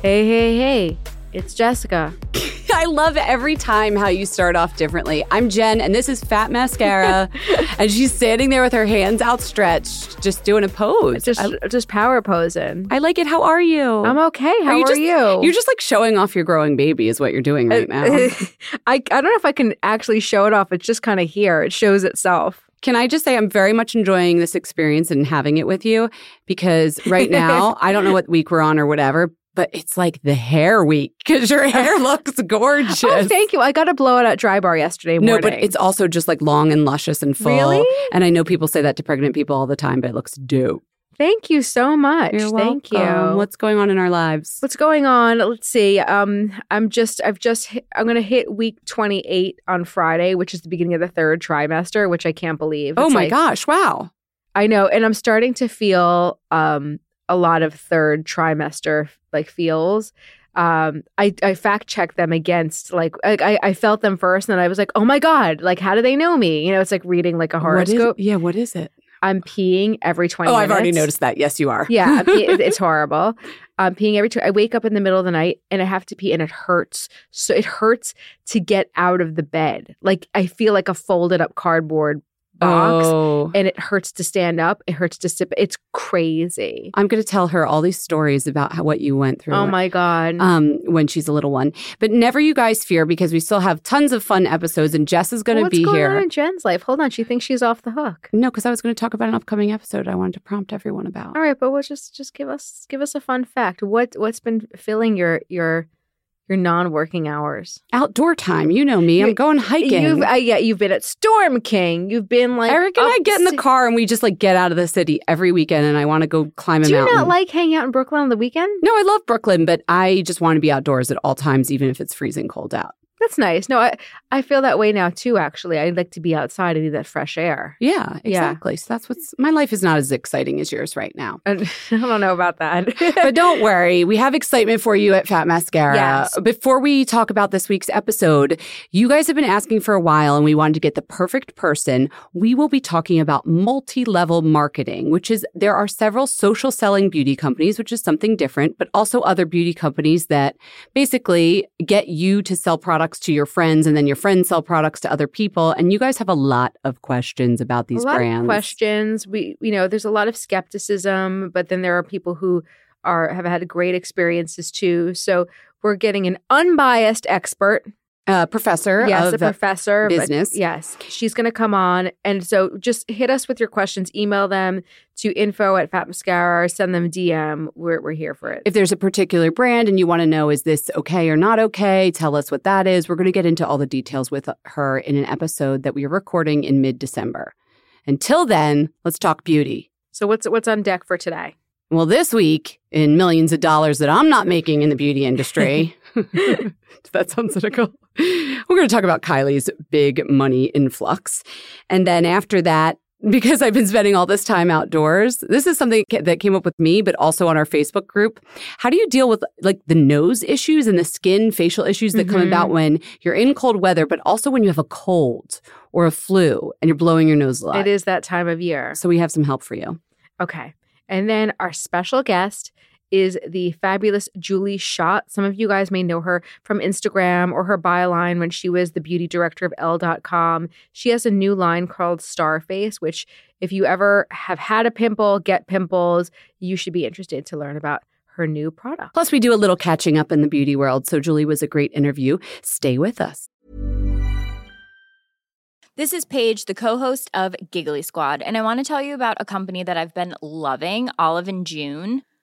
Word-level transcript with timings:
Hey, 0.00 0.26
hey, 0.26 0.56
hey. 0.56 0.96
It's 1.34 1.52
Jessica. 1.52 2.14
I 2.72 2.86
love 2.86 3.18
every 3.18 3.56
time 3.56 3.94
how 3.94 4.08
you 4.08 4.24
start 4.24 4.56
off 4.56 4.74
differently. 4.78 5.22
I'm 5.30 5.50
Jen, 5.50 5.82
and 5.82 5.94
this 5.94 6.08
is 6.08 6.24
Fat 6.24 6.50
Mascara, 6.50 7.28
and 7.78 7.90
she's 7.90 8.10
standing 8.10 8.48
there 8.48 8.62
with 8.62 8.72
her 8.72 8.86
hands 8.86 9.20
outstretched, 9.20 10.22
just 10.22 10.44
doing 10.44 10.64
a 10.64 10.68
pose. 10.68 11.24
Just 11.24 11.40
I, 11.40 11.68
just 11.68 11.88
power 11.88 12.22
posing. 12.22 12.88
I 12.90 13.00
like 13.00 13.18
it. 13.18 13.26
How 13.26 13.42
are 13.42 13.60
you? 13.60 14.02
I'm 14.06 14.16
okay. 14.18 14.54
How 14.64 14.70
are 14.70 14.76
you? 14.78 14.84
Are 14.84 14.88
just, 14.88 15.00
you? 15.00 15.42
You're 15.42 15.52
just 15.52 15.68
like 15.68 15.80
showing 15.82 16.16
off 16.16 16.34
your 16.34 16.44
growing 16.44 16.74
baby, 16.78 17.08
is 17.08 17.20
what 17.20 17.34
you're 17.34 17.42
doing 17.42 17.68
right 17.68 17.88
uh, 17.90 18.06
now. 18.06 18.28
I 18.86 18.94
I 18.94 19.20
don't 19.20 19.24
know 19.24 19.34
if 19.34 19.44
I 19.44 19.52
can 19.52 19.74
actually 19.82 20.20
show 20.20 20.46
it 20.46 20.54
off. 20.54 20.72
It's 20.72 20.86
just 20.86 21.02
kind 21.02 21.20
of 21.20 21.28
here. 21.28 21.62
It 21.62 21.74
shows 21.74 22.02
itself. 22.02 22.70
Can 22.82 22.96
I 22.96 23.06
just 23.06 23.24
say 23.24 23.36
I'm 23.36 23.48
very 23.48 23.72
much 23.72 23.94
enjoying 23.94 24.38
this 24.38 24.54
experience 24.54 25.10
and 25.10 25.26
having 25.26 25.56
it 25.56 25.66
with 25.66 25.84
you 25.84 26.10
because 26.46 27.04
right 27.06 27.30
now 27.42 27.76
I 27.80 27.92
don't 27.92 28.04
know 28.04 28.12
what 28.12 28.28
week 28.28 28.50
we're 28.50 28.60
on 28.60 28.78
or 28.78 28.86
whatever, 28.86 29.32
but 29.54 29.70
it's 29.72 29.96
like 29.96 30.20
the 30.22 30.34
hair 30.34 30.84
week 30.84 31.14
because 31.24 31.50
your 31.50 31.68
hair 31.68 31.98
looks 32.00 32.32
gorgeous. 32.46 33.04
Oh, 33.04 33.24
thank 33.26 33.52
you. 33.52 33.60
I 33.60 33.72
got 33.72 33.88
a 33.88 33.94
blowout 33.94 34.26
at 34.26 34.38
Dry 34.38 34.60
Bar 34.60 34.76
yesterday 34.76 35.18
morning. 35.18 35.36
No, 35.36 35.40
but 35.40 35.54
it's 35.54 35.76
also 35.76 36.08
just 36.08 36.28
like 36.28 36.40
long 36.42 36.72
and 36.72 36.84
luscious 36.84 37.22
and 37.22 37.36
full. 37.36 37.52
Really? 37.52 37.86
And 38.12 38.24
I 38.24 38.30
know 38.30 38.44
people 38.44 38.68
say 38.68 38.82
that 38.82 38.96
to 38.96 39.02
pregnant 39.02 39.34
people 39.34 39.56
all 39.56 39.66
the 39.66 39.76
time, 39.76 40.00
but 40.00 40.10
it 40.10 40.14
looks 40.14 40.34
dope. 40.34 40.84
Thank 41.22 41.50
you 41.50 41.62
so 41.62 41.96
much. 41.96 42.32
You're 42.32 42.50
Thank 42.50 42.88
welcome. 42.92 43.30
you. 43.30 43.36
What's 43.36 43.54
going 43.54 43.78
on 43.78 43.90
in 43.90 43.98
our 43.98 44.10
lives? 44.10 44.56
What's 44.58 44.74
going 44.74 45.06
on? 45.06 45.38
Let's 45.38 45.68
see. 45.68 46.00
Um, 46.00 46.52
I'm 46.72 46.90
just, 46.90 47.20
I've 47.24 47.38
just, 47.38 47.66
hit, 47.68 47.86
I'm 47.94 48.06
going 48.06 48.16
to 48.16 48.20
hit 48.22 48.52
week 48.52 48.84
28 48.86 49.60
on 49.68 49.84
Friday, 49.84 50.34
which 50.34 50.52
is 50.52 50.62
the 50.62 50.68
beginning 50.68 50.94
of 50.94 51.00
the 51.00 51.06
third 51.06 51.40
trimester, 51.40 52.10
which 52.10 52.26
I 52.26 52.32
can't 52.32 52.58
believe. 52.58 52.94
oh 52.96 53.08
my 53.08 53.20
like- 53.20 53.30
gosh! 53.30 53.68
Wow. 53.68 54.10
I 54.56 54.66
know, 54.66 54.86
and 54.88 55.04
I'm 55.04 55.14
starting 55.14 55.54
to 55.54 55.68
feel 55.68 56.40
um 56.50 56.98
a 57.28 57.36
lot 57.36 57.62
of 57.62 57.72
third 57.72 58.24
trimester 58.26 59.08
like 59.32 59.48
feels. 59.48 60.12
Um, 60.56 61.04
I 61.16 61.34
I 61.42 61.54
fact 61.54 61.86
checked 61.86 62.16
them 62.16 62.32
against 62.32 62.92
like 62.92 63.14
I 63.24 63.58
I 63.62 63.72
felt 63.74 64.00
them 64.02 64.16
first, 64.16 64.48
and 64.48 64.58
then 64.58 64.62
I 64.64 64.68
was 64.68 64.76
like, 64.76 64.90
oh 64.94 65.04
my 65.04 65.18
god, 65.20 65.62
like 65.62 65.78
how 65.78 65.94
do 65.94 66.02
they 66.02 66.16
know 66.16 66.36
me? 66.36 66.66
You 66.66 66.72
know, 66.72 66.80
it's 66.80 66.90
like 66.92 67.04
reading 67.04 67.38
like 67.38 67.54
a 67.54 67.60
What 67.60 67.88
is- 67.88 67.92
horoscope. 67.94 68.16
yeah. 68.18 68.36
What 68.36 68.56
is 68.56 68.74
it? 68.74 68.90
I'm 69.22 69.40
peeing 69.40 69.98
every 70.02 70.28
20 70.28 70.50
Oh, 70.50 70.54
I've 70.54 70.70
already 70.70 70.92
noticed 70.92 71.20
that. 71.20 71.38
Yes, 71.38 71.60
you 71.60 71.70
are. 71.70 71.86
Yeah, 71.88 72.22
it's 72.26 72.78
horrible. 72.86 73.34
I'm 73.78 73.94
peeing 73.94 74.16
every. 74.16 74.28
two. 74.28 74.40
I 74.40 74.50
wake 74.50 74.74
up 74.74 74.84
in 74.84 74.94
the 74.94 75.00
middle 75.00 75.18
of 75.18 75.24
the 75.24 75.30
night 75.30 75.60
and 75.70 75.80
I 75.80 75.84
have 75.84 76.04
to 76.06 76.16
pee, 76.16 76.32
and 76.32 76.42
it 76.42 76.50
hurts. 76.50 77.08
So 77.30 77.54
it 77.54 77.64
hurts 77.64 78.14
to 78.46 78.60
get 78.60 78.90
out 78.96 79.20
of 79.20 79.36
the 79.36 79.42
bed. 79.42 79.96
Like 80.02 80.28
I 80.34 80.46
feel 80.46 80.72
like 80.74 80.88
a 80.88 80.94
folded 80.94 81.40
up 81.40 81.54
cardboard 81.54 82.22
box, 82.62 83.06
Oh. 83.06 83.50
and 83.54 83.66
it 83.68 83.78
hurts 83.78 84.12
to 84.12 84.24
stand 84.24 84.60
up. 84.60 84.82
It 84.86 84.92
hurts 84.92 85.18
to 85.18 85.28
sit. 85.28 85.52
It's 85.56 85.76
crazy. 85.92 86.90
I'm 86.94 87.08
going 87.08 87.22
to 87.22 87.26
tell 87.28 87.48
her 87.48 87.66
all 87.66 87.80
these 87.80 87.98
stories 88.00 88.46
about 88.46 88.72
how, 88.72 88.84
what 88.84 89.00
you 89.00 89.16
went 89.16 89.40
through. 89.40 89.54
Oh 89.54 89.66
my 89.66 89.88
god. 89.88 90.36
Um, 90.40 90.78
when 90.84 91.06
she's 91.06 91.26
a 91.28 91.32
little 91.32 91.50
one, 91.50 91.72
but 91.98 92.10
never 92.10 92.38
you 92.40 92.54
guys 92.54 92.84
fear 92.84 93.04
because 93.06 93.32
we 93.32 93.40
still 93.40 93.60
have 93.60 93.82
tons 93.82 94.12
of 94.12 94.22
fun 94.22 94.46
episodes, 94.46 94.94
and 94.94 95.08
Jess 95.08 95.32
is 95.32 95.42
going 95.42 95.56
to 95.56 95.62
What's 95.62 95.76
be 95.76 95.84
going 95.84 95.96
here. 95.96 96.10
on 96.16 96.22
in 96.22 96.30
Jen's 96.30 96.64
life? 96.64 96.82
Hold 96.82 97.00
on, 97.00 97.10
she 97.10 97.24
thinks 97.24 97.44
she's 97.44 97.62
off 97.62 97.82
the 97.82 97.90
hook. 97.92 98.28
No, 98.32 98.50
because 98.50 98.66
I 98.66 98.70
was 98.70 98.80
going 98.80 98.94
to 98.94 99.00
talk 99.00 99.14
about 99.14 99.28
an 99.28 99.34
upcoming 99.34 99.72
episode 99.72 100.06
I 100.08 100.14
wanted 100.14 100.34
to 100.34 100.40
prompt 100.40 100.72
everyone 100.72 101.06
about. 101.06 101.36
All 101.36 101.42
right, 101.42 101.58
but 101.58 101.70
we'll 101.70 101.82
just 101.82 102.14
just 102.14 102.34
give 102.34 102.48
us 102.48 102.86
give 102.88 103.00
us 103.00 103.14
a 103.14 103.20
fun 103.20 103.44
fact. 103.44 103.82
What 103.82 104.14
what's 104.16 104.40
been 104.40 104.68
filling 104.76 105.16
your 105.16 105.40
your 105.48 105.88
your 106.48 106.58
non 106.58 106.90
working 106.90 107.28
hours? 107.28 107.80
Outdoor 107.92 108.34
time, 108.34 108.70
you 108.70 108.84
know 108.84 109.00
me. 109.00 109.22
I'm 109.22 109.34
going 109.34 109.58
hiking. 109.58 110.02
You've 110.02 110.22
uh, 110.22 110.34
yeah, 110.34 110.58
you've 110.58 110.78
been 110.78 110.92
at 110.92 111.04
Storm 111.04 111.60
King. 111.60 112.10
You've 112.10 112.28
been 112.28 112.56
like 112.56 112.70
Eric 112.72 112.96
and 112.96 113.06
I 113.06 113.18
get 113.24 113.38
in 113.40 113.44
the 113.46 113.56
car 113.56 113.86
and 113.86 113.94
we 113.94 114.06
just 114.06 114.22
like 114.22 114.38
get 114.38 114.56
out 114.56 114.70
of 114.70 114.76
the 114.76 114.88
city 114.88 115.20
every 115.28 115.52
weekend, 115.52 115.86
and 115.86 115.96
I 115.96 116.04
want 116.04 116.22
to 116.22 116.26
go 116.26 116.46
climb 116.56 116.82
a 116.82 116.88
mountain. 116.88 117.04
Do 117.04 117.10
you 117.10 117.16
not 117.16 117.28
like 117.28 117.50
hanging 117.50 117.74
out 117.74 117.84
in 117.84 117.90
Brooklyn 117.90 118.20
on 118.20 118.28
the 118.28 118.36
weekend? 118.36 118.70
no, 118.82 118.92
I 118.92 119.02
love 119.02 119.26
Brooklyn, 119.26 119.64
but 119.64 119.82
I 119.88 120.22
just 120.26 120.40
want 120.40 120.56
to 120.56 120.60
be 120.60 120.70
outdoors 120.72 121.10
at 121.10 121.18
all 121.24 121.34
times, 121.34 121.70
even 121.70 121.88
if 121.88 122.00
it's 122.00 122.14
freezing 122.14 122.48
cold 122.48 122.74
out. 122.74 122.94
That's 123.22 123.38
nice. 123.38 123.68
No, 123.68 123.78
I 123.78 123.96
I 124.32 124.42
feel 124.42 124.62
that 124.62 124.78
way 124.78 124.92
now 124.92 125.10
too. 125.10 125.38
Actually, 125.38 125.78
I 125.78 125.90
like 125.90 126.10
to 126.12 126.20
be 126.20 126.34
outside 126.34 126.76
and 126.76 126.84
need 126.84 126.90
that 126.90 127.06
fresh 127.06 127.38
air. 127.38 127.76
Yeah, 127.80 128.18
Yeah. 128.24 128.50
exactly. 128.50 128.76
So 128.76 128.86
that's 128.88 129.08
what's 129.08 129.32
my 129.38 129.50
life 129.50 129.72
is 129.72 129.82
not 129.82 129.96
as 129.98 130.10
exciting 130.10 130.58
as 130.60 130.72
yours 130.72 130.96
right 130.96 131.12
now. 131.14 131.38
I 131.46 131.54
don't 131.90 132.20
know 132.20 132.32
about 132.34 132.58
that. 132.58 132.86
but 133.14 133.34
don't 133.34 133.60
worry, 133.62 134.04
we 134.04 134.16
have 134.16 134.34
excitement 134.34 134.80
for 134.80 134.96
you 134.96 135.14
at 135.14 135.28
Fat 135.28 135.46
Mascara. 135.46 135.94
Yes. 135.94 136.38
Before 136.40 136.80
we 136.80 137.04
talk 137.04 137.30
about 137.30 137.52
this 137.52 137.68
week's 137.68 137.88
episode, 137.90 138.60
you 138.90 139.08
guys 139.08 139.26
have 139.28 139.36
been 139.36 139.44
asking 139.44 139.80
for 139.80 139.94
a 139.94 140.00
while 140.00 140.34
and 140.34 140.44
we 140.44 140.54
wanted 140.54 140.74
to 140.74 140.80
get 140.80 140.94
the 140.96 141.02
perfect 141.02 141.54
person. 141.54 142.10
We 142.32 142.54
will 142.56 142.68
be 142.68 142.80
talking 142.80 143.20
about 143.20 143.46
multi 143.46 144.04
level 144.04 144.42
marketing, 144.42 145.10
which 145.10 145.30
is 145.30 145.46
there 145.54 145.76
are 145.76 145.86
several 145.86 146.26
social 146.26 146.72
selling 146.72 147.08
beauty 147.08 147.36
companies, 147.36 147.78
which 147.78 147.92
is 147.92 148.00
something 148.00 148.34
different, 148.36 148.78
but 148.78 148.88
also 148.94 149.20
other 149.20 149.46
beauty 149.46 149.74
companies 149.74 150.26
that 150.26 150.56
basically 150.94 151.66
get 151.84 152.08
you 152.08 152.42
to 152.42 152.56
sell 152.56 152.78
products 152.78 153.11
to 153.20 153.32
your 153.32 153.46
friends 153.46 153.86
and 153.86 153.96
then 153.96 154.06
your 154.06 154.16
friends 154.16 154.48
sell 154.48 154.62
products 154.62 155.00
to 155.00 155.12
other 155.12 155.26
people. 155.26 155.72
And 155.72 155.92
you 155.92 155.98
guys 155.98 156.18
have 156.18 156.28
a 156.28 156.34
lot 156.34 156.76
of 156.84 157.02
questions 157.02 157.60
about 157.60 157.88
these 157.88 158.02
a 158.02 158.06
lot 158.06 158.16
brands. 158.16 158.44
of 158.44 158.46
questions. 158.46 159.26
We, 159.26 159.56
you 159.60 159.72
know, 159.72 159.88
there's 159.88 160.04
a 160.04 160.10
lot 160.10 160.28
of 160.28 160.36
skepticism, 160.36 161.50
but 161.50 161.68
then 161.68 161.82
there 161.82 161.96
are 161.96 162.02
people 162.02 162.34
who 162.34 162.62
are 163.04 163.32
have 163.32 163.44
had 163.44 163.66
great 163.66 163.94
experiences 163.94 164.70
too. 164.70 165.14
So 165.14 165.46
we're 165.82 165.96
getting 165.96 166.26
an 166.26 166.38
unbiased 166.50 167.26
expert. 167.28 167.84
Uh, 168.28 168.46
professor 168.46 169.04
Yes, 169.08 169.32
of 169.32 169.42
a 169.42 169.46
professor. 169.46 170.06
but- 170.08 170.16
business. 170.20 170.56
yes, 170.56 170.96
she's 171.08 171.34
going 171.34 171.44
to 171.44 171.50
come 171.50 171.74
on, 171.74 172.12
and 172.24 172.46
so 172.46 172.70
just 172.78 173.10
hit 173.10 173.30
us 173.30 173.48
with 173.48 173.58
your 173.58 173.68
questions. 173.68 174.14
Email 174.14 174.46
them 174.46 174.82
to 175.16 175.32
info 175.32 175.74
at 175.76 175.90
Fat 175.90 176.06
Mascara. 176.06 176.64
Or 176.64 176.68
send 176.68 176.94
them 176.94 177.10
DM. 177.10 177.66
We're 177.74 178.00
we're 178.00 178.12
here 178.12 178.34
for 178.34 178.52
it. 178.52 178.62
if 178.64 178.74
there's 178.74 178.92
a 178.92 178.96
particular 178.96 179.50
brand 179.50 179.88
and 179.88 179.98
you 179.98 180.06
want 180.06 180.20
to 180.20 180.26
know 180.26 180.50
is 180.50 180.62
this 180.62 180.88
okay 180.94 181.30
or 181.30 181.36
not 181.36 181.58
okay 181.58 182.12
tell 182.12 182.36
us 182.36 182.50
what 182.52 182.62
that 182.62 182.86
is 182.86 183.08
we're 183.08 183.16
going 183.16 183.24
to 183.26 183.32
get 183.32 183.44
into 183.46 183.66
all 183.66 183.76
the 183.78 183.86
details 183.86 184.30
with 184.30 184.48
her 184.66 184.98
in 184.98 185.16
an 185.16 185.26
episode 185.26 185.82
that 185.82 185.94
we 185.94 186.04
are 186.04 186.08
recording 186.08 186.62
in 186.64 186.80
mid-december 186.80 187.54
until 188.06 188.46
then 188.46 188.88
let's 189.04 189.18
talk 189.18 189.42
beauty 189.44 189.90
so 190.12 190.26
what's 190.28 190.48
what's 190.48 190.68
on 190.68 190.82
deck 190.82 191.04
for 191.04 191.16
today? 191.18 191.56
well 191.90 192.06
this 192.06 192.32
week 192.32 192.80
in 192.90 193.16
millions 193.16 193.52
of 193.52 193.60
dollars 193.60 193.98
that 193.98 194.08
i'm 194.08 194.28
not 194.28 194.46
making 194.46 194.82
in 194.82 194.88
the 194.90 194.96
beauty 194.96 195.24
industry 195.32 195.96
that 197.12 197.30
sounds 197.30 197.54
cynical 197.54 197.92
we're 198.18 198.76
going 198.76 198.88
to 198.88 198.94
talk 198.94 199.04
about 199.04 199.22
kylie's 199.22 199.68
big 199.90 200.28
money 200.30 200.64
influx 200.66 201.42
and 201.90 202.06
then 202.06 202.24
after 202.26 202.60
that 202.62 202.98
because 203.30 203.62
I've 203.62 203.72
been 203.72 203.86
spending 203.86 204.16
all 204.16 204.26
this 204.26 204.42
time 204.42 204.68
outdoors, 204.68 205.44
this 205.48 205.64
is 205.68 205.78
something 205.78 206.04
that 206.10 206.40
came 206.40 206.56
up 206.56 206.64
with 206.64 206.76
me, 206.80 207.02
but 207.02 207.14
also 207.20 207.46
on 207.46 207.56
our 207.56 207.64
Facebook 207.64 208.08
group. 208.08 208.40
How 208.78 208.90
do 208.90 208.96
you 208.96 209.08
deal 209.10 209.28
with 209.28 209.44
like 209.60 209.80
the 209.86 209.94
nose 209.94 210.42
issues 210.42 210.88
and 210.88 210.98
the 210.98 211.04
skin 211.04 211.52
facial 211.52 211.84
issues 211.84 212.14
that 212.14 212.28
come 212.28 212.40
Mhm. 212.40 212.48
about 212.48 212.70
when 212.70 212.98
you're 213.20 213.32
in 213.34 213.54
cold 213.54 213.76
weather, 213.80 214.06
but 214.06 214.18
also 214.26 214.50
when 214.50 214.64
you 214.64 214.68
have 214.68 214.76
a 214.78 214.82
cold 214.82 215.60
or 215.92 216.04
a 216.04 216.10
flu 216.10 216.72
and 216.82 216.88
you're 216.88 216.96
blowing 216.96 217.28
your 217.28 217.36
nose 217.36 217.62
a 217.62 217.66
lot? 217.68 217.76
It 217.76 217.86
is 217.86 218.02
that 218.04 218.24
time 218.24 218.48
of 218.48 218.60
year. 218.60 218.92
So 218.96 219.08
we 219.08 219.18
have 219.18 219.30
some 219.30 219.44
help 219.44 219.62
for 219.62 219.76
you. 219.76 220.00
Okay. 220.40 220.74
And 221.08 221.30
then 221.30 221.52
our 221.60 221.72
special 221.72 222.24
guest 222.24 222.72
is 223.12 223.38
the 223.46 223.72
fabulous 223.72 224.28
Julie 224.38 224.78
Schott. 224.78 225.30
Some 225.30 225.44
of 225.44 225.54
you 225.54 225.68
guys 225.68 225.90
may 225.92 226.02
know 226.02 226.20
her 226.22 226.42
from 226.64 226.80
Instagram 226.80 227.52
or 227.52 227.62
her 227.62 227.78
byline 227.78 228.40
when 228.40 228.50
she 228.50 228.68
was 228.68 228.92
the 228.92 229.00
beauty 229.00 229.28
director 229.28 229.64
of 229.64 229.74
Elle.com. 229.78 230.68
She 230.90 231.10
has 231.10 231.24
a 231.24 231.30
new 231.30 231.54
line 231.54 231.86
called 231.86 232.20
Starface, 232.20 232.96
which, 232.96 233.26
if 233.60 233.70
you 233.70 233.84
ever 233.84 234.26
have 234.30 234.58
had 234.58 234.86
a 234.86 234.90
pimple, 234.90 235.38
get 235.38 235.68
pimples, 235.68 236.32
you 236.58 236.74
should 236.74 236.94
be 236.94 237.06
interested 237.06 237.46
to 237.46 237.56
learn 237.56 237.76
about 237.76 238.02
her 238.34 238.46
new 238.46 238.70
product. 238.70 239.12
Plus, 239.12 239.30
we 239.30 239.38
do 239.38 239.52
a 239.52 239.56
little 239.56 239.76
catching 239.76 240.16
up 240.16 240.32
in 240.32 240.40
the 240.40 240.48
beauty 240.48 240.74
world. 240.74 241.06
So 241.06 241.20
Julie 241.20 241.44
was 241.44 241.62
a 241.62 241.66
great 241.66 241.92
interview. 241.92 242.38
Stay 242.62 242.96
with 242.96 243.20
us. 243.20 243.46
This 245.94 246.14
is 246.14 246.24
Paige, 246.24 246.64
the 246.64 246.74
co-host 246.74 247.30
of 247.34 247.54
Giggly 247.70 248.00
Squad, 248.00 248.40
and 248.40 248.56
I 248.56 248.62
want 248.62 248.80
to 248.80 248.84
tell 248.84 249.02
you 249.02 249.12
about 249.12 249.36
a 249.38 249.44
company 249.44 249.82
that 249.82 249.98
I've 249.98 250.14
been 250.14 250.34
loving, 250.40 251.10
Olive 251.18 251.48
and 251.48 251.66
June. 251.66 252.22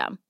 system. 0.00 0.29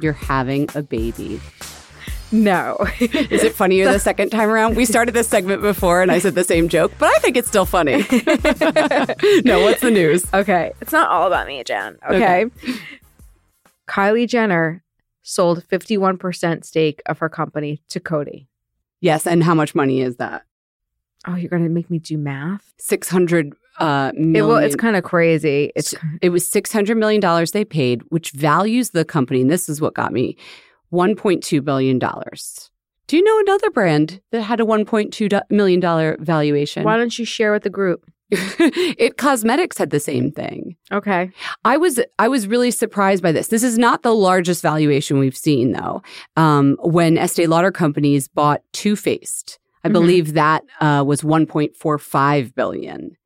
You're 0.00 0.12
having 0.12 0.68
a 0.74 0.82
baby. 0.82 1.40
No. 2.32 2.76
Is 3.00 3.44
it 3.44 3.54
funnier 3.54 3.90
the 3.90 3.98
second 3.98 4.30
time 4.30 4.48
around? 4.48 4.76
We 4.76 4.84
started 4.84 5.14
this 5.14 5.28
segment 5.28 5.62
before 5.62 6.02
and 6.02 6.10
I 6.10 6.18
said 6.18 6.34
the 6.34 6.44
same 6.44 6.68
joke, 6.68 6.92
but 6.98 7.08
I 7.14 7.18
think 7.20 7.36
it's 7.36 7.48
still 7.48 7.64
funny. 7.64 7.98
no, 9.44 9.62
what's 9.62 9.80
the 9.80 9.90
news? 9.92 10.24
Okay. 10.34 10.72
It's 10.80 10.92
not 10.92 11.08
all 11.08 11.26
about 11.26 11.46
me, 11.46 11.62
Jen. 11.64 11.98
Okay. 12.08 12.44
okay. 12.46 12.74
Kylie 13.88 14.28
Jenner 14.28 14.82
sold 15.22 15.62
51% 15.68 16.64
stake 16.64 17.00
of 17.06 17.18
her 17.18 17.28
company 17.28 17.82
to 17.88 18.00
Coty. 18.00 18.46
Yes. 19.00 19.26
And 19.26 19.44
how 19.44 19.54
much 19.54 19.74
money 19.74 20.00
is 20.00 20.16
that? 20.16 20.44
Oh, 21.26 21.34
you're 21.34 21.50
going 21.50 21.64
to 21.64 21.68
make 21.68 21.90
me 21.90 21.98
do 21.98 22.18
math? 22.18 22.72
600 22.78 23.54
uh, 23.78 24.12
million. 24.14 24.36
It, 24.36 24.42
well, 24.42 24.56
it's 24.58 24.76
kind 24.76 24.96
of 24.96 25.04
crazy. 25.04 25.72
It's 25.74 25.94
it 26.22 26.30
was 26.30 26.46
six 26.46 26.72
hundred 26.72 26.96
million 26.96 27.20
dollars 27.20 27.52
they 27.52 27.64
paid, 27.64 28.02
which 28.08 28.30
values 28.32 28.90
the 28.90 29.04
company. 29.04 29.42
And 29.42 29.50
this 29.50 29.68
is 29.68 29.80
what 29.80 29.94
got 29.94 30.12
me: 30.12 30.36
one 30.90 31.16
point 31.16 31.42
two 31.42 31.62
billion 31.62 31.98
dollars. 31.98 32.70
Do 33.06 33.16
you 33.16 33.22
know 33.22 33.38
another 33.40 33.70
brand 33.70 34.20
that 34.32 34.42
had 34.42 34.60
a 34.60 34.64
one 34.64 34.84
point 34.84 35.12
two 35.12 35.28
million 35.50 35.80
dollar 35.80 36.16
valuation? 36.20 36.84
Why 36.84 36.96
don't 36.96 37.18
you 37.18 37.24
share 37.24 37.52
with 37.52 37.62
the 37.62 37.70
group? 37.70 38.04
it 38.30 39.18
cosmetics 39.18 39.78
had 39.78 39.90
the 39.90 40.00
same 40.00 40.32
thing. 40.32 40.76
Okay. 40.90 41.30
I 41.64 41.76
was 41.76 42.00
I 42.18 42.26
was 42.26 42.48
really 42.48 42.72
surprised 42.72 43.22
by 43.22 43.30
this. 43.30 43.48
This 43.48 43.62
is 43.62 43.78
not 43.78 44.02
the 44.02 44.14
largest 44.14 44.62
valuation 44.62 45.20
we've 45.20 45.36
seen 45.36 45.72
though. 45.72 46.02
Um, 46.36 46.76
when 46.80 47.18
Estee 47.18 47.46
Lauder 47.46 47.70
companies 47.70 48.26
bought 48.26 48.62
Too 48.72 48.96
Faced, 48.96 49.60
I 49.84 49.88
mm-hmm. 49.88 49.92
believe 49.92 50.32
that 50.32 50.64
uh, 50.80 51.04
was 51.06 51.22
1.45 51.22 52.54
billion. 52.56 53.16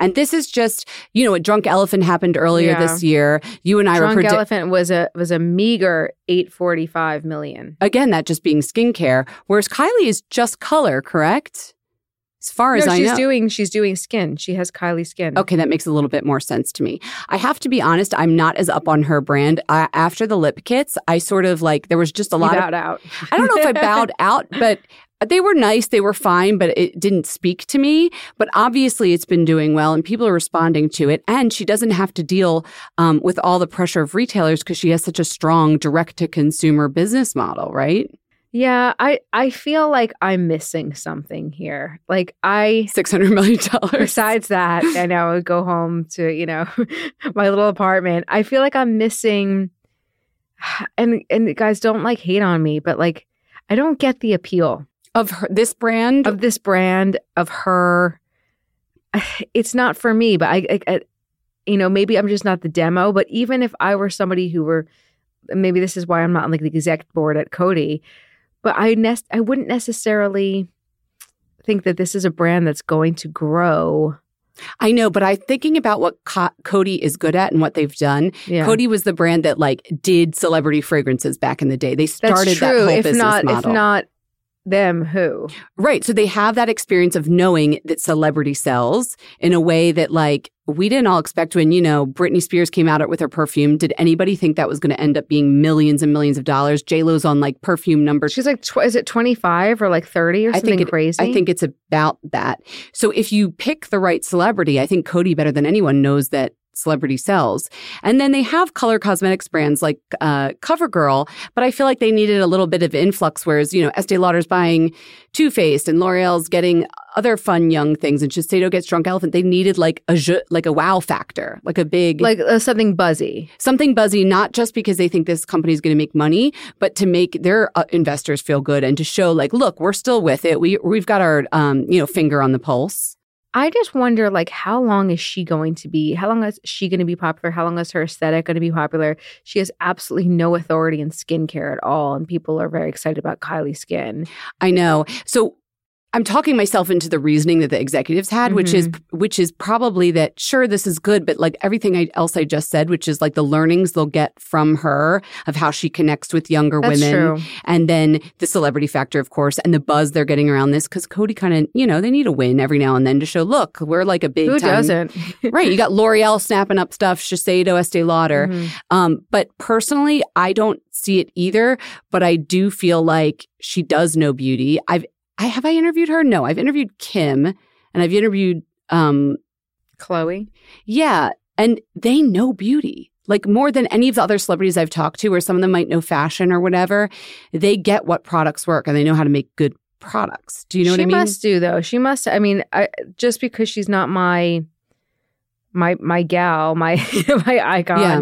And 0.00 0.14
this 0.14 0.32
is 0.32 0.50
just, 0.50 0.88
you 1.12 1.24
know, 1.24 1.34
a 1.34 1.40
drunk 1.40 1.66
elephant 1.66 2.04
happened 2.04 2.36
earlier 2.36 2.72
yeah. 2.72 2.86
this 2.86 3.02
year. 3.02 3.40
You 3.62 3.78
and 3.78 3.88
I 3.88 3.98
drunk 3.98 4.16
were 4.16 4.22
drunk 4.22 4.34
elephant 4.34 4.70
was 4.70 4.90
a 4.90 5.08
was 5.14 5.30
a 5.30 5.38
meager 5.38 6.12
845 6.28 7.24
million. 7.24 7.76
Again, 7.80 8.10
that 8.10 8.26
just 8.26 8.42
being 8.42 8.60
skincare, 8.60 9.28
whereas 9.46 9.68
Kylie 9.68 10.06
is 10.06 10.22
just 10.30 10.60
color, 10.60 11.02
correct? 11.02 11.74
As 12.40 12.52
far 12.52 12.76
no, 12.76 12.82
as 12.82 12.88
I 12.88 12.98
she's 12.98 13.10
know. 13.10 13.16
doing 13.16 13.48
she's 13.48 13.70
doing 13.70 13.96
skin. 13.96 14.36
She 14.36 14.54
has 14.54 14.70
Kylie 14.70 15.06
skin. 15.06 15.36
Okay, 15.36 15.56
that 15.56 15.68
makes 15.68 15.86
a 15.86 15.90
little 15.90 16.08
bit 16.08 16.24
more 16.24 16.38
sense 16.38 16.70
to 16.72 16.84
me. 16.84 17.00
I 17.28 17.36
have 17.36 17.58
to 17.60 17.68
be 17.68 17.82
honest, 17.82 18.14
I'm 18.16 18.36
not 18.36 18.56
as 18.56 18.68
up 18.68 18.86
on 18.86 19.02
her 19.02 19.20
brand. 19.20 19.60
I, 19.68 19.88
after 19.92 20.24
the 20.24 20.36
lip 20.36 20.64
kits, 20.64 20.96
I 21.08 21.18
sort 21.18 21.44
of 21.44 21.62
like 21.62 21.88
there 21.88 21.98
was 21.98 22.12
just 22.12 22.32
a 22.32 22.36
you 22.36 22.42
lot 22.42 22.52
bowed 22.52 22.74
of 22.74 22.80
out. 22.80 23.02
I 23.32 23.36
don't 23.36 23.48
know 23.48 23.60
if 23.60 23.66
I 23.66 23.72
bowed 23.80 24.12
out, 24.20 24.46
but 24.50 24.78
they 25.26 25.40
were 25.40 25.54
nice, 25.54 25.88
they 25.88 26.00
were 26.00 26.14
fine, 26.14 26.58
but 26.58 26.76
it 26.76 26.98
didn't 26.98 27.26
speak 27.26 27.66
to 27.66 27.78
me. 27.78 28.10
But 28.36 28.48
obviously, 28.54 29.12
it's 29.12 29.24
been 29.24 29.44
doing 29.44 29.74
well, 29.74 29.92
and 29.92 30.04
people 30.04 30.26
are 30.26 30.32
responding 30.32 30.88
to 30.90 31.08
it. 31.08 31.24
And 31.26 31.52
she 31.52 31.64
doesn't 31.64 31.90
have 31.90 32.14
to 32.14 32.22
deal 32.22 32.64
um, 32.98 33.20
with 33.22 33.38
all 33.42 33.58
the 33.58 33.66
pressure 33.66 34.02
of 34.02 34.14
retailers 34.14 34.60
because 34.60 34.78
she 34.78 34.90
has 34.90 35.02
such 35.02 35.18
a 35.18 35.24
strong 35.24 35.78
direct 35.78 36.16
to 36.18 36.28
consumer 36.28 36.88
business 36.88 37.34
model, 37.34 37.72
right? 37.72 38.10
Yeah, 38.50 38.94
I 38.98 39.20
I 39.32 39.50
feel 39.50 39.90
like 39.90 40.12
I'm 40.22 40.48
missing 40.48 40.94
something 40.94 41.52
here. 41.52 42.00
Like 42.08 42.34
I 42.42 42.88
six 42.92 43.10
hundred 43.10 43.32
million 43.32 43.58
dollars. 43.58 43.98
Besides 43.98 44.48
that, 44.48 44.84
I 44.96 45.04
know 45.06 45.28
I 45.28 45.34
would 45.34 45.44
go 45.44 45.64
home 45.64 46.06
to 46.12 46.32
you 46.32 46.46
know 46.46 46.66
my 47.34 47.50
little 47.50 47.68
apartment. 47.68 48.24
I 48.28 48.42
feel 48.42 48.62
like 48.62 48.74
I'm 48.74 48.96
missing, 48.96 49.70
and 50.98 51.22
and 51.28 51.54
guys 51.56 51.80
don't 51.80 52.02
like 52.02 52.20
hate 52.20 52.42
on 52.42 52.62
me, 52.62 52.78
but 52.78 52.98
like 52.98 53.26
I 53.68 53.74
don't 53.74 53.98
get 53.98 54.20
the 54.20 54.32
appeal 54.32 54.87
of 55.14 55.30
her, 55.30 55.48
this 55.50 55.74
brand 55.74 56.26
of 56.26 56.40
this 56.40 56.58
brand 56.58 57.18
of 57.36 57.48
her. 57.48 58.20
It's 59.54 59.74
not 59.74 59.96
for 59.96 60.12
me, 60.12 60.36
but 60.36 60.48
I, 60.48 60.66
I, 60.70 60.80
I, 60.86 61.00
you 61.66 61.76
know, 61.76 61.88
maybe 61.88 62.16
I'm 62.16 62.28
just 62.28 62.44
not 62.44 62.60
the 62.60 62.68
demo. 62.68 63.12
But 63.12 63.26
even 63.28 63.62
if 63.62 63.74
I 63.80 63.96
were 63.96 64.10
somebody 64.10 64.48
who 64.48 64.64
were, 64.64 64.86
maybe 65.48 65.80
this 65.80 65.96
is 65.96 66.06
why 66.06 66.22
I'm 66.22 66.32
not 66.32 66.44
on 66.44 66.50
like 66.50 66.60
the 66.60 66.66
exec 66.66 67.10
board 67.12 67.36
at 67.36 67.50
Coty, 67.50 68.00
But 68.62 68.74
I 68.78 68.94
nest, 68.94 69.26
I 69.32 69.40
wouldn't 69.40 69.68
necessarily 69.68 70.68
think 71.64 71.84
that 71.84 71.96
this 71.96 72.14
is 72.14 72.24
a 72.24 72.30
brand 72.30 72.66
that's 72.66 72.82
going 72.82 73.14
to 73.16 73.28
grow. 73.28 74.16
I 74.80 74.92
know, 74.92 75.08
but 75.10 75.22
I'm 75.22 75.36
thinking 75.36 75.76
about 75.76 76.00
what 76.00 76.22
Co- 76.24 76.50
Coty 76.64 76.98
is 76.98 77.16
good 77.16 77.36
at 77.36 77.52
and 77.52 77.60
what 77.60 77.74
they've 77.74 77.94
done. 77.94 78.32
Yeah. 78.46 78.66
Coty 78.66 78.88
was 78.88 79.04
the 79.04 79.12
brand 79.12 79.44
that 79.44 79.58
like 79.58 79.86
did 80.00 80.34
celebrity 80.34 80.80
fragrances 80.80 81.38
back 81.38 81.62
in 81.62 81.68
the 81.68 81.76
day. 81.76 81.94
They 81.94 82.06
started 82.06 82.48
That's 82.48 82.58
true. 82.58 82.68
that 82.68 82.78
whole 82.78 82.88
if 82.88 83.04
business 83.04 83.22
not, 83.22 83.44
model. 83.44 83.70
If 83.70 83.74
not 83.74 84.04
them, 84.70 85.04
who? 85.04 85.48
Right. 85.76 86.04
So 86.04 86.12
they 86.12 86.26
have 86.26 86.54
that 86.54 86.68
experience 86.68 87.16
of 87.16 87.28
knowing 87.28 87.80
that 87.84 88.00
celebrity 88.00 88.54
sells 88.54 89.16
in 89.40 89.52
a 89.52 89.60
way 89.60 89.92
that 89.92 90.10
like 90.10 90.50
we 90.66 90.90
didn't 90.90 91.06
all 91.06 91.18
expect 91.18 91.54
when, 91.56 91.72
you 91.72 91.80
know, 91.80 92.06
Britney 92.06 92.42
Spears 92.42 92.68
came 92.68 92.88
out 92.88 93.06
with 93.08 93.20
her 93.20 93.28
perfume. 93.28 93.78
Did 93.78 93.94
anybody 93.96 94.36
think 94.36 94.56
that 94.56 94.68
was 94.68 94.78
going 94.78 94.90
to 94.94 95.00
end 95.00 95.16
up 95.16 95.26
being 95.26 95.62
millions 95.62 96.02
and 96.02 96.12
millions 96.12 96.36
of 96.36 96.44
dollars? 96.44 96.82
J 96.82 97.02
Lo's 97.02 97.24
on 97.24 97.40
like 97.40 97.60
perfume 97.62 98.04
number. 98.04 98.28
She's 98.28 98.44
like, 98.44 98.60
tw- 98.62 98.78
is 98.84 98.94
it 98.94 99.06
25 99.06 99.80
or 99.80 99.88
like 99.88 100.06
30 100.06 100.46
or 100.46 100.50
I 100.50 100.52
something 100.54 100.70
think 100.70 100.80
it- 100.82 100.90
crazy? 100.90 101.16
I 101.20 101.32
think 101.32 101.48
it's 101.48 101.62
about 101.62 102.18
that. 102.32 102.60
So 102.92 103.10
if 103.12 103.32
you 103.32 103.50
pick 103.50 103.86
the 103.88 103.98
right 103.98 104.22
celebrity, 104.24 104.78
I 104.78 104.86
think 104.86 105.06
Coty 105.06 105.34
better 105.34 105.52
than 105.52 105.64
anyone 105.64 106.02
knows 106.02 106.28
that 106.28 106.52
celebrity 106.78 107.16
sells. 107.16 107.68
And 108.02 108.20
then 108.20 108.32
they 108.32 108.42
have 108.42 108.74
color 108.74 108.98
cosmetics 108.98 109.48
brands 109.48 109.82
like 109.82 110.00
uh, 110.20 110.50
CoverGirl, 110.60 111.28
but 111.54 111.64
I 111.64 111.70
feel 111.70 111.86
like 111.86 111.98
they 111.98 112.12
needed 112.12 112.40
a 112.40 112.46
little 112.46 112.66
bit 112.66 112.82
of 112.82 112.94
influx. 112.94 113.44
Whereas 113.44 113.74
you 113.74 113.82
know 113.82 113.90
Estee 113.96 114.18
Lauder's 114.18 114.46
buying 114.46 114.92
Too 115.32 115.50
Faced 115.50 115.88
and 115.88 116.00
L'Oreal's 116.00 116.48
getting 116.48 116.86
other 117.16 117.36
fun 117.36 117.70
young 117.70 117.96
things, 117.96 118.22
and 118.22 118.30
Shiseido 118.30 118.70
gets 118.70 118.86
Drunk 118.86 119.06
Elephant. 119.06 119.32
They 119.32 119.42
needed 119.42 119.76
like 119.76 120.02
a 120.08 120.14
ju- 120.14 120.42
like 120.50 120.66
a 120.66 120.72
wow 120.72 121.00
factor, 121.00 121.60
like 121.64 121.78
a 121.78 121.84
big 121.84 122.20
like 122.20 122.38
uh, 122.38 122.58
something 122.58 122.94
buzzy. 122.94 123.50
something 123.58 123.94
buzzy, 123.94 124.24
not 124.24 124.52
just 124.52 124.72
because 124.74 124.96
they 124.96 125.08
think 125.08 125.26
this 125.26 125.44
company 125.44 125.72
is 125.72 125.80
going 125.80 125.94
to 125.94 125.98
make 125.98 126.14
money, 126.14 126.52
but 126.78 126.94
to 126.96 127.06
make 127.06 127.42
their 127.42 127.70
uh, 127.76 127.84
investors 127.90 128.40
feel 128.40 128.60
good 128.60 128.84
and 128.84 128.96
to 128.96 129.04
show 129.04 129.32
like, 129.32 129.52
look, 129.52 129.80
we're 129.80 129.92
still 129.92 130.22
with 130.22 130.44
it. 130.44 130.60
We 130.60 130.78
we've 130.84 131.06
got 131.06 131.20
our 131.20 131.44
um, 131.52 131.84
you 131.88 131.98
know 131.98 132.06
finger 132.06 132.40
on 132.40 132.52
the 132.52 132.58
pulse. 132.58 133.17
I 133.54 133.70
just 133.70 133.94
wonder, 133.94 134.30
like, 134.30 134.50
how 134.50 134.82
long 134.82 135.10
is 135.10 135.20
she 135.20 135.42
going 135.42 135.74
to 135.76 135.88
be? 135.88 136.12
How 136.12 136.28
long 136.28 136.44
is 136.44 136.60
she 136.64 136.88
going 136.88 137.00
to 137.00 137.06
be 137.06 137.16
popular? 137.16 137.50
How 137.50 137.64
long 137.64 137.78
is 137.78 137.90
her 137.92 138.02
aesthetic 138.02 138.44
going 138.44 138.56
to 138.56 138.60
be 138.60 138.70
popular? 138.70 139.16
She 139.44 139.58
has 139.58 139.70
absolutely 139.80 140.28
no 140.28 140.54
authority 140.54 141.00
in 141.00 141.10
skincare 141.10 141.72
at 141.72 141.82
all, 141.82 142.14
and 142.14 142.28
people 142.28 142.60
are 142.60 142.68
very 142.68 142.88
excited 142.88 143.18
about 143.18 143.40
Kylie's 143.40 143.80
skin. 143.80 144.26
I 144.60 144.70
know. 144.70 145.06
So 145.24 145.56
I'm 146.14 146.24
talking 146.24 146.56
myself 146.56 146.88
into 146.88 147.06
the 147.08 147.18
reasoning 147.18 147.58
that 147.58 147.68
the 147.68 147.78
executives 147.78 148.30
had, 148.30 148.54
which 148.54 148.72
is 148.72 148.88
which 149.10 149.38
is 149.38 149.52
probably 149.52 150.10
that 150.12 150.40
sure 150.40 150.66
this 150.66 150.86
is 150.86 150.98
good, 150.98 151.26
but 151.26 151.38
like 151.38 151.54
everything 151.60 151.96
I, 151.98 152.08
else 152.14 152.34
I 152.34 152.44
just 152.44 152.70
said, 152.70 152.88
which 152.88 153.08
is 153.08 153.20
like 153.20 153.34
the 153.34 153.42
learnings 153.42 153.92
they'll 153.92 154.06
get 154.06 154.32
from 154.40 154.76
her 154.76 155.20
of 155.46 155.54
how 155.56 155.70
she 155.70 155.90
connects 155.90 156.32
with 156.32 156.50
younger 156.50 156.80
That's 156.80 157.00
women, 157.02 157.12
true. 157.36 157.42
and 157.66 157.90
then 157.90 158.20
the 158.38 158.46
celebrity 158.46 158.86
factor, 158.86 159.20
of 159.20 159.28
course, 159.28 159.58
and 159.58 159.74
the 159.74 159.80
buzz 159.80 160.12
they're 160.12 160.24
getting 160.24 160.48
around 160.48 160.70
this 160.70 160.88
because 160.88 161.06
Coty 161.06 161.36
kind 161.36 161.52
of 161.52 161.68
you 161.74 161.86
know 161.86 162.00
they 162.00 162.10
need 162.10 162.26
a 162.26 162.32
win 162.32 162.58
every 162.58 162.78
now 162.78 162.96
and 162.96 163.06
then 163.06 163.20
to 163.20 163.26
show 163.26 163.42
look 163.42 163.78
we're 163.80 164.04
like 164.04 164.24
a 164.24 164.30
big 164.30 164.48
Who 164.48 164.58
time 164.58 164.70
doesn't? 164.76 165.12
right. 165.52 165.70
You 165.70 165.76
got 165.76 165.92
L'Oreal 165.92 166.40
snapping 166.40 166.78
up 166.78 166.94
stuff, 166.94 167.20
Shiseido, 167.20 167.78
Estee 167.78 168.02
Lauder. 168.02 168.48
Mhm. 168.48 168.70
Um, 168.90 169.18
but 169.30 169.50
personally, 169.58 170.22
I 170.36 170.54
don't 170.54 170.80
see 170.90 171.20
it 171.20 171.30
either. 171.34 171.76
But 172.10 172.22
I 172.22 172.36
do 172.36 172.70
feel 172.70 173.02
like 173.02 173.46
she 173.60 173.82
does 173.82 174.16
know 174.16 174.32
beauty. 174.32 174.78
I've 174.88 175.04
I 175.38 175.46
have 175.46 175.64
I 175.64 175.72
interviewed 175.72 176.08
her? 176.08 176.22
No, 176.24 176.44
I've 176.44 176.58
interviewed 176.58 176.98
Kim 176.98 177.46
and 177.46 178.02
I've 178.02 178.12
interviewed 178.12 178.62
um 178.90 179.36
Chloe. 179.98 180.48
yeah, 180.84 181.30
and 181.56 181.80
they 181.94 182.22
know 182.22 182.52
beauty. 182.52 183.10
Like 183.26 183.46
more 183.46 183.70
than 183.70 183.86
any 183.88 184.08
of 184.08 184.14
the 184.14 184.22
other 184.22 184.38
celebrities 184.38 184.78
I've 184.78 184.88
talked 184.88 185.20
to, 185.20 185.32
or 185.34 185.40
some 185.40 185.56
of 185.56 185.62
them 185.62 185.70
might 185.70 185.88
know 185.88 186.00
fashion 186.00 186.50
or 186.50 186.60
whatever, 186.60 187.10
they 187.52 187.76
get 187.76 188.06
what 188.06 188.24
products 188.24 188.66
work 188.66 188.86
and 188.88 188.96
they 188.96 189.04
know 189.04 189.14
how 189.14 189.24
to 189.24 189.28
make 189.28 189.54
good 189.56 189.74
products. 190.00 190.64
Do 190.68 190.78
you 190.78 190.84
know 190.84 190.92
she 190.92 191.02
what 191.02 191.02
I 191.02 191.06
mean? 191.06 191.10
She 191.10 191.20
must 191.20 191.42
do 191.42 191.60
though. 191.60 191.80
She 191.82 191.98
must. 191.98 192.26
I 192.26 192.38
mean, 192.38 192.64
I, 192.72 192.88
just 193.16 193.40
because 193.40 193.68
she's 193.68 193.88
not 193.88 194.08
my 194.08 194.64
my 195.72 195.96
my 196.00 196.22
gal, 196.22 196.74
my 196.74 196.96
my 197.46 197.60
icon. 197.78 198.00
Yeah. 198.00 198.20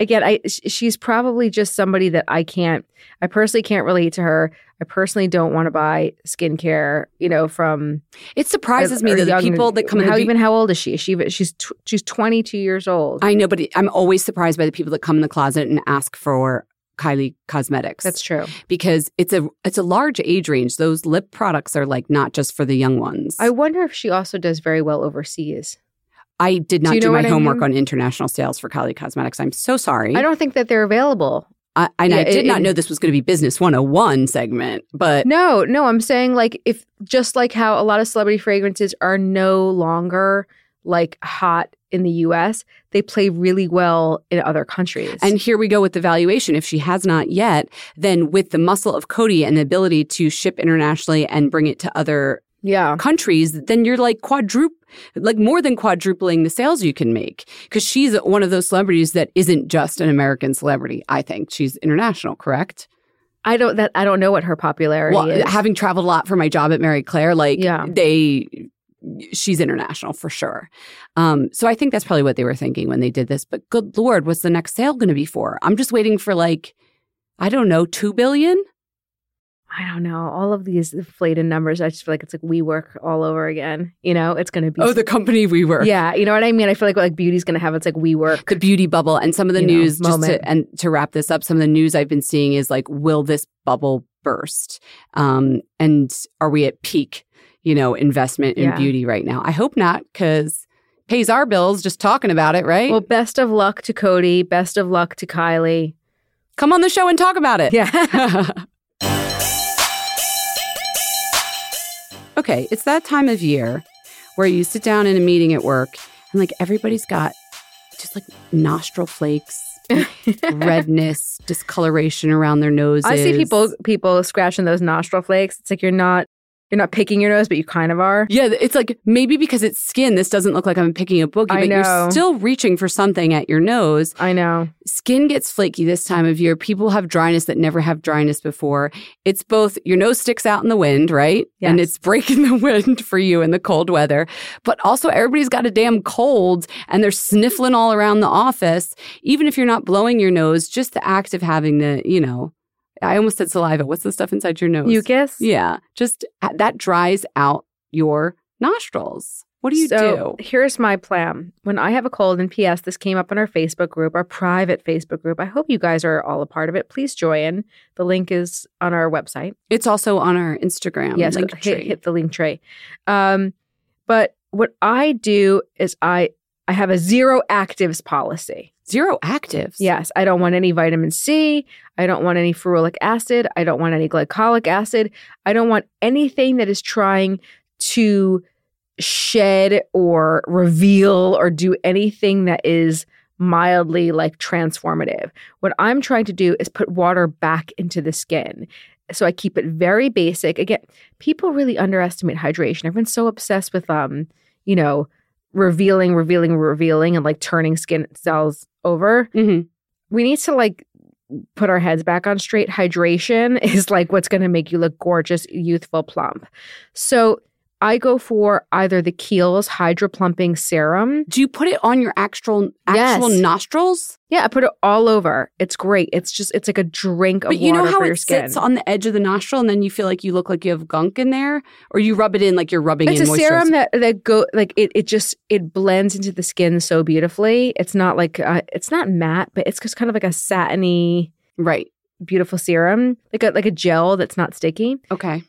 Again, 0.00 0.24
I 0.24 0.40
she's 0.46 0.96
probably 0.96 1.50
just 1.50 1.74
somebody 1.74 2.08
that 2.10 2.24
I 2.28 2.44
can't. 2.44 2.84
I 3.22 3.26
personally 3.26 3.62
can't 3.62 3.84
relate 3.84 4.12
to 4.14 4.22
her. 4.22 4.52
I 4.80 4.84
personally 4.84 5.26
don't 5.26 5.52
want 5.52 5.66
to 5.66 5.70
buy 5.72 6.12
skincare. 6.26 7.06
You 7.18 7.28
know, 7.28 7.48
from 7.48 8.02
It 8.36 8.46
surprises 8.48 9.02
or- 9.02 9.04
me 9.04 9.14
that 9.14 9.24
the 9.24 9.38
people 9.50 9.72
that 9.72 9.88
come 9.88 10.00
in 10.00 10.06
How 10.08 10.14
the 10.14 10.20
even 10.20 10.36
how 10.36 10.52
old 10.52 10.70
is 10.70 10.78
she? 10.78 10.96
She 10.96 11.16
she's 11.30 11.52
tw- 11.52 11.72
she's 11.86 12.02
twenty 12.02 12.42
two 12.42 12.58
years 12.58 12.86
old. 12.88 13.24
I 13.24 13.34
know, 13.34 13.48
but 13.48 13.60
I'm 13.74 13.88
always 13.90 14.24
surprised 14.24 14.58
by 14.58 14.66
the 14.66 14.72
people 14.72 14.90
that 14.92 15.00
come 15.02 15.16
in 15.16 15.22
the 15.22 15.28
closet 15.28 15.68
and 15.68 15.80
ask 15.86 16.16
for 16.16 16.64
Kylie 16.96 17.34
Cosmetics. 17.46 18.02
That's 18.04 18.20
true. 18.22 18.44
because 18.66 19.10
it's 19.18 19.32
a 19.32 19.48
it's 19.64 19.78
a 19.78 19.82
large 19.84 20.20
age 20.24 20.48
range. 20.48 20.76
Those 20.76 21.06
lip 21.06 21.30
products 21.30 21.76
are 21.76 21.86
like 21.86 22.10
not 22.10 22.32
just 22.32 22.54
for 22.54 22.64
the 22.64 22.74
young 22.76 22.98
ones. 22.98 23.36
I 23.38 23.50
wonder 23.50 23.82
if 23.82 23.92
she 23.92 24.10
also 24.10 24.36
does 24.38 24.58
very 24.60 24.82
well 24.82 25.02
overseas. 25.04 25.76
I 26.40 26.58
did 26.58 26.82
not 26.82 26.90
Do 26.90 26.94
you 26.96 27.00
do, 27.00 27.08
my 27.08 27.18
what 27.18 27.24
I 27.26 27.28
homework 27.28 27.56
mean? 27.58 27.64
on 27.64 27.72
international 27.76 28.28
sales 28.28 28.58
for 28.58 28.68
Kylie 28.68 28.94
Cosmetics. 28.94 29.40
I'm 29.40 29.52
so 29.52 29.76
sorry. 29.76 30.14
I 30.14 30.22
don't 30.22 30.38
think 30.38 30.54
that 30.54 30.68
they're 30.68 30.84
available. 30.84 31.46
I, 31.76 31.88
and 31.98 32.12
I 32.14 32.24
did 32.24 32.36
it- 32.36 32.46
not 32.46 32.60
know 32.62 32.72
this 32.72 32.88
was 32.88 32.98
going 32.98 33.10
to 33.10 33.16
be 33.16 33.20
Business 33.20 33.60
101 33.60 34.26
segment, 34.28 34.84
but 34.92 35.26
No, 35.26 35.64
no, 35.64 35.84
I'm 35.86 36.00
saying 36.00 36.34
like 36.34 36.60
if 36.64 36.84
just 37.04 37.36
like 37.36 37.52
how 37.52 37.80
a 37.80 37.84
lot 37.84 38.00
of 38.00 38.08
celebrity 38.08 38.38
fragrances 38.38 38.94
are 39.00 39.18
no 39.18 39.68
longer 39.70 40.46
like 40.84 41.18
hot 41.22 41.74
in 41.90 42.02
the 42.02 42.10
US, 42.10 42.64
they 42.90 43.02
play 43.02 43.28
really 43.28 43.68
well 43.68 44.24
in 44.30 44.40
other 44.40 44.64
countries. 44.64 45.16
And 45.22 45.38
here 45.38 45.56
we 45.58 45.68
go 45.68 45.80
with 45.80 45.92
the 45.92 46.00
valuation. 46.00 46.54
If 46.56 46.64
she 46.64 46.78
has 46.78 47.06
not 47.06 47.30
yet, 47.30 47.68
then 47.96 48.30
with 48.30 48.50
the 48.50 48.58
muscle 48.58 48.94
of 48.94 49.08
Coty 49.08 49.46
and 49.46 49.56
the 49.56 49.60
ability 49.62 50.04
to 50.04 50.30
ship 50.30 50.58
internationally 50.58 51.26
and 51.26 51.50
bring 51.50 51.66
it 51.66 51.78
to 51.80 51.98
other 51.98 52.42
yeah. 52.62 52.96
countries, 52.96 53.52
then 53.52 53.84
you're 53.84 53.96
like 53.96 54.20
quadruple, 54.22 54.76
like 55.14 55.36
more 55.38 55.60
than 55.62 55.76
quadrupling 55.76 56.42
the 56.44 56.50
sales 56.50 56.82
you 56.82 56.92
can 56.94 57.12
make. 57.12 57.48
Because 57.64 57.82
she's 57.82 58.16
one 58.22 58.42
of 58.42 58.50
those 58.50 58.68
celebrities 58.68 59.12
that 59.12 59.30
isn't 59.34 59.68
just 59.68 60.00
an 60.00 60.08
American 60.08 60.54
celebrity. 60.54 61.02
I 61.08 61.22
think 61.22 61.50
she's 61.50 61.76
international, 61.78 62.36
correct? 62.36 62.88
I 63.44 63.56
don't 63.56 63.76
that 63.76 63.92
I 63.94 64.04
don't 64.04 64.20
know 64.20 64.32
what 64.32 64.44
her 64.44 64.56
popularity 64.56 65.14
Well, 65.16 65.30
is. 65.30 65.44
having 65.48 65.74
traveled 65.74 66.04
a 66.04 66.08
lot 66.08 66.26
for 66.26 66.36
my 66.36 66.48
job 66.48 66.72
at 66.72 66.80
Marie 66.80 67.02
Claire, 67.02 67.34
like 67.34 67.60
Yeah. 67.62 67.86
they, 67.88 68.48
she's 69.32 69.60
international 69.60 70.12
for 70.12 70.28
sure. 70.28 70.68
Um, 71.16 71.48
so 71.52 71.68
I 71.68 71.74
think 71.74 71.92
that's 71.92 72.04
probably 72.04 72.24
what 72.24 72.36
they 72.36 72.44
were 72.44 72.56
thinking 72.56 72.88
when 72.88 73.00
they 73.00 73.10
did 73.10 73.28
this. 73.28 73.44
But 73.44 73.68
good 73.70 73.96
lord, 73.96 74.26
what's 74.26 74.40
the 74.40 74.50
next 74.50 74.74
sale 74.74 74.94
going 74.94 75.08
to 75.08 75.14
be 75.14 75.24
for? 75.24 75.58
I'm 75.62 75.76
just 75.76 75.92
waiting 75.92 76.18
for 76.18 76.34
like, 76.34 76.74
I 77.38 77.48
don't 77.48 77.68
know, 77.68 77.86
two 77.86 78.12
billion. 78.12 78.62
I 79.70 79.86
don't 79.92 80.02
know. 80.02 80.28
All 80.28 80.52
of 80.54 80.64
these 80.64 80.94
inflated 80.94 81.44
numbers, 81.44 81.80
I 81.82 81.90
just 81.90 82.04
feel 82.04 82.12
like 82.14 82.22
it's 82.22 82.32
like 82.32 82.42
we 82.42 82.62
work 82.62 82.98
all 83.02 83.22
over 83.22 83.46
again. 83.48 83.92
You 84.02 84.14
know, 84.14 84.32
it's 84.32 84.50
gonna 84.50 84.70
be 84.70 84.80
Oh, 84.80 84.92
the 84.94 85.04
company 85.04 85.46
we 85.46 85.64
were. 85.64 85.84
Yeah, 85.84 86.14
you 86.14 86.24
know 86.24 86.32
what 86.32 86.42
I 86.42 86.52
mean? 86.52 86.68
I 86.68 86.74
feel 86.74 86.88
like 86.88 86.96
like 86.96 87.14
beauty's 87.14 87.44
gonna 87.44 87.58
have 87.58 87.74
it's 87.74 87.84
like 87.84 87.96
we 87.96 88.14
work. 88.14 88.48
the 88.48 88.56
beauty 88.56 88.86
bubble 88.86 89.16
and 89.18 89.34
some 89.34 89.48
of 89.48 89.54
the 89.54 89.60
You 89.60 89.66
know, 89.66 89.74
news 89.74 89.98
just 89.98 90.08
moment. 90.10 90.42
to 90.42 90.48
and 90.48 90.66
to 90.78 90.88
wrap 90.90 91.12
this 91.12 91.30
up 91.30 91.44
some 91.44 91.56
of 91.58 91.60
the 91.60 91.66
news 91.66 91.94
i've 91.94 92.08
been 92.08 92.22
seeing 92.22 92.54
is 92.54 92.70
like 92.70 92.88
will 92.88 93.22
this 93.22 93.46
bubble 93.66 94.04
burst 94.22 94.82
um 95.14 95.60
and 95.78 96.12
are 96.40 96.48
we 96.50 96.64
at 96.64 96.80
peak 96.82 97.24
you 97.62 97.74
know 97.74 97.94
investment 97.94 98.56
in 98.56 98.64
Yeah. 98.70 98.76
beauty 98.78 99.04
right 99.04 99.24
now 99.24 99.42
i 99.44 99.50
hope 99.50 99.76
not 99.76 100.02
because 100.12 100.66
pays 101.08 101.28
our 101.28 101.44
bills 101.46 101.82
just 101.82 102.00
talking 102.00 102.30
about 102.30 102.54
it 102.54 102.64
right 102.64 102.90
Well, 102.90 103.00
best 103.00 103.38
of 103.38 103.50
luck 103.50 103.82
to 103.82 103.92
Coty. 103.92 104.48
Best 104.48 104.76
of 104.76 104.88
luck 104.88 105.14
to 105.16 105.26
Kylie. 105.26 105.94
come 106.56 106.72
on 106.72 106.80
the 106.80 106.88
show 106.88 107.06
and 107.08 107.18
talk 107.18 107.36
about 107.36 107.60
it 107.60 107.72
Yeah. 107.72 108.50
okay 112.38 112.68
it's 112.70 112.84
that 112.84 113.04
time 113.04 113.28
of 113.28 113.42
year 113.42 113.84
where 114.36 114.46
you 114.46 114.64
sit 114.64 114.82
down 114.82 115.06
in 115.06 115.16
a 115.16 115.20
meeting 115.20 115.52
at 115.52 115.64
work 115.64 115.90
and 116.32 116.40
like 116.40 116.52
everybody's 116.60 117.04
got 117.04 117.32
just 117.98 118.14
like 118.14 118.24
nostril 118.52 119.06
flakes 119.06 119.64
redness 120.52 121.38
discoloration 121.46 122.30
around 122.30 122.60
their 122.60 122.70
noses 122.70 123.10
I 123.10 123.16
see 123.16 123.36
people 123.36 123.72
people 123.84 124.22
scratching 124.22 124.66
those 124.66 124.82
nostril 124.82 125.22
flakes. 125.22 125.58
It's 125.60 125.70
like 125.70 125.80
you're 125.80 125.90
not 125.90 126.26
you're 126.70 126.78
not 126.78 126.90
picking 126.92 127.20
your 127.20 127.30
nose, 127.30 127.48
but 127.48 127.56
you 127.56 127.64
kind 127.64 127.90
of 127.90 128.00
are. 128.00 128.26
Yeah, 128.28 128.48
it's 128.60 128.74
like 128.74 128.98
maybe 129.04 129.36
because 129.36 129.62
it's 129.62 129.80
skin, 129.80 130.14
this 130.14 130.28
doesn't 130.28 130.52
look 130.52 130.66
like 130.66 130.76
I'm 130.76 130.92
picking 130.92 131.22
a 131.22 131.28
boogie, 131.28 131.50
I 131.50 131.60
but 131.60 131.68
know. 131.68 131.76
you're 131.76 132.10
still 132.10 132.34
reaching 132.34 132.76
for 132.76 132.88
something 132.88 133.32
at 133.32 133.48
your 133.48 133.60
nose. 133.60 134.14
I 134.18 134.32
know. 134.32 134.68
Skin 134.86 135.28
gets 135.28 135.50
flaky 135.50 135.84
this 135.84 136.04
time 136.04 136.26
of 136.26 136.38
year. 136.40 136.56
People 136.56 136.90
have 136.90 137.08
dryness 137.08 137.46
that 137.46 137.56
never 137.56 137.80
have 137.80 138.02
dryness 138.02 138.40
before. 138.40 138.90
It's 139.24 139.42
both 139.42 139.78
your 139.84 139.96
nose 139.96 140.20
sticks 140.20 140.46
out 140.46 140.62
in 140.62 140.68
the 140.68 140.76
wind, 140.76 141.10
right? 141.10 141.46
And 141.62 141.80
it's 141.80 141.98
breaking 142.08 142.42
the 142.42 142.56
wind 142.56 143.04
for 143.04 143.18
you 143.18 143.42
in 143.42 143.50
the 143.50 143.58
cold 143.58 143.90
weather. 143.90 144.26
But 144.64 144.78
also 144.84 145.08
everybody's 145.08 145.48
got 145.48 145.66
a 145.66 145.70
damn 145.70 146.02
cold 146.02 146.66
and 146.88 147.02
they're 147.02 147.10
sniffling 147.10 147.74
all 147.74 147.92
around 147.92 148.20
the 148.20 148.26
office. 148.26 148.94
Even 149.22 149.46
if 149.46 149.56
you're 149.56 149.66
not 149.66 149.84
blowing 149.84 150.20
your 150.20 150.30
nose, 150.30 150.68
just 150.68 150.92
the 150.92 151.06
act 151.06 151.34
of 151.34 151.42
having 151.42 151.78
the, 151.78 152.02
you 152.04 152.20
know, 152.20 152.52
I 153.02 153.16
almost 153.16 153.38
said 153.38 153.50
saliva. 153.50 153.86
What's 153.86 154.02
the 154.02 154.12
stuff 154.12 154.32
inside 154.32 154.60
your 154.60 154.70
nose? 154.70 154.86
Mucus. 154.86 155.36
Yeah, 155.40 155.78
just 155.94 156.24
that 156.52 156.78
dries 156.78 157.24
out 157.36 157.64
your 157.90 158.36
nostrils. 158.60 159.44
What 159.60 159.72
do 159.72 159.76
you 159.78 159.88
so 159.88 160.36
do? 160.38 160.44
here's 160.44 160.78
my 160.78 160.96
plan. 160.96 161.52
When 161.64 161.78
I 161.78 161.90
have 161.90 162.06
a 162.06 162.10
cold, 162.10 162.38
and 162.38 162.50
P.S. 162.50 162.82
This 162.82 162.96
came 162.96 163.18
up 163.18 163.32
in 163.32 163.38
our 163.38 163.48
Facebook 163.48 163.88
group, 163.88 164.14
our 164.14 164.22
private 164.22 164.84
Facebook 164.84 165.20
group. 165.20 165.40
I 165.40 165.46
hope 165.46 165.66
you 165.68 165.78
guys 165.78 166.04
are 166.04 166.22
all 166.22 166.42
a 166.42 166.46
part 166.46 166.68
of 166.68 166.76
it. 166.76 166.88
Please 166.88 167.14
join. 167.14 167.64
The 167.96 168.04
link 168.04 168.30
is 168.30 168.68
on 168.80 168.94
our 168.94 169.10
website. 169.10 169.54
It's 169.68 169.86
also 169.86 170.18
on 170.18 170.36
our 170.36 170.56
Instagram. 170.58 171.18
yes, 171.18 171.34
hit, 171.34 171.82
hit 171.86 172.02
the 172.02 172.12
link 172.12 172.30
tray. 172.30 172.60
Um, 173.08 173.52
but 174.06 174.36
what 174.52 174.74
I 174.80 175.12
do 175.12 175.62
is 175.76 175.96
I 176.00 176.30
I 176.68 176.72
have 176.72 176.90
a 176.90 176.98
zero 176.98 177.40
actives 177.48 178.04
policy. 178.04 178.74
Zero 178.88 179.18
actives. 179.22 179.76
Yes, 179.78 180.12
I 180.16 180.24
don't 180.26 180.40
want 180.40 180.54
any 180.54 180.70
vitamin 180.70 181.10
C. 181.10 181.66
I 181.96 182.06
don't 182.06 182.22
want 182.22 182.38
any 182.38 182.52
ferulic 182.52 182.96
acid. 183.00 183.48
I 183.56 183.64
don't 183.64 183.80
want 183.80 183.94
any 183.94 184.08
glycolic 184.08 184.66
acid. 184.66 185.10
I 185.46 185.54
don't 185.54 185.70
want 185.70 185.86
anything 186.02 186.58
that 186.58 186.68
is 186.68 186.82
trying 186.82 187.40
to 187.80 188.44
shed 188.98 189.82
or 189.94 190.42
reveal 190.46 191.36
or 191.38 191.48
do 191.48 191.74
anything 191.84 192.44
that 192.44 192.60
is 192.64 193.06
mildly 193.38 194.12
like 194.12 194.38
transformative. 194.38 195.30
What 195.60 195.72
I'm 195.78 196.02
trying 196.02 196.26
to 196.26 196.32
do 196.32 196.54
is 196.60 196.68
put 196.68 196.90
water 196.90 197.26
back 197.26 197.72
into 197.78 198.02
the 198.02 198.12
skin. 198.12 198.66
So 199.10 199.24
I 199.24 199.32
keep 199.32 199.56
it 199.56 199.64
very 199.64 200.10
basic. 200.10 200.58
Again, 200.58 200.84
people 201.18 201.52
really 201.52 201.78
underestimate 201.78 202.36
hydration. 202.36 202.84
Everyone's 202.84 203.12
so 203.12 203.26
obsessed 203.26 203.72
with 203.72 203.88
um, 203.88 204.26
you 204.66 204.76
know, 204.76 205.08
revealing, 205.52 206.14
revealing, 206.14 206.56
revealing 206.56 207.16
and 207.16 207.24
like 207.24 207.40
turning 207.40 207.76
skin 207.76 208.06
cells 208.14 208.66
over. 208.84 209.28
Mhm. 209.34 209.66
We 210.10 210.22
need 210.22 210.38
to 210.40 210.54
like 210.54 210.86
put 211.56 211.68
our 211.70 211.78
heads 211.78 212.02
back 212.02 212.26
on 212.26 212.38
straight. 212.38 212.68
Hydration 212.68 213.58
is 213.62 213.90
like 213.90 214.12
what's 214.12 214.28
going 214.28 214.40
to 214.42 214.48
make 214.48 214.72
you 214.72 214.78
look 214.78 214.98
gorgeous, 214.98 215.46
youthful, 215.50 216.02
plump. 216.02 216.46
So 216.94 217.40
I 217.80 217.98
go 217.98 218.18
for 218.18 218.66
either 218.72 219.00
the 219.00 219.12
Kiehl's 219.12 219.68
Hydro 219.68 220.08
Plumping 220.08 220.56
Serum. 220.56 221.24
Do 221.28 221.40
you 221.40 221.46
put 221.46 221.68
it 221.68 221.78
on 221.84 222.00
your 222.00 222.12
actual 222.16 222.70
actual 222.86 223.30
Yes. 223.30 223.40
nostrils? 223.40 224.18
Yeah, 224.30 224.44
I 224.44 224.48
put 224.48 224.64
it 224.64 224.70
all 224.82 225.08
over. 225.08 225.50
It's 225.58 225.76
great. 225.76 226.08
It's 226.12 226.32
just 226.32 226.50
it's 226.54 226.68
like 226.68 226.78
a 226.78 226.84
drink 226.84 227.44
of 227.44 227.50
But 227.50 227.58
you 227.58 227.72
know 227.72 227.80
water 227.80 227.90
how 227.92 227.98
for 228.00 228.04
your 228.06 228.14
it 228.14 228.18
skin. 228.18 228.46
sits 228.48 228.56
on 228.56 228.74
the 228.74 228.86
edge 228.88 229.06
of 229.06 229.12
the 229.12 229.20
nostril, 229.20 229.60
and 229.60 229.70
then 229.70 229.82
you 229.82 229.90
feel 229.90 230.06
like 230.06 230.24
you 230.24 230.32
look 230.32 230.48
like 230.50 230.64
you 230.64 230.72
have 230.72 230.88
gunk 230.88 231.18
in 231.18 231.30
there, 231.30 231.62
or 231.92 232.00
you 232.00 232.14
rub 232.14 232.34
it 232.34 232.42
in 232.42 232.56
like 232.56 232.72
you're 232.72 232.82
rubbing 232.82 233.08
it's 233.08 233.20
in 233.20 233.28
a 233.28 233.36
serum 233.36 233.70
that 233.70 233.90
that 233.92 234.24
go 234.24 234.44
like 234.52 234.72
it. 234.76 234.90
It 234.94 235.06
just 235.06 235.36
it 235.48 235.72
blends 235.72 236.14
into 236.16 236.32
the 236.32 236.42
skin 236.42 236.80
so 236.80 237.02
beautifully. 237.04 237.72
It's 237.76 237.94
not 237.94 238.16
like 238.16 238.40
uh, 238.40 238.62
it's 238.72 238.90
not 238.90 239.08
matte, 239.08 239.50
but 239.54 239.66
it's 239.66 239.78
just 239.78 239.96
kind 239.96 240.08
of 240.10 240.14
like 240.14 240.24
a 240.24 240.32
satiny, 240.32 241.32
right? 241.56 241.86
beautiful 242.24 242.58
serum, 242.58 243.16
like 243.32 243.44
a 243.44 243.50
like 243.50 243.64
a 243.64 243.70
gel 243.70 244.16
that's 244.16 244.36
not 244.36 244.52
sticky. 244.52 244.96
Okay. 245.12 245.40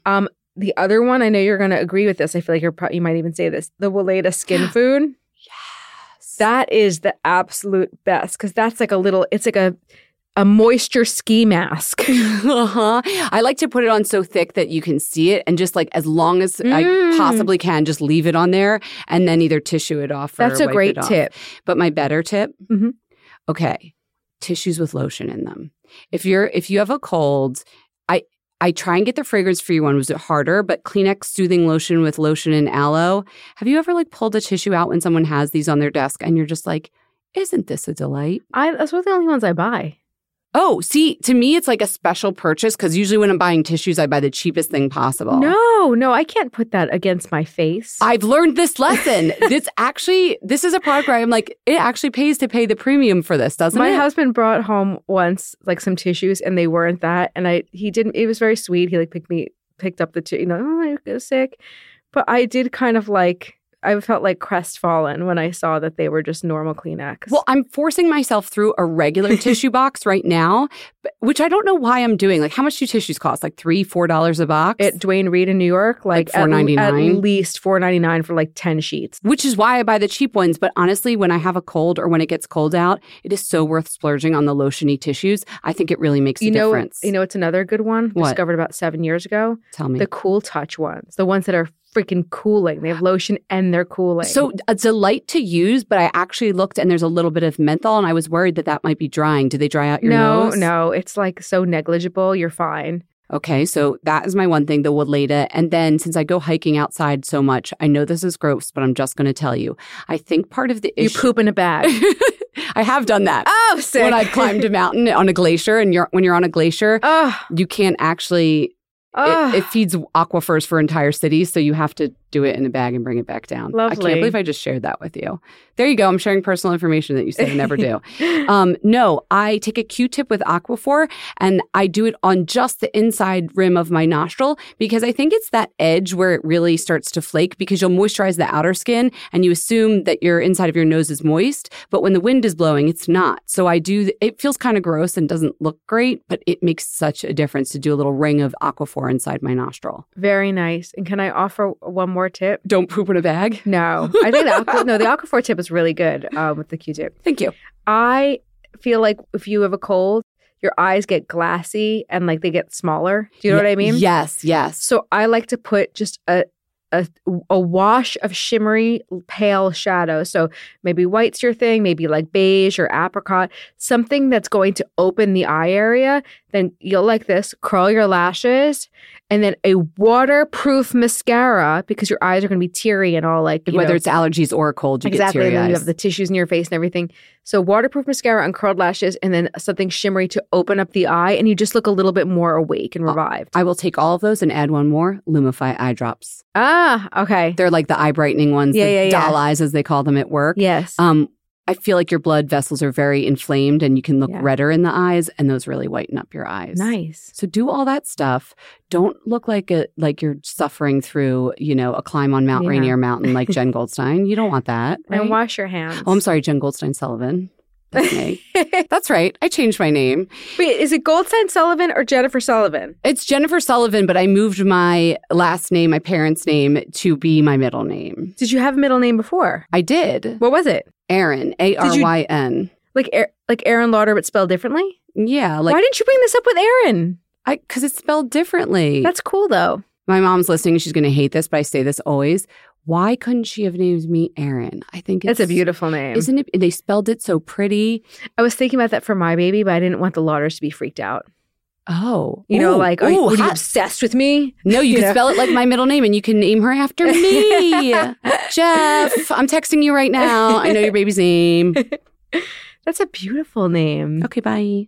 The 0.59 0.75
other 0.77 1.01
one, 1.01 1.21
I 1.21 1.29
know 1.29 1.39
you're 1.39 1.57
going 1.57 1.69
to 1.71 1.79
agree 1.79 2.05
with 2.05 2.17
this. 2.17 2.35
I 2.35 2.41
feel 2.41 2.55
like 2.55 2.61
you're 2.61 2.71
pro- 2.73 2.89
you 2.91 3.01
might 3.01 3.15
even 3.15 3.33
say 3.33 3.49
this. 3.49 3.71
The 3.79 3.89
Weleda 3.91 4.33
Skin 4.33 4.67
Food. 4.73 5.13
Yes. 5.45 6.35
That 6.37 6.71
is 6.71 6.99
the 6.99 7.15
absolute 7.25 7.91
best 8.03 8.37
because 8.37 8.53
that's 8.53 8.79
like 8.79 8.91
a 8.91 8.97
little. 8.97 9.25
It's 9.31 9.45
like 9.45 9.55
a 9.55 9.75
a 10.35 10.45
moisture 10.45 11.05
ski 11.05 11.43
mask. 11.43 12.01
uh-huh. 12.09 13.01
I 13.31 13.41
like 13.41 13.57
to 13.57 13.67
put 13.67 13.83
it 13.83 13.89
on 13.89 14.03
so 14.05 14.21
thick 14.23 14.53
that 14.53 14.69
you 14.69 14.81
can 14.81 14.99
see 14.99 15.31
it, 15.31 15.43
and 15.47 15.57
just 15.57 15.75
like 15.75 15.89
as 15.93 16.05
long 16.05 16.41
as 16.41 16.61
I 16.61 16.83
Mm. 16.83 17.17
possibly 17.17 17.57
can, 17.57 17.83
just 17.83 17.99
leave 18.01 18.27
it 18.27 18.35
on 18.35 18.51
there, 18.51 18.79
and 19.07 19.27
then 19.27 19.41
either 19.41 19.59
tissue 19.59 19.99
it 20.01 20.11
off. 20.11 20.33
Or 20.39 20.47
That's 20.47 20.59
a 20.59 20.67
great 20.67 20.95
tip. 21.03 21.33
But 21.65 21.77
my 21.77 21.89
better 21.89 22.21
tip, 22.23 22.51
Mhm. 22.71 22.93
okay, 23.49 23.93
tissues 24.39 24.79
with 24.79 24.93
lotion 24.93 25.29
in 25.29 25.43
them. 25.45 25.71
If 26.11 26.25
you're 26.25 26.47
if 26.47 26.69
you 26.69 26.79
have 26.79 26.89
a 26.91 26.99
cold, 26.99 27.63
I 28.61 28.71
try 28.71 28.97
and 28.97 29.05
get 29.05 29.15
the 29.15 29.23
fragrance 29.23 29.61
free 29.61 29.79
one. 29.79 29.95
Was 29.95 30.09
it 30.09 30.17
harder? 30.17 30.63
But 30.63 30.83
Kleenex 30.83 31.25
soothing 31.25 31.67
lotion 31.67 32.01
with 32.01 32.19
lotion 32.19 32.51
and 32.51 32.67
aloe. 32.67 33.23
Have 33.55 33.67
you 33.67 33.77
ever 33.77 33.93
like 33.93 34.11
pulled 34.11 34.35
a 34.35 34.41
tissue 34.41 34.73
out 34.73 34.89
when 34.89 35.01
someone 35.01 35.25
has 35.25 35.51
these 35.51 35.69
on 35.69 35.79
their 35.79 35.89
desk 35.89 36.21
and 36.21 36.35
you're 36.35 36.45
just 36.45 36.67
like, 36.67 36.91
isn't 37.35 37.67
this 37.67 37.87
a 37.87 37.93
delight? 37.93 38.41
I 38.53 38.75
those 38.75 38.93
are 38.93 39.03
the 39.03 39.11
only 39.11 39.27
ones 39.27 39.43
I 39.43 39.53
buy. 39.53 39.97
Oh, 40.55 40.81
see, 40.81 41.17
to 41.17 41.35
me, 41.35 41.55
it's 41.55 41.67
like 41.67 41.81
a 41.81 41.87
special 41.87 42.33
purchase 42.33 42.75
because 42.75 42.97
usually 42.97 43.19
when 43.19 43.29
I'm 43.29 43.37
buying 43.37 43.61
tissues, 43.61 43.99
I 43.99 44.07
buy 44.07 44.19
the 44.19 44.31
cheapest 44.31 44.71
thing 44.71 44.89
possible. 44.89 45.37
No, 45.37 45.93
no, 45.93 46.11
I 46.11 46.23
can't 46.23 46.51
put 46.51 46.71
that 46.71 46.91
against 46.93 47.31
my 47.31 47.43
face. 47.43 47.97
I've 48.01 48.23
learned 48.23 48.57
this 48.57 48.79
lesson. 48.79 49.31
this 49.49 49.67
actually, 49.77 50.39
this 50.41 50.63
is 50.63 50.73
a 50.73 50.79
product 50.79 51.07
where 51.07 51.17
I'm 51.17 51.29
like, 51.29 51.55
it 51.67 51.79
actually 51.79 52.09
pays 52.09 52.39
to 52.39 52.47
pay 52.47 52.65
the 52.65 52.75
premium 52.75 53.21
for 53.21 53.37
this, 53.37 53.55
doesn't 53.55 53.77
my 53.77 53.89
it? 53.89 53.91
My 53.91 53.97
husband 53.97 54.33
brought 54.33 54.63
home 54.63 54.99
once 55.05 55.55
like 55.65 55.79
some 55.81 55.95
tissues 55.95 56.41
and 56.41 56.57
they 56.57 56.67
weren't 56.67 57.01
that 57.01 57.31
and 57.35 57.47
I 57.47 57.63
he 57.71 57.91
didn't 57.91 58.15
it 58.15 58.25
was 58.25 58.39
very 58.39 58.55
sweet. 58.55 58.89
He 58.89 58.97
like 58.97 59.11
picked 59.11 59.29
me 59.29 59.49
picked 59.77 60.01
up 60.01 60.13
the 60.13 60.21
two, 60.21 60.37
you 60.37 60.45
know, 60.47 60.59
oh 60.59 60.97
you're 61.05 61.19
sick. 61.19 61.59
But 62.11 62.25
I 62.27 62.45
did 62.45 62.71
kind 62.71 62.97
of 62.97 63.07
like 63.07 63.58
I 63.81 63.99
felt 64.01 64.23
like 64.23 64.39
crestfallen 64.39 65.25
when 65.25 65.37
I 65.37 65.51
saw 65.51 65.79
that 65.79 65.95
they 65.97 66.09
were 66.09 66.21
just 66.21 66.43
normal 66.43 66.73
Kleenex. 66.75 67.31
Well, 67.31 67.43
I'm 67.47 67.63
forcing 67.65 68.09
myself 68.09 68.47
through 68.47 68.73
a 68.77 68.85
regular 68.85 69.37
tissue 69.47 69.69
box 69.69 70.05
right 70.05 70.25
now, 70.25 70.67
which 71.19 71.39
I 71.39 71.47
don't 71.47 71.65
know 71.65 71.75
why 71.75 71.99
I'm 72.03 72.17
doing. 72.17 72.41
Like, 72.41 72.51
how 72.53 72.63
much 72.63 72.77
do 72.77 72.85
tissues 72.85 73.17
cost? 73.17 73.41
Like 73.41 73.55
three, 73.55 73.83
four 73.83 74.05
dollars 74.07 74.39
a 74.39 74.45
box? 74.45 74.83
at 74.85 74.99
Duane 74.99 75.29
Reade 75.29 75.47
in 75.49 75.57
New 75.57 75.65
York, 75.65 76.05
like, 76.05 76.27
Like 76.33 76.35
at- 76.35 76.49
At, 76.79 76.93
least 76.93 77.59
four 77.59 77.79
ninety 77.79 77.99
nine 77.99 78.23
for 78.23 78.33
like 78.33 78.51
ten 78.55 78.79
sheets. 78.81 79.19
which 79.23 79.45
is 79.45 79.55
why 79.55 79.79
I 79.79 79.83
buy 79.83 79.97
the 79.97 80.07
cheap 80.07 80.35
ones. 80.35 80.57
But 80.57 80.71
honestly, 80.75 81.15
when 81.15 81.31
I 81.31 81.37
have 81.37 81.55
a 81.55 81.61
cold 81.61 81.99
or 81.99 82.07
when 82.07 82.21
it 82.21 82.27
gets 82.27 82.45
cold 82.45 82.75
out, 82.75 82.99
it 83.23 83.31
is 83.31 83.45
so 83.45 83.63
worth 83.63 83.87
splurging 83.87 84.35
on 84.35 84.45
the 84.45 84.55
lotiony 84.55 84.99
tissues. 84.99 85.45
I 85.63 85.73
think 85.73 85.89
it 85.91 85.99
really 85.99 86.19
makes 86.21 86.41
a 86.41 86.49
know, 86.49 86.69
difference. 86.69 86.99
you 87.03 87.11
know, 87.11 87.21
it's 87.21 87.35
another 87.35 87.63
good 87.63 87.81
one 87.81 88.09
What? 88.09 88.25
discovered 88.29 88.53
about 88.55 88.75
seven 88.75 89.03
years 89.03 89.25
ago. 89.25 89.57
Tell 89.71 89.87
me. 89.89 89.99
The 89.99 90.07
Cool 90.07 90.41
Touch 90.41 90.77
ones, 90.77 91.15
the 91.15 91.25
ones 91.25 91.45
that 91.45 91.55
are 91.55 91.69
freaking 91.93 92.29
cooling. 92.29 92.81
They 92.81 92.89
have 92.89 93.01
lotion 93.01 93.37
and 93.49 93.73
they're 93.73 93.85
cooling. 93.85 94.25
So 94.25 94.51
it's 94.67 94.85
a 94.85 94.89
delight 94.89 95.27
to 95.29 95.39
use, 95.39 95.83
but 95.83 95.97
I 95.99 96.11
actually 96.13 96.51
looked 96.51 96.77
and 96.77 96.89
there's 96.89 97.01
a 97.01 97.07
little 97.07 97.31
bit 97.31 97.43
of 97.43 97.59
menthol, 97.59 97.97
and 97.97 98.07
I 98.07 98.13
was 98.13 98.29
worried 98.29 98.55
that 98.55 98.65
that 98.65 98.83
might 98.83 98.99
be 98.99 99.07
drying. 99.07 99.49
Do 99.49 99.57
they 99.57 99.67
dry 99.67 99.89
out 99.89 100.03
your 100.03 100.11
no, 100.11 100.45
nose? 100.45 100.57
no, 100.57 100.85
no. 100.85 100.91
it's 100.91 101.17
like 101.17 101.41
so 101.41 101.63
negligible. 101.63 102.35
You're 102.35 102.49
fine. 102.49 103.03
Okay, 103.31 103.63
so 103.63 103.97
that 104.03 104.25
is 104.25 104.35
my 104.35 104.47
one 104.47 104.65
thing, 104.65 104.81
the 104.81 104.91
Weleda. 104.91 105.47
And 105.51 105.69
then 105.69 105.99
since 105.99 106.17
I 106.17 106.23
go 106.23 106.39
hiking 106.39 106.77
outside 106.77 107.25
so 107.25 107.43
much, 107.43 107.71
I 107.79 107.85
know 107.85 108.03
this 108.03 108.23
is 108.23 108.35
gross, 108.37 108.71
but 108.71 108.83
I'm 108.83 108.95
just 108.95 109.15
going 109.15 109.27
to 109.27 109.33
tell 109.33 109.55
you. 109.55 109.77
I 110.07 110.17
think 110.17 110.49
part 110.49 110.71
of 110.71 110.81
the 110.81 110.91
issue. 110.99 111.15
You 111.15 111.21
poop 111.21 111.37
in 111.37 111.47
a 111.47 111.53
bag. 111.53 111.85
I 112.75 112.81
have 112.81 113.05
done 113.05 113.25
that. 113.25 113.45
oh, 113.47 113.79
sick. 113.81 114.03
When 114.03 114.15
I've 114.15 114.31
climbed 114.31 114.65
a 114.65 114.69
mountain 114.69 115.07
on 115.07 115.29
a 115.29 115.33
glacier, 115.33 115.77
and 115.77 115.93
you're 115.93 116.07
when 116.11 116.23
you're 116.23 116.33
on 116.33 116.43
a 116.43 116.49
glacier, 116.49 116.99
Oh, 117.03 117.39
you 117.55 117.67
can't 117.67 117.95
actually. 117.99 118.75
It, 119.53 119.55
it 119.59 119.65
feeds 119.65 119.95
aquifers 119.95 120.65
for 120.65 120.79
entire 120.79 121.11
cities, 121.11 121.51
so 121.51 121.59
you 121.59 121.73
have 121.73 121.95
to 121.95 122.13
do 122.31 122.43
it 122.43 122.55
in 122.55 122.63
a 122.65 122.69
bag 122.69 122.93
and 122.93 123.03
bring 123.03 123.17
it 123.17 123.25
back 123.25 123.47
down. 123.47 123.71
I 123.87 123.95
can't 123.95 124.19
believe 124.19 124.35
I 124.35 124.43
just 124.43 124.61
shared 124.61 124.83
that 124.83 125.01
with 125.01 125.17
you. 125.17 125.41
There 125.77 125.87
you 125.87 125.95
go. 125.95 126.07
I'm 126.07 126.19
sharing 126.19 126.43
personal 126.43 126.73
information 126.73 127.15
that 127.15 127.25
you 127.25 127.31
say 127.31 127.51
I 127.51 127.55
never 127.55 127.75
do. 127.75 127.99
Um, 128.49 128.75
no, 128.83 129.21
I 129.29 129.59
take 129.59 129.77
a 129.77 129.83
Q-tip 129.83 130.29
with 130.29 130.41
Aquaphor 130.41 131.07
and 131.37 131.61
I 131.75 131.85
do 131.85 132.05
it 132.05 132.15
on 132.23 132.47
just 132.47 132.79
the 132.79 132.95
inside 132.97 133.55
rim 133.55 133.77
of 133.77 133.91
my 133.91 134.05
nostril 134.05 134.57
because 134.79 135.03
I 135.03 135.11
think 135.11 135.33
it's 135.33 135.51
that 135.51 135.71
edge 135.77 136.15
where 136.15 136.33
it 136.33 136.43
really 136.43 136.77
starts 136.77 137.11
to 137.11 137.21
flake 137.21 137.57
because 137.59 137.79
you'll 137.79 137.91
moisturize 137.91 138.37
the 138.37 138.53
outer 138.53 138.73
skin 138.73 139.11
and 139.31 139.45
you 139.45 139.51
assume 139.51 140.05
that 140.05 140.23
your 140.23 140.39
inside 140.39 140.67
of 140.69 140.75
your 140.75 140.85
nose 140.85 141.11
is 141.11 141.23
moist, 141.23 141.71
but 141.91 142.01
when 142.01 142.13
the 142.13 142.19
wind 142.19 142.43
is 142.43 142.55
blowing, 142.55 142.89
it's 142.89 143.07
not. 143.07 143.41
So 143.45 143.67
I 143.67 143.77
do. 143.77 144.09
It 144.19 144.41
feels 144.41 144.57
kind 144.57 144.77
of 144.77 144.83
gross 144.83 145.15
and 145.15 145.29
doesn't 145.29 145.61
look 145.61 145.77
great, 145.85 146.27
but 146.27 146.41
it 146.47 146.63
makes 146.63 146.87
such 146.87 147.23
a 147.23 147.33
difference 147.33 147.69
to 147.69 147.79
do 147.79 147.93
a 147.93 147.97
little 147.97 148.13
ring 148.13 148.41
of 148.41 148.55
Aquaphor 148.63 148.98
inside 149.07 149.43
my 149.43 149.53
nostril. 149.53 150.07
Very 150.15 150.51
nice. 150.51 150.91
And 150.97 151.05
can 151.05 151.19
I 151.19 151.29
offer 151.29 151.69
one 151.81 152.09
more 152.09 152.27
tip? 152.27 152.61
Don't 152.65 152.89
poop 152.89 153.07
in 153.09 153.17
a 153.17 153.21
bag. 153.21 153.61
No, 153.65 154.09
I 154.23 154.31
think 154.31 154.45
the 154.45 154.55
aqua, 154.55 154.83
no 154.83 154.97
the 154.97 155.05
Aquaphor 155.05 155.43
tip 155.43 155.59
is 155.59 155.69
really 155.69 155.93
good 155.93 156.27
uh, 156.35 156.55
with 156.57 156.69
the 156.69 156.77
Q-tip. 156.77 157.21
Thank 157.23 157.39
you. 157.39 157.51
I 157.85 158.39
feel 158.81 158.99
like 158.99 159.19
if 159.33 159.47
you 159.47 159.61
have 159.61 159.73
a 159.73 159.77
cold, 159.77 160.23
your 160.61 160.73
eyes 160.77 161.05
get 161.05 161.27
glassy 161.27 162.05
and 162.09 162.25
like 162.25 162.41
they 162.41 162.49
get 162.49 162.73
smaller. 162.73 163.29
Do 163.41 163.47
you 163.47 163.53
know 163.53 163.59
what 163.59 163.67
I 163.67 163.75
mean? 163.75 163.95
Yes. 163.95 164.43
Yes. 164.43 164.83
So 164.83 165.07
I 165.11 165.27
like 165.27 165.45
to 165.47 165.57
put 165.57 165.93
just 165.93 166.19
a 166.27 166.45
a, 166.91 167.07
a 167.49 167.59
wash 167.59 168.17
of 168.23 168.35
shimmery 168.35 169.01
pale 169.27 169.71
shadow. 169.71 170.23
So 170.23 170.49
maybe 170.83 171.05
white's 171.05 171.43
your 171.43 171.53
thing, 171.53 171.83
maybe 171.83 172.07
like 172.07 172.31
beige 172.31 172.79
or 172.79 172.89
apricot, 172.91 173.51
something 173.77 174.29
that's 174.29 174.47
going 174.49 174.73
to 174.75 174.87
open 174.97 175.33
the 175.33 175.45
eye 175.45 175.71
area. 175.71 176.23
Then 176.51 176.71
you'll 176.79 177.03
like 177.03 177.27
this, 177.27 177.53
curl 177.61 177.91
your 177.91 178.07
lashes, 178.07 178.89
and 179.29 179.43
then 179.43 179.55
a 179.63 179.75
waterproof 179.97 180.95
mascara 180.95 181.83
because 181.85 182.09
your 182.09 182.17
eyes 182.23 182.43
are 182.43 182.47
going 182.47 182.59
to 182.59 182.63
be 182.65 182.67
teary 182.67 183.15
and 183.15 183.23
all 183.23 183.43
like 183.43 183.61
Whether 183.67 183.89
know, 183.89 183.95
it's 183.95 184.07
allergies 184.07 184.55
or 184.55 184.69
a 184.69 184.73
cold, 184.73 185.03
you 185.03 185.09
exactly. 185.09 185.43
get 185.43 185.49
teary 185.51 185.67
you 185.67 185.73
have 185.75 185.85
the 185.85 185.93
tissues 185.93 186.29
in 186.29 186.35
your 186.35 186.47
face 186.47 186.67
and 186.67 186.73
everything. 186.73 187.11
So 187.43 187.61
waterproof 187.61 188.07
mascara 188.07 188.43
and 188.43 188.53
curled 188.53 188.79
lashes, 188.79 189.15
and 189.17 189.31
then 189.31 189.49
something 189.59 189.89
shimmery 189.89 190.27
to 190.29 190.43
open 190.53 190.79
up 190.79 190.93
the 190.93 191.05
eye, 191.05 191.33
and 191.33 191.47
you 191.47 191.53
just 191.55 191.75
look 191.75 191.85
a 191.85 191.91
little 191.91 192.11
bit 192.11 192.27
more 192.27 192.55
awake 192.55 192.95
and 192.95 193.05
Uh, 193.05 193.09
revived. 193.09 193.49
I 193.55 193.61
will 193.63 193.75
take 193.75 193.99
all 193.99 194.15
of 194.15 194.21
those 194.21 194.41
and 194.41 194.51
add 194.51 194.71
one 194.71 194.87
more 194.89 195.19
Lumify 195.27 195.75
eye 195.79 195.93
drops. 195.93 196.43
ah, 196.55 196.78
okay. 197.17 197.53
They're 197.57 197.71
like 197.71 197.87
the 197.87 197.99
eye 197.99 198.11
brightening 198.11 198.51
ones, 198.53 198.75
Yeah, 198.75 198.85
the 198.85 198.91
yeah, 198.91 199.03
yeah. 199.03 199.09
doll 199.11 199.35
eyes 199.35 199.61
as 199.61 199.71
they 199.71 199.83
call 199.83 200.03
them 200.03 200.17
at 200.17 200.29
work. 200.29 200.55
Yes. 200.59 200.95
Um, 200.99 201.29
I 201.67 201.75
feel 201.75 201.95
like 201.97 202.09
your 202.09 202.19
blood 202.19 202.49
vessels 202.49 202.81
are 202.81 202.91
very 202.91 203.27
inflamed 203.27 203.83
and 203.83 203.95
you 203.95 204.01
can 204.01 204.19
look 204.19 204.31
Yeah. 204.31 204.39
redder 204.41 204.71
in 204.71 204.81
the 204.81 204.89
eyes, 204.91 205.29
and 205.37 205.47
those 205.47 205.67
really 205.67 205.87
whiten 205.87 206.17
up 206.17 206.33
your 206.33 206.47
eyes. 206.47 206.77
nice. 206.77 207.29
So 207.35 207.45
do 207.45 207.69
all 207.69 207.85
that 207.85 208.07
stuff. 208.07 208.55
Don't 208.89 209.15
look 209.27 209.47
like 209.47 209.69
a 209.69 209.85
like 209.95 210.19
you're 210.23 210.37
suffering 210.41 210.99
through, 210.99 211.53
you 211.59 211.75
know, 211.75 211.93
a 211.93 212.01
climb 212.01 212.33
on 212.33 212.47
Mount 212.47 212.63
Yeah. 212.63 212.71
Rainier 212.71 212.97
Mountain 212.97 213.33
like 213.35 213.49
Jen 213.55 213.69
Goldstein. 213.69 214.25
You 214.25 214.35
don't 214.35 214.49
want 214.49 214.65
that. 214.65 214.99
Right? 215.09 215.21
And 215.21 215.29
wash 215.29 215.59
your 215.59 215.67
hands. 215.67 216.01
oh, 216.07 216.11
I'm 216.11 216.21
sorry, 216.21 216.41
Jen 216.41 216.57
Goldstein 216.57 216.95
Sullivan. 216.95 217.51
That's. 217.91 218.39
That's 218.89 219.09
right. 219.09 219.37
I 219.41 219.47
changed 219.49 219.79
my 219.79 219.89
name. 219.89 220.27
Wait, 220.57 220.79
is 220.79 220.91
it 220.91 221.03
Goldstein 221.03 221.49
Sullivan 221.49 221.91
or 221.95 222.03
Jennifer 222.03 222.39
Sullivan? 222.39 222.95
It's 223.03 223.25
Jennifer 223.25 223.59
Sullivan, 223.59 224.05
but 224.05 224.17
I 224.17 224.27
moved 224.27 224.63
my 224.63 225.17
last 225.31 225.71
name, 225.71 225.91
my 225.91 225.99
parents' 225.99 226.45
name, 226.45 226.83
to 226.93 227.17
be 227.17 227.41
my 227.41 227.57
middle 227.57 227.83
name. 227.83 228.33
Did 228.37 228.51
you 228.51 228.59
have 228.59 228.75
a 228.75 228.79
middle 228.79 228.99
name 228.99 229.17
before? 229.17 229.65
I 229.73 229.81
did. 229.81 230.39
What 230.39 230.51
was 230.51 230.65
it? 230.67 230.87
Aaron, 231.09 231.55
A 231.59 231.75
R 231.77 231.89
Y 231.99 232.21
N. 232.29 232.69
Like 232.95 233.09
like 233.47 233.63
Aerin 233.65 233.91
Lauder, 233.91 234.13
but 234.15 234.25
spelled 234.25 234.49
differently? 234.49 234.83
Yeah, 235.15 235.59
Like, 235.59 235.73
Why 235.73 235.81
didn't 235.81 235.99
you 235.99 236.05
bring 236.05 236.19
this 236.21 236.35
up 236.35 236.43
with 236.45 236.57
Aerin? 236.57 237.17
I 237.45 237.55
because 237.57 237.83
it's 237.83 237.97
spelled 237.97 238.29
differently. 238.29 239.01
That's 239.01 239.21
cool 239.21 239.47
though. 239.47 239.83
my 240.07 240.19
mom's 240.19 240.49
listening. 240.49 240.77
She's 240.77 240.93
going 240.93 241.03
to 241.03 241.11
hate 241.11 241.31
this, 241.31 241.47
but 241.47 241.57
I 241.57 241.61
say 241.63 241.81
this 241.83 241.99
always. 242.01 242.45
Why 242.85 243.15
couldn't 243.15 243.43
she 243.43 243.63
have 243.63 243.75
named 243.75 244.09
me 244.09 244.31
Aaron? 244.37 244.81
I 244.93 245.01
think 245.01 245.23
it's 245.23 245.37
That's 245.37 245.49
a 245.49 245.53
beautiful 245.53 245.91
name. 245.91 246.15
Isn't 246.15 246.39
it? 246.39 246.49
They 246.59 246.69
spelled 246.71 247.07
it 247.09 247.21
so 247.21 247.39
pretty. 247.39 248.03
I 248.37 248.41
was 248.41 248.55
thinking 248.55 248.79
about 248.79 248.89
that 248.91 249.03
for 249.03 249.13
my 249.15 249.35
baby, 249.35 249.63
but 249.63 249.73
I 249.73 249.79
didn't 249.79 249.99
want 249.99 250.15
the 250.15 250.21
Lauders 250.21 250.55
to 250.55 250.61
be 250.61 250.69
freaked 250.71 250.99
out. 250.99 251.25
Oh, 251.91 252.45
You 252.47 252.59
know, 252.59 252.75
Ooh, 252.75 252.77
like, 252.77 253.01
are, 253.01 253.09
ooh, 253.09 253.13
you, 253.13 253.23
were 253.25 253.35
you 253.35 253.49
obsessed 253.49 254.01
with 254.03 254.13
me? 254.13 254.55
No, 254.63 254.79
you 254.79 254.89
You 254.91 254.95
can 254.97 255.05
know? 255.05 255.11
spell 255.11 255.27
it 255.29 255.37
like 255.37 255.49
my 255.49 255.65
middle 255.65 255.87
name 255.87 256.03
and 256.03 256.13
you 256.13 256.21
can 256.21 256.39
name 256.39 256.61
her 256.61 256.71
after 256.71 257.05
me. 257.05 257.91
Jeff, 258.51 259.31
I'm 259.31 259.47
texting 259.47 259.81
you 259.83 259.93
right 259.95 260.11
now. 260.11 260.57
I 260.57 260.71
know 260.71 260.79
your 260.79 260.91
baby's 260.91 261.17
name. 261.17 261.75
That's 262.85 262.99
a 262.99 263.07
beautiful 263.07 263.69
name. 263.69 264.23
Okay, 264.23 264.39
bye. 264.41 264.87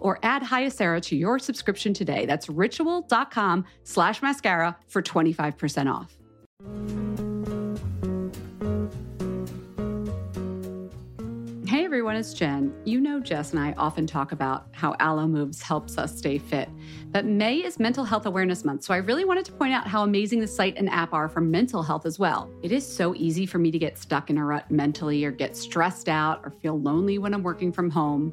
or 0.00 0.18
add 0.22 0.42
Hyacera 0.42 1.02
to 1.02 1.16
your 1.16 1.38
subscription 1.38 1.94
today. 1.94 2.26
That's 2.26 2.48
ritual.com 2.48 3.64
slash 3.84 4.22
mascara 4.22 4.76
for 4.86 5.02
25% 5.02 5.92
off. 5.92 6.18
Hey 11.68 11.84
everyone, 11.84 12.16
it's 12.16 12.32
Jen. 12.32 12.74
You 12.86 12.98
know 12.98 13.20
Jess 13.20 13.50
and 13.50 13.60
I 13.60 13.74
often 13.76 14.06
talk 14.06 14.32
about 14.32 14.68
how 14.72 14.96
Alo 15.00 15.26
Moves 15.26 15.60
helps 15.60 15.98
us 15.98 16.16
stay 16.16 16.38
fit. 16.38 16.70
But 17.10 17.26
May 17.26 17.56
is 17.56 17.78
Mental 17.78 18.04
Health 18.04 18.24
Awareness 18.24 18.64
Month, 18.64 18.84
so 18.84 18.94
I 18.94 18.96
really 18.96 19.26
wanted 19.26 19.44
to 19.44 19.52
point 19.52 19.74
out 19.74 19.86
how 19.86 20.02
amazing 20.02 20.40
the 20.40 20.46
site 20.46 20.78
and 20.78 20.88
app 20.88 21.12
are 21.12 21.28
for 21.28 21.42
mental 21.42 21.82
health 21.82 22.06
as 22.06 22.18
well. 22.18 22.50
It 22.62 22.72
is 22.72 22.86
so 22.86 23.14
easy 23.14 23.44
for 23.44 23.58
me 23.58 23.70
to 23.70 23.78
get 23.78 23.98
stuck 23.98 24.30
in 24.30 24.38
a 24.38 24.44
rut 24.46 24.70
mentally 24.70 25.22
or 25.26 25.30
get 25.30 25.54
stressed 25.54 26.08
out 26.08 26.40
or 26.42 26.50
feel 26.50 26.80
lonely 26.80 27.18
when 27.18 27.34
I'm 27.34 27.42
working 27.42 27.70
from 27.70 27.90
home. 27.90 28.32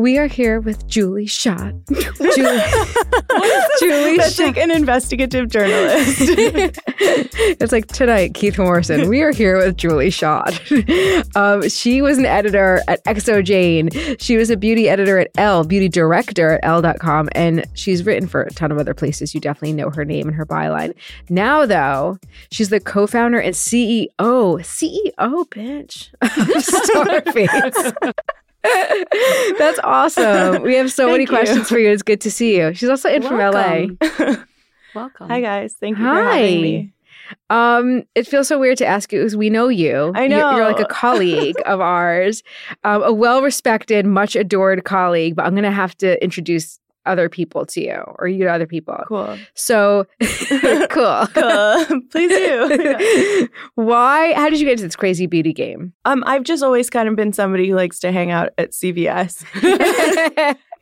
We 0.00 0.16
are 0.16 0.28
here 0.28 0.60
with 0.60 0.86
Julie 0.86 1.26
Schott. 1.26 1.74
Julie, 1.88 2.62
Julie 3.78 4.16
That's 4.16 4.34
Schott. 4.34 4.46
like 4.46 4.56
an 4.56 4.70
investigative 4.70 5.50
journalist. 5.50 6.16
it's 6.20 7.70
like 7.70 7.86
tonight, 7.88 8.32
Keith 8.32 8.58
Morrison. 8.58 9.10
We 9.10 9.20
are 9.20 9.32
here 9.32 9.58
with 9.58 9.76
Julie 9.76 10.08
Schott. 10.08 10.58
um, 11.36 11.68
she 11.68 12.00
was 12.00 12.16
an 12.16 12.24
editor 12.24 12.80
at 12.88 13.04
XO 13.04 13.44
Jane. 13.44 13.90
She 14.18 14.38
was 14.38 14.48
a 14.48 14.56
beauty 14.56 14.88
editor 14.88 15.18
at 15.18 15.30
Elle, 15.36 15.64
beauty 15.64 15.90
director 15.90 16.52
at 16.52 16.60
Elle.com, 16.62 17.28
and 17.32 17.66
she's 17.74 18.06
written 18.06 18.26
for 18.26 18.44
a 18.44 18.50
ton 18.52 18.72
of 18.72 18.78
other 18.78 18.94
places. 18.94 19.34
You 19.34 19.40
definitely 19.42 19.74
know 19.74 19.90
her 19.90 20.06
name 20.06 20.28
and 20.28 20.34
her 20.34 20.46
byline. 20.46 20.94
Now, 21.28 21.66
though, 21.66 22.18
she's 22.50 22.70
the 22.70 22.80
co 22.80 23.06
founder 23.06 23.38
and 23.38 23.54
CEO, 23.54 24.08
CEO, 24.16 25.12
bitch, 25.50 26.08
Starface. 26.22 28.14
That's 28.62 29.78
awesome. 29.84 30.62
We 30.62 30.74
have 30.74 30.92
so 30.92 31.06
many 31.10 31.26
Thank 31.26 31.30
you. 31.30 31.36
questions 31.36 31.68
for 31.68 31.78
you. 31.78 31.90
It's 31.90 32.02
good 32.02 32.20
to 32.22 32.30
see 32.30 32.56
you. 32.56 32.74
She's 32.74 32.88
also 32.88 33.08
in 33.08 33.22
from 33.22 33.38
LA. 33.38 33.86
Welcome. 34.00 34.46
Welcome. 34.94 35.28
Hi 35.28 35.40
guys, 35.40 35.74
thank 35.78 35.98
you 35.98 36.04
Hi. 36.04 36.14
for 36.14 36.24
having 36.32 36.62
me. 36.62 36.92
Um, 37.48 38.02
it 38.16 38.26
feels 38.26 38.48
so 38.48 38.58
weird 38.58 38.76
to 38.78 38.86
ask 38.86 39.12
you 39.12 39.20
because 39.20 39.36
we 39.36 39.50
know 39.50 39.68
you. 39.68 40.10
I 40.16 40.24
You're- 40.24 40.40
You're, 40.56 40.64
like 40.64 40.80
a 40.80 40.84
colleague 40.90 41.54
of 41.64 41.80
ours, 41.80 42.42
um, 42.82 43.04
a 43.04 43.12
well-respected, 43.12 44.04
much 44.04 44.34
adored 44.34 44.82
colleague. 44.84 45.36
But 45.36 45.46
I'm 45.46 45.54
gonna 45.54 45.70
have 45.70 45.96
to 45.98 46.20
introduce 46.24 46.79
other 47.06 47.28
people 47.28 47.64
to 47.66 47.80
you, 47.80 48.02
or 48.18 48.28
you 48.28 48.44
to 48.44 48.52
other 48.52 48.66
people. 48.66 48.96
Cool. 49.08 49.38
So 49.54 50.06
cool. 50.90 51.26
Cool. 51.34 52.00
Please 52.10 52.28
do. 52.30 53.48
Why? 53.74 54.32
How 54.34 54.50
did 54.50 54.60
you 54.60 54.66
get 54.66 54.72
into 54.72 54.84
this 54.84 54.96
crazy 54.96 55.26
beauty 55.26 55.52
game? 55.52 55.92
Um, 56.04 56.22
I've 56.26 56.42
just 56.42 56.62
always 56.62 56.90
kind 56.90 57.08
of 57.08 57.16
been 57.16 57.32
somebody 57.32 57.68
who 57.68 57.74
likes 57.76 57.98
to 58.00 58.12
hang 58.12 58.30
out 58.30 58.50
at 58.58 58.72
CVS. 58.72 59.44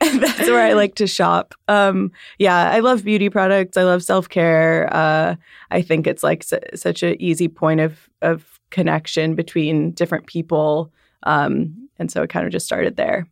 That's 0.00 0.48
where 0.48 0.60
I 0.60 0.72
like 0.74 0.94
to 0.96 1.06
shop. 1.06 1.54
Um, 1.66 2.12
yeah, 2.38 2.70
I 2.70 2.80
love 2.80 3.04
beauty 3.04 3.28
products. 3.30 3.76
I 3.76 3.82
love 3.82 4.02
self 4.02 4.28
care. 4.28 4.88
Uh, 4.92 5.36
I 5.70 5.82
think 5.82 6.06
it's 6.06 6.22
like 6.22 6.42
su- 6.44 6.58
such 6.74 7.02
an 7.02 7.20
easy 7.20 7.48
point 7.48 7.80
of 7.80 8.08
of 8.22 8.58
connection 8.70 9.34
between 9.34 9.92
different 9.92 10.26
people. 10.26 10.92
Um, 11.24 11.88
and 11.98 12.10
so 12.10 12.22
it 12.22 12.30
kind 12.30 12.46
of 12.46 12.52
just 12.52 12.66
started 12.66 12.96
there. 12.96 13.26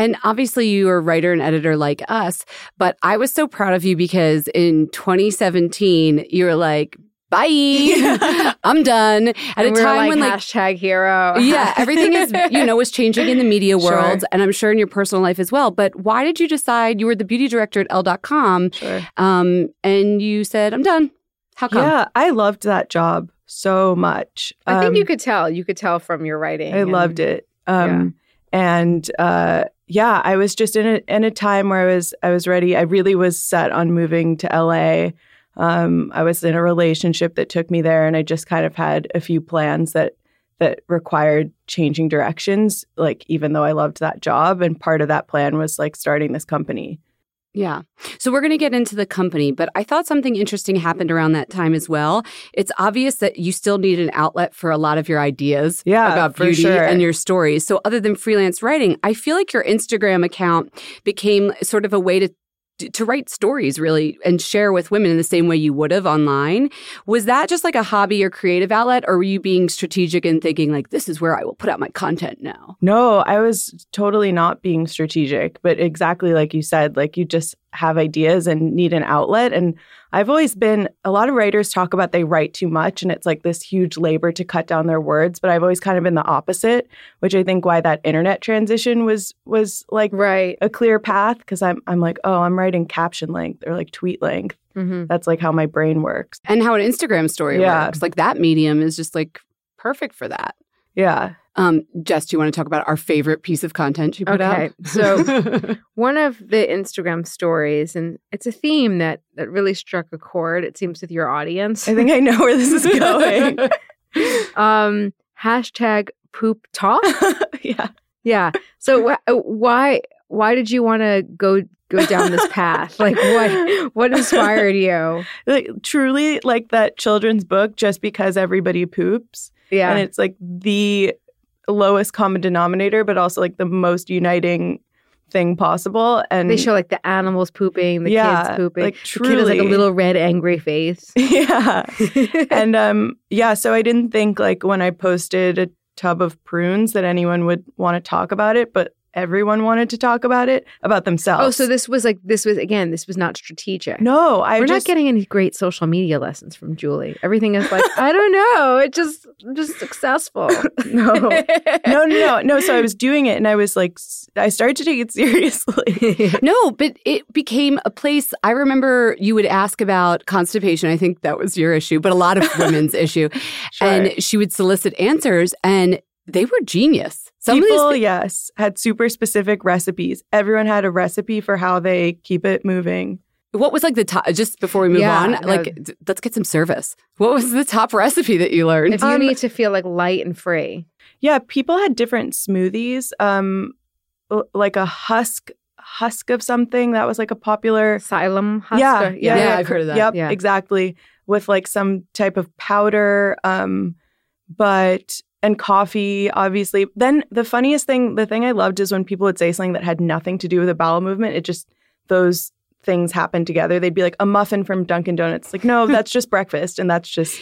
And 0.00 0.16
obviously, 0.24 0.68
you're 0.70 0.96
a 0.96 1.00
writer 1.00 1.32
and 1.32 1.42
editor 1.42 1.76
like 1.76 2.02
us, 2.08 2.44
but 2.78 2.96
I 3.02 3.16
was 3.18 3.30
so 3.32 3.46
proud 3.46 3.74
of 3.74 3.84
you 3.84 3.96
because 3.96 4.48
in 4.54 4.88
2017, 4.92 6.26
you 6.30 6.44
were 6.46 6.54
like, 6.56 6.96
bye, 7.28 7.46
I'm 8.64 8.82
done. 8.82 9.28
At 9.28 9.36
and 9.56 9.66
a 9.66 9.70
we 9.70 9.70
were 9.72 9.76
time 9.82 9.96
like, 9.98 10.08
when, 10.08 10.20
like, 10.20 10.32
hashtag 10.32 10.76
hero. 10.76 11.36
yeah, 11.38 11.74
everything 11.76 12.14
is, 12.14 12.32
you 12.50 12.64
know, 12.64 12.76
was 12.76 12.90
changing 12.90 13.28
in 13.28 13.38
the 13.38 13.44
media 13.44 13.78
Sure. 13.78 13.92
world, 13.92 14.24
and 14.32 14.42
I'm 14.42 14.52
sure 14.52 14.72
in 14.72 14.78
your 14.78 14.86
personal 14.86 15.22
life 15.22 15.38
as 15.38 15.52
well. 15.52 15.70
But 15.70 15.94
why 15.96 16.24
did 16.24 16.40
you 16.40 16.48
decide 16.48 16.98
you 16.98 17.06
were 17.06 17.14
the 17.14 17.24
beauty 17.24 17.46
director 17.46 17.80
at 17.80 17.86
Elle.com 17.90 18.70
Sure. 18.72 19.00
um, 19.16 19.68
and 19.84 20.20
you 20.22 20.44
said, 20.44 20.72
I'm 20.74 20.82
done? 20.82 21.10
How 21.56 21.68
come? 21.68 21.82
Yeah, 21.82 22.08
I 22.16 22.30
loved 22.30 22.62
that 22.64 22.88
job 22.90 23.30
so 23.46 23.94
much. 23.94 24.52
I 24.66 24.80
think 24.80 24.88
Um, 24.90 24.94
you 24.96 25.04
could 25.04 25.20
tell. 25.20 25.48
You 25.50 25.64
could 25.64 25.76
tell 25.76 25.98
from 25.98 26.24
your 26.24 26.38
writing. 26.38 26.72
I 26.74 26.78
and- 26.78 26.90
loved 26.92 27.20
it. 27.20 27.46
Um, 27.66 28.14
And 28.52 29.08
uh, 29.18 29.64
yeah, 29.90 30.22
I 30.22 30.36
was 30.36 30.54
just 30.54 30.76
in 30.76 30.86
a 30.86 31.00
in 31.12 31.24
a 31.24 31.32
time 31.32 31.68
where 31.68 31.88
I 31.88 31.94
was 31.94 32.14
I 32.22 32.30
was 32.30 32.46
ready. 32.46 32.76
I 32.76 32.82
really 32.82 33.16
was 33.16 33.42
set 33.42 33.72
on 33.72 33.90
moving 33.90 34.36
to 34.36 34.46
LA. 34.46 35.10
Um, 35.56 36.12
I 36.14 36.22
was 36.22 36.44
in 36.44 36.54
a 36.54 36.62
relationship 36.62 37.34
that 37.34 37.48
took 37.48 37.72
me 37.72 37.82
there, 37.82 38.06
and 38.06 38.16
I 38.16 38.22
just 38.22 38.46
kind 38.46 38.64
of 38.64 38.76
had 38.76 39.08
a 39.16 39.20
few 39.20 39.40
plans 39.40 39.92
that 39.92 40.12
that 40.60 40.82
required 40.86 41.50
changing 41.66 42.08
directions. 42.08 42.84
Like 42.96 43.24
even 43.26 43.52
though 43.52 43.64
I 43.64 43.72
loved 43.72 43.98
that 43.98 44.22
job, 44.22 44.62
and 44.62 44.78
part 44.78 45.00
of 45.00 45.08
that 45.08 45.26
plan 45.26 45.58
was 45.58 45.76
like 45.76 45.96
starting 45.96 46.32
this 46.32 46.44
company. 46.44 47.00
Yeah. 47.52 47.82
So 48.18 48.30
we're 48.30 48.40
going 48.40 48.52
to 48.52 48.58
get 48.58 48.74
into 48.74 48.94
the 48.94 49.06
company, 49.06 49.50
but 49.50 49.68
I 49.74 49.82
thought 49.82 50.06
something 50.06 50.36
interesting 50.36 50.76
happened 50.76 51.10
around 51.10 51.32
that 51.32 51.50
time 51.50 51.74
as 51.74 51.88
well. 51.88 52.22
It's 52.54 52.70
obvious 52.78 53.16
that 53.16 53.38
you 53.38 53.50
still 53.50 53.78
need 53.78 53.98
an 53.98 54.10
outlet 54.12 54.54
for 54.54 54.70
a 54.70 54.78
lot 54.78 54.98
of 54.98 55.08
your 55.08 55.18
ideas 55.20 55.82
Yeah, 55.84 56.12
about 56.12 56.36
beauty 56.36 56.62
sure. 56.62 56.84
and 56.84 57.02
your 57.02 57.12
stories. 57.12 57.66
So 57.66 57.80
other 57.84 57.98
than 57.98 58.14
freelance 58.14 58.62
writing, 58.62 58.98
I 59.02 59.14
feel 59.14 59.36
like 59.36 59.52
your 59.52 59.64
Instagram 59.64 60.24
account 60.24 60.72
became 61.02 61.52
sort 61.62 61.84
of 61.84 61.92
a 61.92 61.98
way 62.00 62.20
to 62.20 62.28
to 62.88 63.04
write 63.04 63.28
stories 63.28 63.78
really 63.78 64.18
and 64.24 64.40
share 64.40 64.72
with 64.72 64.90
women 64.90 65.10
in 65.10 65.16
the 65.16 65.24
same 65.24 65.48
way 65.48 65.56
you 65.56 65.72
would 65.72 65.90
have 65.90 66.06
online. 66.06 66.70
Was 67.06 67.24
that 67.26 67.48
just 67.48 67.64
like 67.64 67.74
a 67.74 67.82
hobby 67.82 68.22
or 68.24 68.30
creative 68.30 68.72
outlet 68.72 69.04
or 69.06 69.16
were 69.16 69.22
you 69.22 69.40
being 69.40 69.68
strategic 69.68 70.24
and 70.24 70.42
thinking 70.42 70.72
like 70.72 70.90
this 70.90 71.08
is 71.08 71.20
where 71.20 71.38
I 71.38 71.44
will 71.44 71.54
put 71.54 71.70
out 71.70 71.80
my 71.80 71.88
content 71.88 72.42
now? 72.42 72.76
No, 72.80 73.18
I 73.18 73.38
was 73.40 73.86
totally 73.92 74.32
not 74.32 74.62
being 74.62 74.86
strategic, 74.86 75.60
but 75.62 75.78
exactly 75.78 76.32
like 76.32 76.54
you 76.54 76.62
said, 76.62 76.96
like 76.96 77.16
you 77.16 77.24
just 77.24 77.54
have 77.72 77.98
ideas 77.98 78.46
and 78.46 78.72
need 78.74 78.92
an 78.92 79.02
outlet. 79.04 79.52
And 79.52 79.74
I've 80.12 80.28
always 80.28 80.54
been, 80.56 80.88
a 81.04 81.10
lot 81.10 81.28
of 81.28 81.36
writers 81.36 81.70
talk 81.70 81.94
about 81.94 82.10
they 82.10 82.24
write 82.24 82.52
too 82.52 82.66
much 82.68 83.02
and 83.02 83.12
it's 83.12 83.24
like 83.24 83.42
this 83.44 83.62
huge 83.62 83.96
labor 83.96 84.32
to 84.32 84.44
cut 84.44 84.66
down 84.66 84.86
their 84.88 85.00
words, 85.00 85.38
but 85.38 85.50
I've 85.50 85.62
always 85.62 85.78
kind 85.78 85.96
of 85.96 86.02
been 86.02 86.16
the 86.16 86.24
opposite, 86.24 86.88
which 87.20 87.34
I 87.34 87.44
think 87.44 87.64
why 87.64 87.80
that 87.80 88.00
internet 88.02 88.40
transition 88.40 89.04
was, 89.04 89.34
was 89.44 89.84
like 89.90 90.10
Right. 90.12 90.58
a 90.60 90.68
clear 90.68 90.98
path. 90.98 91.46
Cause 91.46 91.62
I'm, 91.62 91.80
I'm 91.86 92.00
like, 92.00 92.18
oh, 92.24 92.40
I'm 92.40 92.58
writing 92.58 92.86
caption 92.86 93.30
length 93.32 93.62
or 93.66 93.76
like 93.76 93.92
tweet 93.92 94.20
length. 94.20 94.56
hmm 94.74 95.04
That's 95.06 95.28
like 95.28 95.38
how 95.40 95.52
my 95.52 95.66
brain 95.66 96.02
works. 96.02 96.40
And 96.46 96.62
how 96.62 96.74
an 96.74 96.82
Instagram 96.82 97.30
story 97.30 97.60
Yeah. 97.60 97.86
works. 97.86 98.02
Like 98.02 98.16
that 98.16 98.40
medium 98.40 98.82
is 98.82 98.96
just 98.96 99.14
like 99.14 99.40
perfect 99.78 100.16
for 100.16 100.26
that. 100.26 100.56
Yeah. 100.94 101.34
Um, 101.56 101.82
Jess, 102.02 102.26
do 102.26 102.34
you 102.34 102.38
want 102.38 102.52
to 102.54 102.58
talk 102.58 102.66
about 102.66 102.86
our 102.88 102.96
favorite 102.96 103.42
piece 103.42 103.64
of 103.64 103.74
content 103.74 104.18
you 104.20 104.24
put 104.26 104.40
out. 104.40 104.54
Okay, 104.54 104.64
out? 104.66 104.86
so- 104.86 105.74
One 105.94 106.16
of 106.16 106.38
the 106.38 106.66
Instagram 106.66 107.26
stories, 107.26 107.96
and 107.96 108.18
it's 108.32 108.46
a 108.46 108.52
theme 108.52 108.98
that 108.98 109.22
that 109.34 109.50
really 109.50 109.74
struck 109.74 110.06
a 110.12 110.18
chord. 110.18 110.64
It 110.64 110.78
seems 110.78 111.00
with 111.00 111.10
your 111.10 111.28
audience. 111.28 111.88
I 111.88 111.94
think 111.94 112.10
I 112.10 112.20
know 112.20 112.38
where 112.38 112.56
this 112.56 112.72
is 112.72 112.86
going. 112.98 113.58
um, 114.56 115.12
hashtag 115.40 116.10
poop 116.32 116.66
talk. 116.72 117.02
yeah. 117.62 117.88
Yeah. 118.22 118.52
So 118.78 119.08
wh- 119.10 119.30
uh, 119.30 119.34
why 119.36 120.00
why 120.28 120.54
did 120.54 120.70
you 120.70 120.82
want 120.82 121.02
to 121.02 121.24
go 121.36 121.62
go 121.88 122.06
down 122.06 122.30
this 122.30 122.46
path? 122.48 123.00
Like 123.00 123.16
what 123.16 123.94
what 123.94 124.12
inspired 124.12 124.76
you? 124.76 125.24
like 125.46 125.68
truly 125.82 126.40
like 126.44 126.68
that 126.70 126.96
children's 126.96 127.44
book 127.44 127.76
just 127.76 128.00
because 128.00 128.36
everybody 128.36 128.86
poops 128.86 129.50
Yeah. 129.70 129.90
and 129.90 129.98
it's 129.98 130.18
like 130.18 130.36
the 130.40 131.14
lowest 131.68 132.12
common 132.12 132.40
denominator 132.40 133.04
but 133.04 133.16
also 133.16 133.40
like 133.40 133.56
the 133.56 133.64
most 133.64 134.10
uniting 134.10 134.80
thing 135.30 135.56
possible 135.56 136.24
and 136.32 136.50
they 136.50 136.56
show 136.56 136.72
like 136.72 136.88
the 136.88 137.04
animals 137.06 137.50
pooping, 137.52 138.02
the 138.02 138.10
yeah 138.10 138.46
kids 138.46 138.56
pooping. 138.56 138.82
like 138.84 138.96
the 139.14 139.20
kid 139.20 139.38
is 139.38 139.48
like 139.48 139.60
a 139.60 139.64
little 139.64 139.92
red 139.92 140.16
angry 140.16 140.58
face. 140.58 141.12
yeah 141.16 141.84
and 142.50 142.74
um 142.74 143.16
yeah 143.30 143.54
so 143.54 143.72
i 143.72 143.80
didn't 143.82 144.10
think 144.10 144.40
like 144.40 144.64
when 144.64 144.82
i 144.82 144.90
posted 144.90 145.58
a 145.58 145.68
tub 145.96 146.20
of 146.20 146.42
prunes 146.44 146.92
that 146.92 147.04
anyone 147.04 147.44
would 147.46 147.64
want 147.76 147.94
to 147.94 148.00
talk 148.00 148.32
about 148.32 148.56
it 148.56 148.72
but 148.72 148.94
everyone 149.14 149.64
wanted 149.64 149.90
to 149.90 149.98
talk 149.98 150.24
about 150.24 150.48
it 150.48 150.66
about 150.82 151.04
themselves 151.04 151.44
oh, 151.44 151.50
so 151.50 151.66
this 151.66 151.88
was 151.88 152.04
like 152.04 152.18
this 152.24 152.44
was 152.44 152.56
again, 152.56 152.90
this 152.90 153.06
was 153.06 153.16
not 153.16 153.36
strategic. 153.36 154.00
no 154.00 154.42
i 154.42 154.60
We're 154.60 154.66
just 154.66 154.86
not 154.86 154.92
getting 154.92 155.08
any 155.08 155.24
great 155.26 155.54
social 155.54 155.86
media 155.86 156.18
lessons 156.18 156.54
from 156.56 156.76
Julie. 156.76 157.16
Everything 157.22 157.54
is 157.54 157.70
like, 157.72 157.84
I 157.96 158.12
don't 158.12 158.32
know. 158.32 158.78
It 158.78 158.92
just 158.92 159.26
just 159.54 159.78
successful. 159.78 160.48
no 160.86 161.14
no 161.86 162.04
no 162.04 162.06
no 162.06 162.40
no 162.40 162.60
so 162.60 162.76
i 162.76 162.80
was 162.80 162.94
doing 162.94 163.26
it 163.26 163.36
and 163.36 163.46
i 163.46 163.54
was 163.54 163.76
like 163.76 163.98
I 164.36 164.48
started 164.48 164.76
to 164.78 164.84
take 164.84 165.00
it 165.00 165.12
seriously 165.20 166.30
No, 166.42 166.70
but 166.72 166.96
it 167.04 167.30
became 167.32 167.80
a 167.84 167.90
place. 167.90 168.32
I 168.42 168.50
remember 168.50 169.16
you 169.18 169.34
would 169.34 169.46
ask 169.46 169.80
about 169.80 170.26
constipation. 170.26 170.88
I 170.88 170.96
think 170.96 171.20
that 171.22 171.38
was 171.38 171.56
your 171.56 171.74
issue, 171.74 172.00
but 172.00 172.12
a 172.12 172.14
lot 172.14 172.38
of 172.38 172.48
women's 172.58 172.94
issue. 172.94 173.28
Sure. 173.72 173.88
And 173.88 174.22
she 174.22 174.36
would 174.36 174.52
solicit 174.52 174.98
answers, 174.98 175.54
and 175.64 176.00
they 176.26 176.44
were 176.44 176.60
genius. 176.64 177.30
Some 177.38 177.60
People, 177.60 177.80
of 177.88 177.92
these, 177.92 177.98
thi- 177.98 178.02
yes, 178.02 178.50
had 178.56 178.78
super 178.78 179.08
specific 179.08 179.64
recipes. 179.64 180.22
Everyone 180.32 180.66
had 180.66 180.84
a 180.84 180.90
recipe 180.90 181.40
for 181.40 181.56
how 181.56 181.80
they 181.80 182.12
keep 182.22 182.44
it 182.44 182.64
moving. 182.64 183.18
what 183.52 183.72
was 183.72 183.82
like 183.82 183.94
the 183.96 184.04
top? 184.04 184.26
Just 184.32 184.60
before 184.60 184.82
we 184.82 184.88
move 184.90 185.00
Yeah, 185.00 185.18
on, 185.22 185.30
no. 185.32 185.38
like 185.42 185.74
d- 185.82 185.94
let's 186.06 186.20
get 186.20 186.34
some 186.34 186.44
service. 186.44 186.94
What 187.16 187.32
was 187.32 187.50
the 187.52 187.64
top 187.64 187.92
recipe 188.04 188.36
that 188.36 188.52
you 188.52 188.66
learned? 188.66 188.94
if 188.94 189.02
you 189.02 189.08
Um, 189.08 189.20
need 189.20 189.38
to 189.38 189.48
feel 189.48 189.72
like 189.72 189.84
light 189.84 190.24
and 190.24 190.38
free. 190.38 190.86
Yeah, 191.20 191.40
people 191.48 191.76
had 191.78 191.96
different 191.96 192.34
smoothies. 192.34 193.10
Um, 193.18 193.72
l- 194.30 194.48
like 194.54 194.76
a 194.76 194.86
husk 194.86 195.50
husk 195.82 196.30
of 196.30 196.42
something 196.42 196.92
that 196.92 197.06
was 197.08 197.18
like 197.18 197.30
a 197.32 197.34
popular. 197.36 197.98
Psyllium 197.98 198.60
husk. 198.62 198.78
Yeah, 198.78 199.08
or- 199.08 199.14
yeah, 199.16 199.36
Yeah, 199.36 199.56
I've 199.56 199.66
heard 199.66 199.80
of 199.80 199.86
that. 199.88 199.96
Yep, 199.96 200.14
Yeah. 200.14 200.30
exactly. 200.30 200.94
With 201.26 201.48
like 201.48 201.66
some 201.66 202.04
type 202.14 202.36
of 202.36 202.54
powder, 202.56 203.36
um, 203.42 203.96
but 204.54 205.20
and 205.42 205.58
coffee, 205.58 206.30
obviously. 206.30 206.86
Then 206.96 207.24
the 207.30 207.44
funniest 207.44 207.86
thing, 207.86 208.14
the 208.14 208.26
thing 208.26 208.44
I 208.44 208.52
loved 208.52 208.80
is 208.80 208.92
when 208.92 209.04
people 209.04 209.24
would 209.24 209.38
say 209.38 209.52
something 209.52 209.72
that 209.72 209.84
had 209.84 210.00
nothing 210.00 210.38
to 210.38 210.48
do 210.48 210.58
with 210.58 210.68
the 210.68 210.74
bowel 210.74 211.00
movement. 211.00 211.34
It 211.34 211.44
just 211.44 211.68
those 212.08 212.52
things 212.82 213.12
happened 213.12 213.46
together. 213.46 213.78
They'd 213.78 213.94
be 213.94 214.02
like 214.02 214.16
a 214.20 214.26
muffin 214.26 214.64
from 214.64 214.84
Dunkin' 214.84 215.16
Donuts. 215.16 215.52
Like, 215.52 215.64
no, 215.64 215.86
that's 215.88 216.10
just 216.10 216.30
breakfast, 216.30 216.78
and 216.78 216.90
that's 216.90 217.08
just 217.08 217.40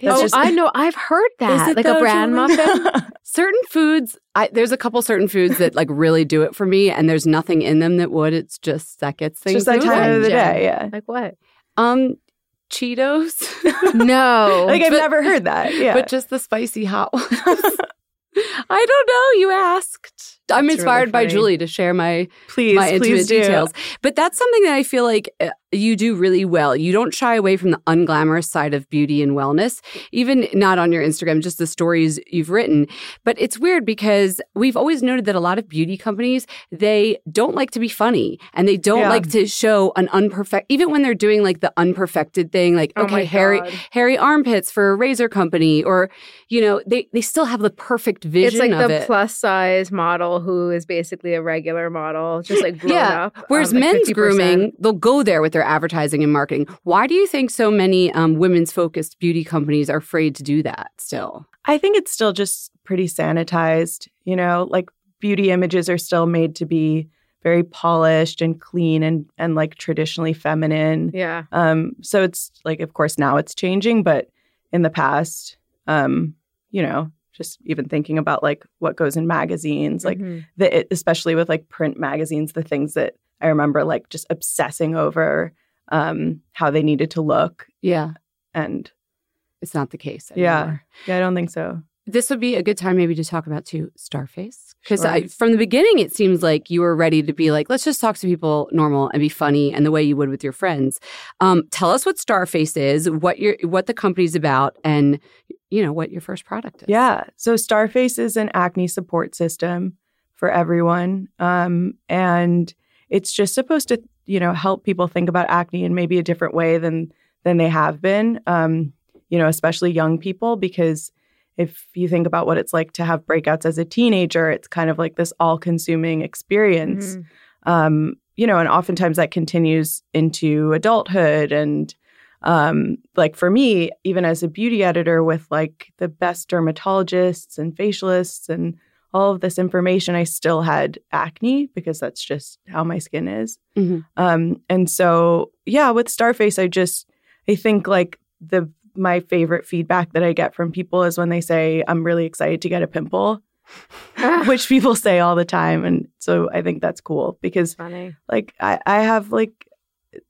that's 0.00 0.18
oh, 0.18 0.22
just 0.22 0.36
I 0.36 0.50
know. 0.50 0.70
I've 0.74 0.94
heard 0.94 1.30
that. 1.38 1.76
Like 1.76 1.86
a 1.86 1.94
though, 1.94 2.00
bran 2.00 2.30
Julie? 2.30 2.56
muffin. 2.56 3.02
certain 3.22 3.60
foods 3.68 4.16
I, 4.34 4.48
there's 4.52 4.72
a 4.72 4.76
couple 4.76 5.02
certain 5.02 5.28
foods 5.28 5.58
that 5.58 5.74
like 5.74 5.88
really 5.90 6.24
do 6.24 6.42
it 6.42 6.54
for 6.54 6.64
me 6.64 6.90
and 6.90 7.08
there's 7.08 7.26
nothing 7.26 7.60
in 7.60 7.80
them 7.80 7.96
that 7.96 8.10
would 8.10 8.32
it's 8.32 8.56
just 8.56 9.00
that 9.00 9.16
gets 9.16 9.38
It's 9.38 9.42
things 9.42 9.64
just 9.64 9.66
that 9.66 9.82
time 9.82 10.12
of 10.12 10.22
the 10.22 10.28
day. 10.28 10.64
Yeah. 10.64 10.88
like 10.92 11.04
what? 11.06 11.34
um 11.76 12.14
cheetos 12.70 13.42
No. 13.94 14.64
Like 14.68 14.82
I've 14.82 14.90
But- 14.90 14.98
never 14.98 15.22
heard 15.22 15.44
that. 15.44 15.74
Yeah. 15.74 15.94
but 15.94 16.08
just 16.08 16.28
the 16.30 16.38
spicy 16.38 16.84
hot 16.84 17.12
ones 17.12 17.26
i 18.68 18.86
don't 18.86 19.08
know 19.08 19.40
you 19.40 19.50
asked 19.50 20.40
i'm 20.50 20.70
inspired 20.70 21.08
really 21.08 21.12
by 21.12 21.26
julie 21.26 21.58
to 21.58 21.66
share 21.66 21.92
my 21.94 22.28
please, 22.48 22.76
my 22.76 22.88
intimate 22.88 23.08
please 23.08 23.26
details. 23.26 23.70
But 24.02 24.16
that's 24.16 24.38
something 24.38 24.62
that 24.64 24.74
i 24.74 24.82
feel 24.82 25.04
like 25.04 25.28
uh, 25.40 25.50
you 25.72 25.96
do 25.96 26.14
really 26.14 26.44
well. 26.44 26.74
You 26.76 26.92
don't 26.92 27.12
shy 27.12 27.34
away 27.34 27.56
from 27.58 27.70
the 27.72 27.78
unglamorous 27.86 28.48
side 28.48 28.72
of 28.72 28.88
beauty 28.88 29.20
and 29.22 29.32
wellness 29.32 29.82
even 30.12 30.48
not 30.54 30.78
on 30.78 30.90
your 30.92 31.02
instagram 31.02 31.42
just 31.42 31.58
the 31.58 31.66
stories 31.66 32.18
you've 32.30 32.48
written. 32.50 32.86
But 33.24 33.36
it's 33.38 33.58
weird 33.58 33.84
because 33.84 34.40
we've 34.54 34.76
always 34.76 35.02
noted 35.02 35.24
that 35.26 35.34
a 35.34 35.40
lot 35.40 35.58
of 35.58 35.68
beauty 35.68 35.96
companies 35.98 36.46
they 36.70 37.18
don't 37.30 37.54
like 37.54 37.72
to 37.72 37.80
be 37.80 37.88
funny 37.88 38.38
and 38.54 38.66
they 38.66 38.76
don't 38.76 39.00
Yeah. 39.00 39.10
like 39.10 39.28
to 39.32 39.46
show 39.46 39.92
an 39.96 40.08
unperfect 40.12 40.66
even 40.70 40.90
when 40.90 41.02
they're 41.02 41.14
doing 41.14 41.42
like 41.42 41.60
the 41.60 41.72
unperfected 41.76 42.52
thing 42.52 42.76
like 42.76 42.92
Oh 42.96 43.02
okay 43.04 43.24
hairy 43.24 43.60
hairy 43.90 44.16
armpits 44.16 44.70
for 44.70 44.92
a 44.92 44.96
razor 44.96 45.28
company 45.28 45.82
or 45.82 46.08
you 46.48 46.60
know 46.60 46.80
they 46.86 47.08
they 47.12 47.20
still 47.20 47.44
have 47.46 47.60
the 47.60 47.70
perfect 47.70 48.24
vision. 48.24 48.62
It's 48.62 48.72
like 48.78 48.88
the 48.88 48.94
it. 49.02 49.06
plus 49.06 49.34
size 49.36 49.90
model 49.90 50.35
who 50.40 50.70
is 50.70 50.86
basically 50.86 51.34
a 51.34 51.42
regular 51.42 51.90
model, 51.90 52.42
just 52.42 52.62
like 52.62 52.78
grown 52.78 52.92
Yeah. 52.92 53.24
up. 53.26 53.36
Whereas 53.48 53.72
um, 53.72 53.80
like 53.80 53.92
men's 53.94 54.08
50%. 54.08 54.14
grooming, 54.14 54.72
they'll 54.78 54.92
go 54.92 55.22
there 55.22 55.40
with 55.42 55.52
their 55.52 55.62
advertising 55.62 56.22
and 56.22 56.32
marketing. 56.32 56.66
Why 56.84 57.06
do 57.06 57.14
you 57.14 57.26
think 57.26 57.50
so 57.50 57.70
many 57.70 58.12
um, 58.12 58.34
women's 58.36 58.72
focused 58.72 59.18
beauty 59.18 59.44
companies 59.44 59.88
are 59.90 59.98
afraid 59.98 60.34
to 60.36 60.42
do 60.42 60.62
that 60.62 60.90
still? 60.98 61.46
I 61.64 61.78
think 61.78 61.96
it's 61.96 62.12
still 62.12 62.32
just 62.32 62.70
pretty 62.84 63.06
sanitized, 63.06 64.08
you 64.24 64.36
know, 64.36 64.66
like 64.70 64.88
beauty 65.20 65.50
images 65.50 65.88
are 65.88 65.98
still 65.98 66.26
made 66.26 66.54
to 66.56 66.66
be 66.66 67.08
very 67.42 67.62
polished 67.62 68.42
and 68.42 68.60
clean 68.60 69.02
and 69.02 69.24
and 69.38 69.54
like 69.54 69.76
traditionally 69.76 70.32
feminine. 70.32 71.10
Yeah. 71.14 71.44
Um 71.52 71.92
so 72.02 72.22
it's 72.22 72.50
like 72.64 72.80
of 72.80 72.92
course 72.94 73.18
now 73.18 73.36
it's 73.36 73.54
changing, 73.54 74.02
but 74.02 74.28
in 74.72 74.82
the 74.82 74.90
past 74.90 75.56
um 75.86 76.34
you 76.72 76.82
know, 76.82 77.10
just 77.36 77.58
even 77.64 77.88
thinking 77.88 78.18
about 78.18 78.42
like 78.42 78.64
what 78.78 78.96
goes 78.96 79.16
in 79.16 79.26
magazines, 79.26 80.04
like 80.04 80.18
Mhm. 80.18 80.44
the 80.56 80.78
it, 80.78 80.88
especially 80.90 81.34
with 81.34 81.48
like 81.48 81.68
print 81.68 81.98
magazines, 81.98 82.52
the 82.52 82.62
things 82.62 82.94
that 82.94 83.14
I 83.40 83.48
remember 83.48 83.84
like 83.84 84.08
just 84.08 84.26
obsessing 84.30 84.96
over 84.96 85.52
um 85.88 86.40
how 86.52 86.70
they 86.70 86.82
needed 86.82 87.10
to 87.12 87.20
look 87.20 87.66
Yeah, 87.82 88.12
and 88.54 88.90
it's 89.62 89.74
not 89.74 89.90
the 89.90 89.98
case 89.98 90.32
Yeah. 90.34 90.78
yeah, 91.06 91.16
I 91.16 91.20
don't 91.20 91.34
think 91.34 91.50
so. 91.50 91.82
This 92.06 92.30
would 92.30 92.40
be 92.40 92.54
a 92.54 92.62
good 92.62 92.78
time 92.78 92.96
maybe 92.96 93.14
to 93.16 93.24
talk 93.24 93.46
about 93.46 93.64
too 93.64 93.90
Starface 93.98 94.74
because 94.82 95.00
Sure. 95.02 95.28
from 95.28 95.52
the 95.52 95.58
beginning 95.58 95.98
it 95.98 96.14
seems 96.14 96.42
like 96.42 96.70
you 96.70 96.80
were 96.80 96.94
ready 96.94 97.22
to 97.22 97.32
be 97.32 97.50
like 97.50 97.68
let's 97.68 97.84
just 97.84 98.00
talk 98.00 98.16
to 98.18 98.26
people 98.26 98.68
normal 98.72 99.08
and 99.08 99.20
be 99.20 99.28
funny 99.28 99.72
and 99.74 99.84
the 99.84 99.90
way 99.90 100.02
you 100.02 100.16
would 100.16 100.28
with 100.28 100.44
your 100.44 100.52
friends. 100.52 101.00
Um, 101.40 101.64
tell 101.70 101.90
us 101.90 102.06
what 102.06 102.16
Starface 102.16 102.76
is, 102.76 103.10
what 103.10 103.38
your 103.40 103.56
what 103.62 103.86
the 103.86 103.94
company's 103.94 104.34
about, 104.36 104.76
and 104.84 105.18
you 105.70 105.82
know 105.82 105.92
what 105.92 106.10
your 106.12 106.20
first 106.20 106.44
product 106.44 106.82
is. 106.82 106.88
Yeah. 106.88 107.24
So 107.36 107.54
Starface 107.54 108.18
is 108.18 108.36
an 108.36 108.50
acne 108.54 108.86
support 108.86 109.34
system 109.34 109.96
for 110.34 110.50
everyone. 110.50 111.28
Um, 111.40 111.94
and 112.08 112.72
it's 113.08 113.32
just 113.32 113.54
supposed 113.54 113.88
to, 113.88 114.00
you 114.26 114.38
know, 114.38 114.52
help 114.52 114.84
people 114.84 115.08
think 115.08 115.28
about 115.28 115.46
acne 115.48 115.82
in 115.84 115.94
maybe 115.94 116.18
a 116.18 116.22
different 116.22 116.54
way 116.54 116.78
than 116.78 117.10
than 117.42 117.56
they 117.56 117.68
have 117.68 118.00
been. 118.00 118.40
Um, 118.46 118.92
you 119.28 119.38
know, 119.38 119.48
especially 119.48 119.90
young 119.90 120.18
people, 120.18 120.54
because 120.54 121.10
if 121.56 121.86
you 121.94 122.08
think 122.08 122.26
about 122.26 122.46
what 122.46 122.58
it's 122.58 122.72
like 122.72 122.92
to 122.92 123.04
have 123.04 123.24
breakouts 123.26 123.64
as 123.64 123.78
a 123.78 123.84
teenager, 123.84 124.50
it's 124.50 124.68
kind 124.68 124.90
of 124.90 124.98
like 124.98 125.16
this 125.16 125.32
all-consuming 125.40 126.22
experience. 126.22 127.16
Mhm. 127.16 127.24
Um, 127.64 128.14
you 128.36 128.46
know, 128.46 128.58
and 128.58 128.68
oftentimes 128.68 129.16
that 129.16 129.30
continues 129.30 130.02
into 130.12 130.72
adulthood 130.72 131.52
and 131.52 131.94
um 132.42 132.98
like 133.16 133.34
for 133.34 133.50
me 133.50 133.90
even 134.04 134.26
as 134.26 134.42
a 134.42 134.48
beauty 134.48 134.84
editor 134.84 135.24
with 135.24 135.46
like 135.50 135.90
the 135.96 136.06
best 136.06 136.50
dermatologists 136.50 137.56
and 137.58 137.74
facialists 137.74 138.48
and 138.50 138.76
all 139.14 139.32
of 139.32 139.40
this 139.40 139.58
information 139.58 140.14
i 140.14 140.22
still 140.22 140.60
had 140.60 140.98
acne 141.12 141.66
because 141.74 141.98
that's 141.98 142.22
just 142.22 142.58
how 142.68 142.84
my 142.84 142.98
skin 142.98 143.26
is 143.26 143.58
Mhm. 143.74 144.04
um 144.18 144.60
and 144.68 144.90
so 144.90 145.50
yeah 145.64 145.90
with 145.90 146.08
starface 146.08 146.62
i 146.62 146.66
just 146.68 147.08
i 147.48 147.54
think 147.54 147.88
like 147.88 148.18
the 148.40 148.70
my 148.98 149.20
favorite 149.20 149.64
feedback 149.66 150.12
that 150.12 150.22
i 150.22 150.32
get 150.32 150.54
from 150.54 150.72
people 150.72 151.02
is 151.04 151.18
when 151.18 151.28
they 151.28 151.40
say 151.40 151.82
i'm 151.88 152.02
really 152.04 152.24
excited 152.26 152.62
to 152.62 152.68
get 152.68 152.82
a 152.82 152.86
pimple 152.86 153.40
which 154.46 154.68
people 154.68 154.94
say 154.94 155.18
all 155.20 155.34
the 155.34 155.44
time 155.44 155.84
and 155.84 156.08
so 156.18 156.48
i 156.52 156.62
think 156.62 156.80
that's 156.80 157.00
cool 157.00 157.38
because 157.40 157.74
Funny. 157.74 158.14
like 158.30 158.54
I, 158.60 158.78
I 158.86 159.02
have 159.02 159.32
like 159.32 159.52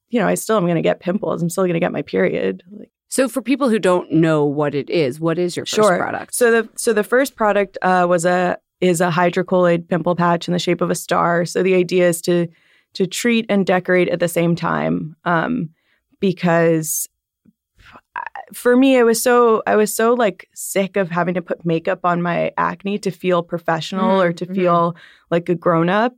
you 0.08 0.20
know 0.20 0.26
i 0.26 0.34
still 0.34 0.56
am 0.56 0.64
going 0.64 0.76
to 0.76 0.82
get 0.82 1.00
pimples 1.00 1.42
i'm 1.42 1.50
still 1.50 1.64
going 1.64 1.74
to 1.74 1.80
get 1.80 1.92
my 1.92 2.02
period 2.02 2.62
like 2.70 2.90
So 3.08 3.28
for 3.28 3.42
people 3.42 3.68
who 3.68 3.78
don't 3.78 4.10
know 4.10 4.44
what 4.44 4.74
it 4.74 4.90
is, 4.90 5.20
what 5.20 5.38
is 5.38 5.54
your 5.56 5.64
first 5.66 5.74
Sure. 5.76 5.96
product? 5.98 6.34
so 6.34 6.50
the 6.50 6.68
so 6.76 6.92
the 6.92 7.04
first 7.04 7.36
product 7.36 7.78
uh, 7.82 8.06
was 8.08 8.24
a 8.24 8.58
is 8.80 9.00
a 9.00 9.10
hydrocolloid 9.10 9.88
pimple 9.88 10.16
patch 10.16 10.48
in 10.48 10.52
the 10.52 10.58
shape 10.58 10.80
of 10.80 10.90
a 10.90 10.94
star 10.94 11.44
so 11.46 11.62
the 11.62 11.74
idea 11.74 12.08
is 12.08 12.20
to 12.22 12.46
to 12.94 13.06
treat 13.06 13.46
and 13.48 13.64
decorate 13.66 14.08
at 14.08 14.20
the 14.20 14.28
same 14.28 14.56
time 14.56 15.14
um 15.24 15.70
because 16.20 17.08
for 18.52 18.76
me 18.76 18.96
it 18.96 19.02
was 19.02 19.22
so 19.22 19.62
i 19.66 19.74
was 19.76 19.94
so 19.94 20.14
like 20.14 20.48
sick 20.54 20.96
of 20.96 21.10
having 21.10 21.34
to 21.34 21.42
put 21.42 21.64
makeup 21.66 22.00
on 22.04 22.22
my 22.22 22.52
acne 22.56 22.98
to 22.98 23.10
feel 23.10 23.42
professional 23.42 24.20
or 24.20 24.32
Mm, 24.32 24.36
to 24.36 24.46
mhm. 24.46 24.54
feel 24.54 24.96
like 25.30 25.48
a 25.48 25.54
grown 25.54 25.88
up 25.88 26.14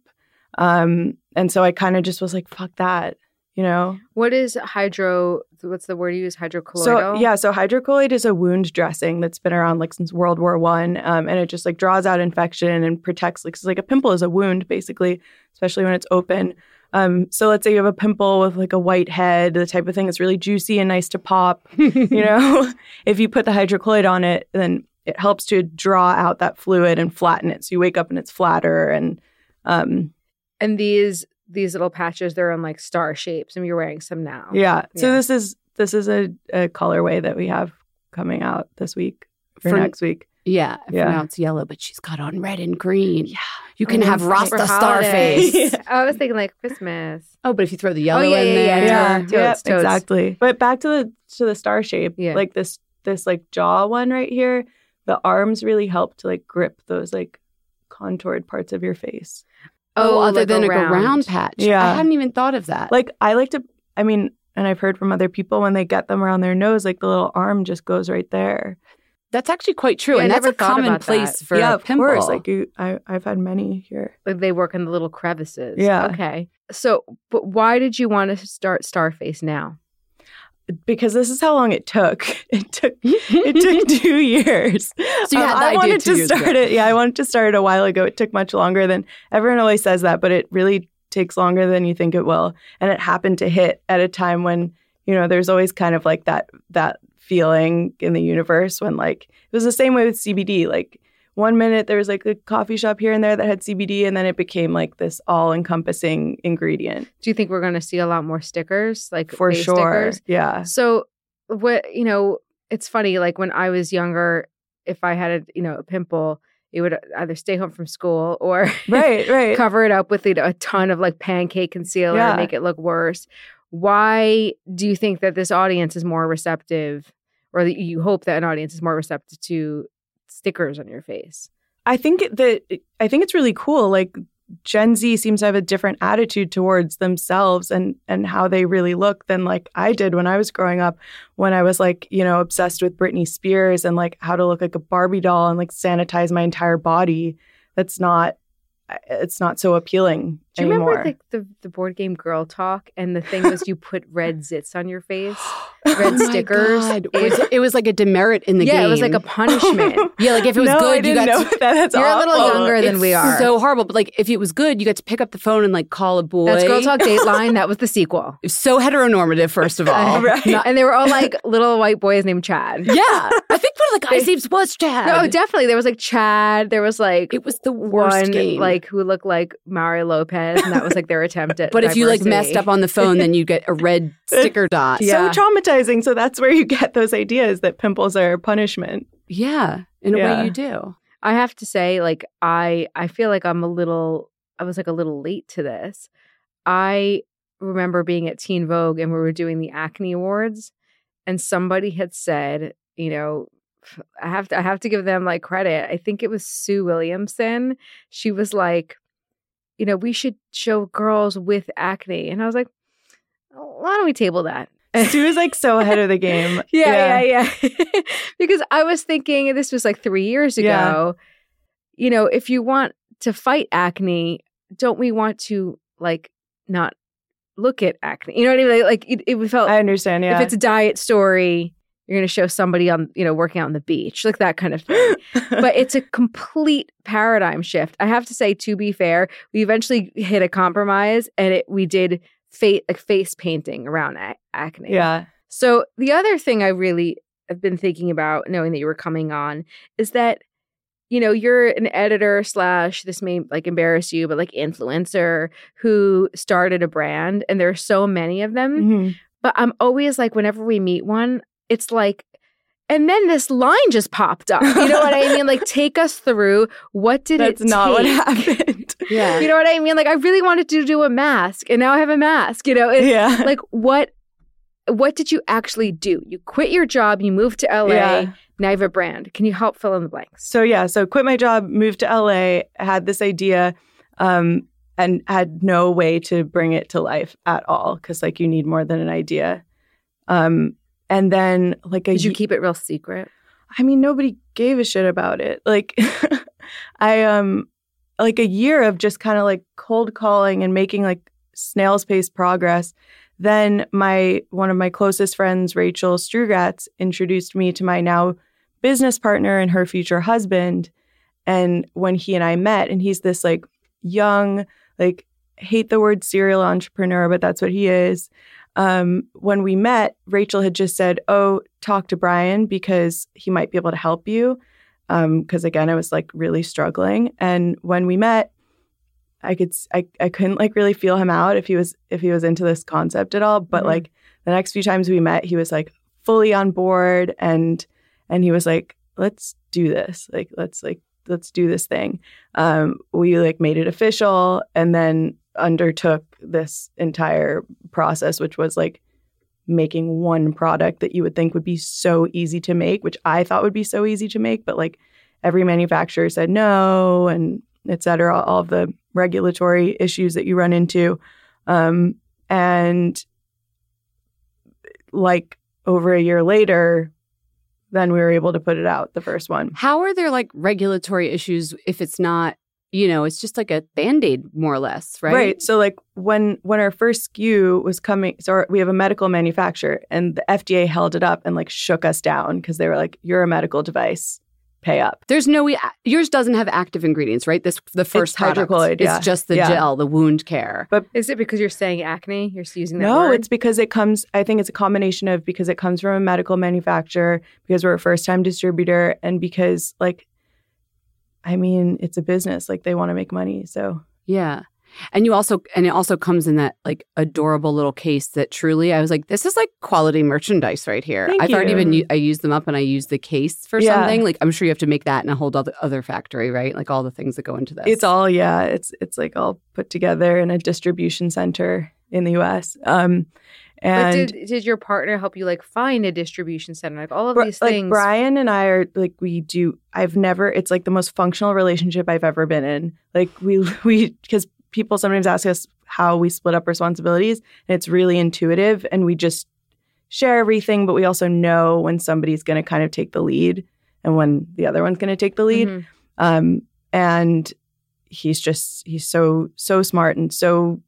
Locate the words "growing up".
140.51-140.99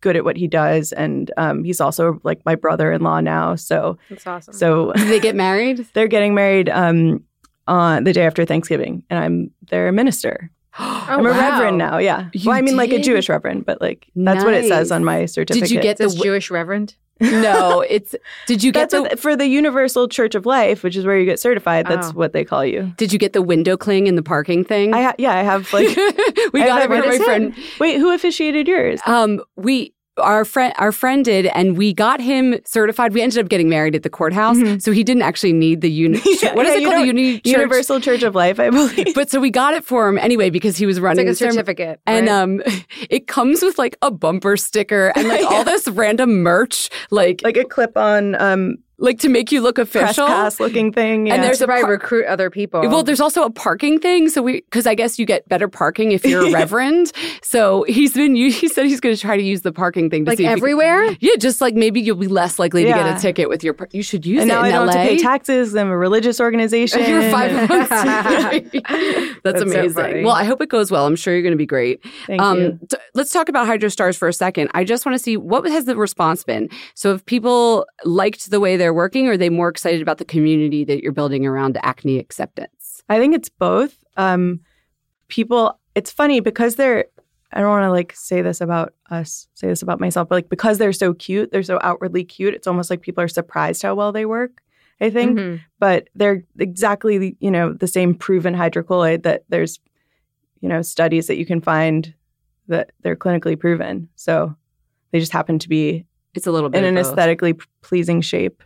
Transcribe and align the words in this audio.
good 0.00 0.16
at 0.16 0.24
what 0.24 0.36
he 0.36 0.46
does, 0.46 0.92
and 0.92 1.30
um, 1.36 1.64
he's 1.64 1.80
also 1.80 2.20
like 2.24 2.44
my 2.44 2.54
brother-in-law 2.54 3.20
now. 3.20 3.54
So 3.54 3.98
That's 4.10 4.26
awesome. 4.26 4.54
so 4.54 4.92
Did 4.92 5.08
they 5.08 5.20
get 5.20 5.34
married? 5.36 5.86
they're 5.94 6.08
getting 6.08 6.34
married 6.34 6.68
um, 6.68 7.22
on 7.66 8.04
the 8.04 8.12
day 8.12 8.26
after 8.26 8.44
Thanksgiving, 8.44 9.02
and 9.10 9.18
I'm 9.18 9.50
their 9.70 9.90
minister. 9.92 10.50
Oh, 10.78 11.04
I'm 11.08 11.20
a 11.20 11.30
wow. 11.30 11.38
reverend 11.38 11.78
now. 11.78 11.98
Yeah. 11.98 12.28
You 12.32 12.48
well, 12.50 12.58
I 12.58 12.60
mean, 12.62 12.76
like 12.76 12.90
a? 12.90 13.00
Jewish 13.00 13.28
reverend, 13.28 13.66
but 13.66 13.80
like 13.80 14.06
that's 14.16 14.44
what 14.44 14.54
it 14.54 14.66
says 14.66 14.90
on 14.90 15.04
my 15.04 15.26
certificate. 15.26 15.68
Did 15.68 15.74
you 15.74 15.80
get 15.80 15.98
the 15.98 16.08
Jewish 16.08 16.50
reverend. 16.50 16.96
No, 17.20 17.80
it's 17.80 18.16
did 18.48 18.64
you 18.64 18.72
get 18.72 18.90
That's 18.90 18.92
the 18.94 19.02
what, 19.02 19.20
for 19.20 19.36
the 19.36 19.46
Universal 19.46 20.08
Church 20.08 20.34
of 20.34 20.46
Life, 20.46 20.82
which 20.82 20.96
is 20.96 21.06
where 21.06 21.16
you 21.16 21.24
get 21.24 21.38
certified. 21.38 21.86
That's 21.86 22.08
Oh. 22.08 22.12
what 22.12 22.32
they 22.32 22.44
call 22.44 22.66
you. 22.66 22.92
did 22.96 23.12
you 23.12 23.20
get 23.20 23.32
the 23.32 23.40
window 23.40 23.76
cling 23.76 24.08
in 24.08 24.16
the 24.16 24.22
parking 24.22 24.64
thing? 24.64 24.92
I 24.92 25.02
ha- 25.02 25.14
yeah, 25.16 25.32
I 25.32 25.42
have 25.44 25.72
like. 25.72 25.96
we 26.52 26.60
I 26.62 26.66
got 26.66 26.82
it 26.82 26.88
from 26.88 27.08
my 27.08 27.18
friend. 27.18 27.54
Wait, 27.78 27.98
who 27.98 28.12
officiated 28.12 28.66
yours? 28.66 29.00
Um, 29.06 29.40
we 29.54 29.93
our 30.18 30.44
friend 30.44 30.72
our 30.78 30.92
friend 30.92 31.24
did, 31.24 31.46
and 31.46 31.76
we 31.76 31.92
got 31.92 32.20
him 32.20 32.58
certified. 32.64 33.12
We 33.12 33.20
ended 33.22 33.38
up 33.38 33.48
getting 33.48 33.68
married 33.68 33.94
at 33.96 34.02
the 34.02 34.10
courthouse, 34.10 34.56
Mhm. 34.56 34.80
so 34.80 34.92
he 34.92 35.02
didn't 35.02 35.22
actually 35.22 35.52
need 35.52 35.80
the 35.80 35.90
uni. 35.90 36.20
Yeah, 36.42 36.54
what 36.54 36.66
is 36.66 36.74
yeah, 36.74 36.80
it 36.80 36.84
called? 36.90 37.02
The 37.02 37.06
uni 37.06 37.34
church? 37.38 37.46
Universal 37.46 38.00
Church 38.00 38.22
of 38.22 38.34
Life, 38.34 38.60
I 38.60 38.70
believe. 38.70 39.14
But 39.14 39.30
so 39.30 39.40
we 39.40 39.50
got 39.50 39.74
it 39.74 39.84
for 39.84 40.08
him 40.08 40.18
anyway 40.18 40.50
because 40.50 40.76
he 40.76 40.86
was 40.86 40.98
It's 40.98 41.02
running 41.02 41.26
like 41.26 41.32
a 41.32 41.36
certificate. 41.36 42.00
And 42.06 42.28
um, 42.28 42.62
it 43.10 43.26
comes 43.26 43.62
with 43.62 43.78
like 43.78 43.96
a 44.02 44.10
bumper 44.10 44.56
sticker 44.56 45.12
and 45.16 45.28
like 45.28 45.44
all 45.50 45.64
this 45.64 45.88
random 45.88 46.42
merch, 46.42 46.90
like 47.10 47.40
like, 47.42 47.56
a 47.56 47.64
clip-on 47.64 48.34
um, 48.40 48.76
to 49.12 49.28
make 49.28 49.52
you 49.52 49.60
look 49.60 49.76
press 49.76 49.88
official. 49.94 50.26
pass 50.26 50.58
looking 50.60 50.92
thing. 50.92 51.26
Yeah. 51.26 51.34
And 51.34 51.42
there's 51.44 51.58
to 51.58 51.64
a 51.64 51.66
probably 51.66 51.82
par- 51.84 51.90
recruit 51.92 52.26
other 52.26 52.50
people. 52.50 52.80
Well, 52.82 53.02
there's 53.02 53.20
also 53.20 53.44
a 53.44 53.50
parking 53.50 53.98
thing. 54.00 54.28
So 54.28 54.42
we, 54.42 54.62
because 54.62 54.86
I 54.86 54.94
guess 54.94 55.18
you 55.18 55.26
get 55.26 55.48
better 55.48 55.68
parking 55.68 56.12
if 56.12 56.24
you're 56.24 56.46
a 56.46 56.50
reverend. 56.52 57.12
So 57.42 57.84
he's 57.84 58.14
been, 58.14 58.34
he 58.36 58.68
said 58.68 58.86
he's 58.86 59.00
going 59.00 59.14
to 59.14 59.20
try 59.20 59.36
to 59.36 59.42
use 59.42 59.62
the 59.62 59.72
parking 59.72 60.10
thing 60.10 60.24
to 60.24 60.30
like 60.30 60.38
see 60.38 60.44
if 60.44 60.50
he- 60.50 60.52
everywhere. 60.52 61.16
yeah, 61.20 61.36
just 61.38 61.60
like 61.60 61.74
maybe 61.74 62.00
you'll 62.00 62.16
be 62.16 62.26
less 62.28 62.58
likely 62.58 62.84
to 62.84 62.88
get 62.90 63.16
a 63.16 63.20
ticket 63.20 63.48
with 63.48 63.62
your. 63.62 63.76
You 63.92 64.02
should 64.02 64.24
use 64.26 64.42
and 64.42 64.50
it 64.50 64.54
now 64.54 64.60
in 64.60 64.66
I 64.66 64.70
don't 64.70 64.86
LA. 64.86 64.92
have 64.94 65.08
to 65.08 65.16
pay 65.16 65.22
taxes. 65.22 65.74
I'm 65.76 65.88
a 65.88 65.96
religious 65.96 66.40
organization. 66.44 67.04
You're 67.08 67.30
five 67.30 67.68
months. 67.68 67.88
That's, 67.90 69.40
That's 69.42 69.60
amazing. 69.62 69.92
funny. 69.92 70.24
well, 70.24 70.34
I 70.34 70.44
hope 70.44 70.60
it 70.60 70.68
goes 70.68 70.90
well. 70.90 71.06
I'm 71.06 71.16
sure 71.16 71.32
you're 71.34 71.42
going 71.42 71.52
to 71.52 71.58
be 71.58 71.66
great. 71.66 72.00
Thank 72.26 72.40
um, 72.40 72.58
you. 72.60 72.78
t- 72.90 72.96
let's 73.14 73.30
talk 73.30 73.48
about 73.48 73.66
Hydro 73.66 73.88
Stars 73.88 74.16
for 74.16 74.28
a 74.28 74.32
second. 74.32 74.70
I 74.74 74.84
just 74.84 75.04
want 75.04 75.14
to 75.14 75.18
see 75.22 75.36
what 75.36 75.64
has 75.66 75.84
the 75.84 75.96
response 75.96 76.44
been. 76.44 76.68
So, 76.94 77.12
if 77.14 77.24
people 77.26 77.86
liked 78.04 78.50
the 78.50 78.60
way 78.60 78.76
they're 78.76 78.93
working, 78.94 79.28
or 79.28 79.32
are 79.32 79.36
they 79.36 79.50
more 79.50 79.68
excited 79.68 80.00
about 80.00 80.18
the 80.18 80.24
community 80.24 80.84
that 80.84 81.02
you're 81.02 81.12
building 81.12 81.44
around 81.46 81.78
acne 81.82 82.18
acceptance? 82.18 83.02
I 83.08 83.18
think 83.18 83.34
it's 83.34 83.48
both. 83.50 84.02
Um, 84.16 84.60
people, 85.28 85.78
it's 85.94 86.10
funny 86.10 86.40
because 86.40 86.76
they're. 86.76 87.06
I 87.52 87.60
don't 87.60 87.70
want 87.70 87.84
to 87.84 87.90
like 87.92 88.12
say 88.16 88.42
this 88.42 88.60
about 88.60 88.94
us, 89.10 89.46
say 89.54 89.68
this 89.68 89.82
about 89.82 90.00
myself, 90.00 90.28
but 90.28 90.34
like 90.36 90.48
because 90.48 90.78
they're 90.78 90.92
so 90.92 91.14
cute, 91.14 91.52
they're 91.52 91.62
so 91.62 91.78
outwardly 91.82 92.24
cute. 92.24 92.52
It's 92.54 92.66
almost 92.66 92.90
like 92.90 93.00
people 93.00 93.22
are 93.22 93.28
surprised 93.28 93.82
how 93.82 93.94
well 93.94 94.10
they 94.10 94.26
work. 94.26 94.60
I 95.00 95.10
think, 95.10 95.38
Mhm. 95.38 95.60
but 95.78 96.08
they're 96.16 96.42
exactly 96.58 97.36
you 97.40 97.50
know 97.50 97.72
the 97.72 97.86
same 97.86 98.14
proven 98.14 98.54
hydrocolloid 98.54 99.22
that 99.24 99.44
there's 99.50 99.78
you 100.62 100.68
know 100.68 100.82
studies 100.82 101.26
that 101.28 101.36
you 101.36 101.46
can 101.46 101.60
find 101.60 102.12
that 102.68 102.90
they're 103.02 103.14
clinically 103.16 103.58
proven. 103.58 104.08
So 104.16 104.56
they 105.12 105.20
just 105.20 105.32
happen 105.32 105.58
to 105.60 105.68
be 105.68 106.06
It's 106.34 106.46
a 106.48 106.52
little 106.52 106.70
bit 106.70 106.78
in 106.78 106.84
an 106.84 106.94
both. 106.94 107.06
aesthetically 107.06 107.54
pleasing 107.82 108.20
shape. 108.20 108.62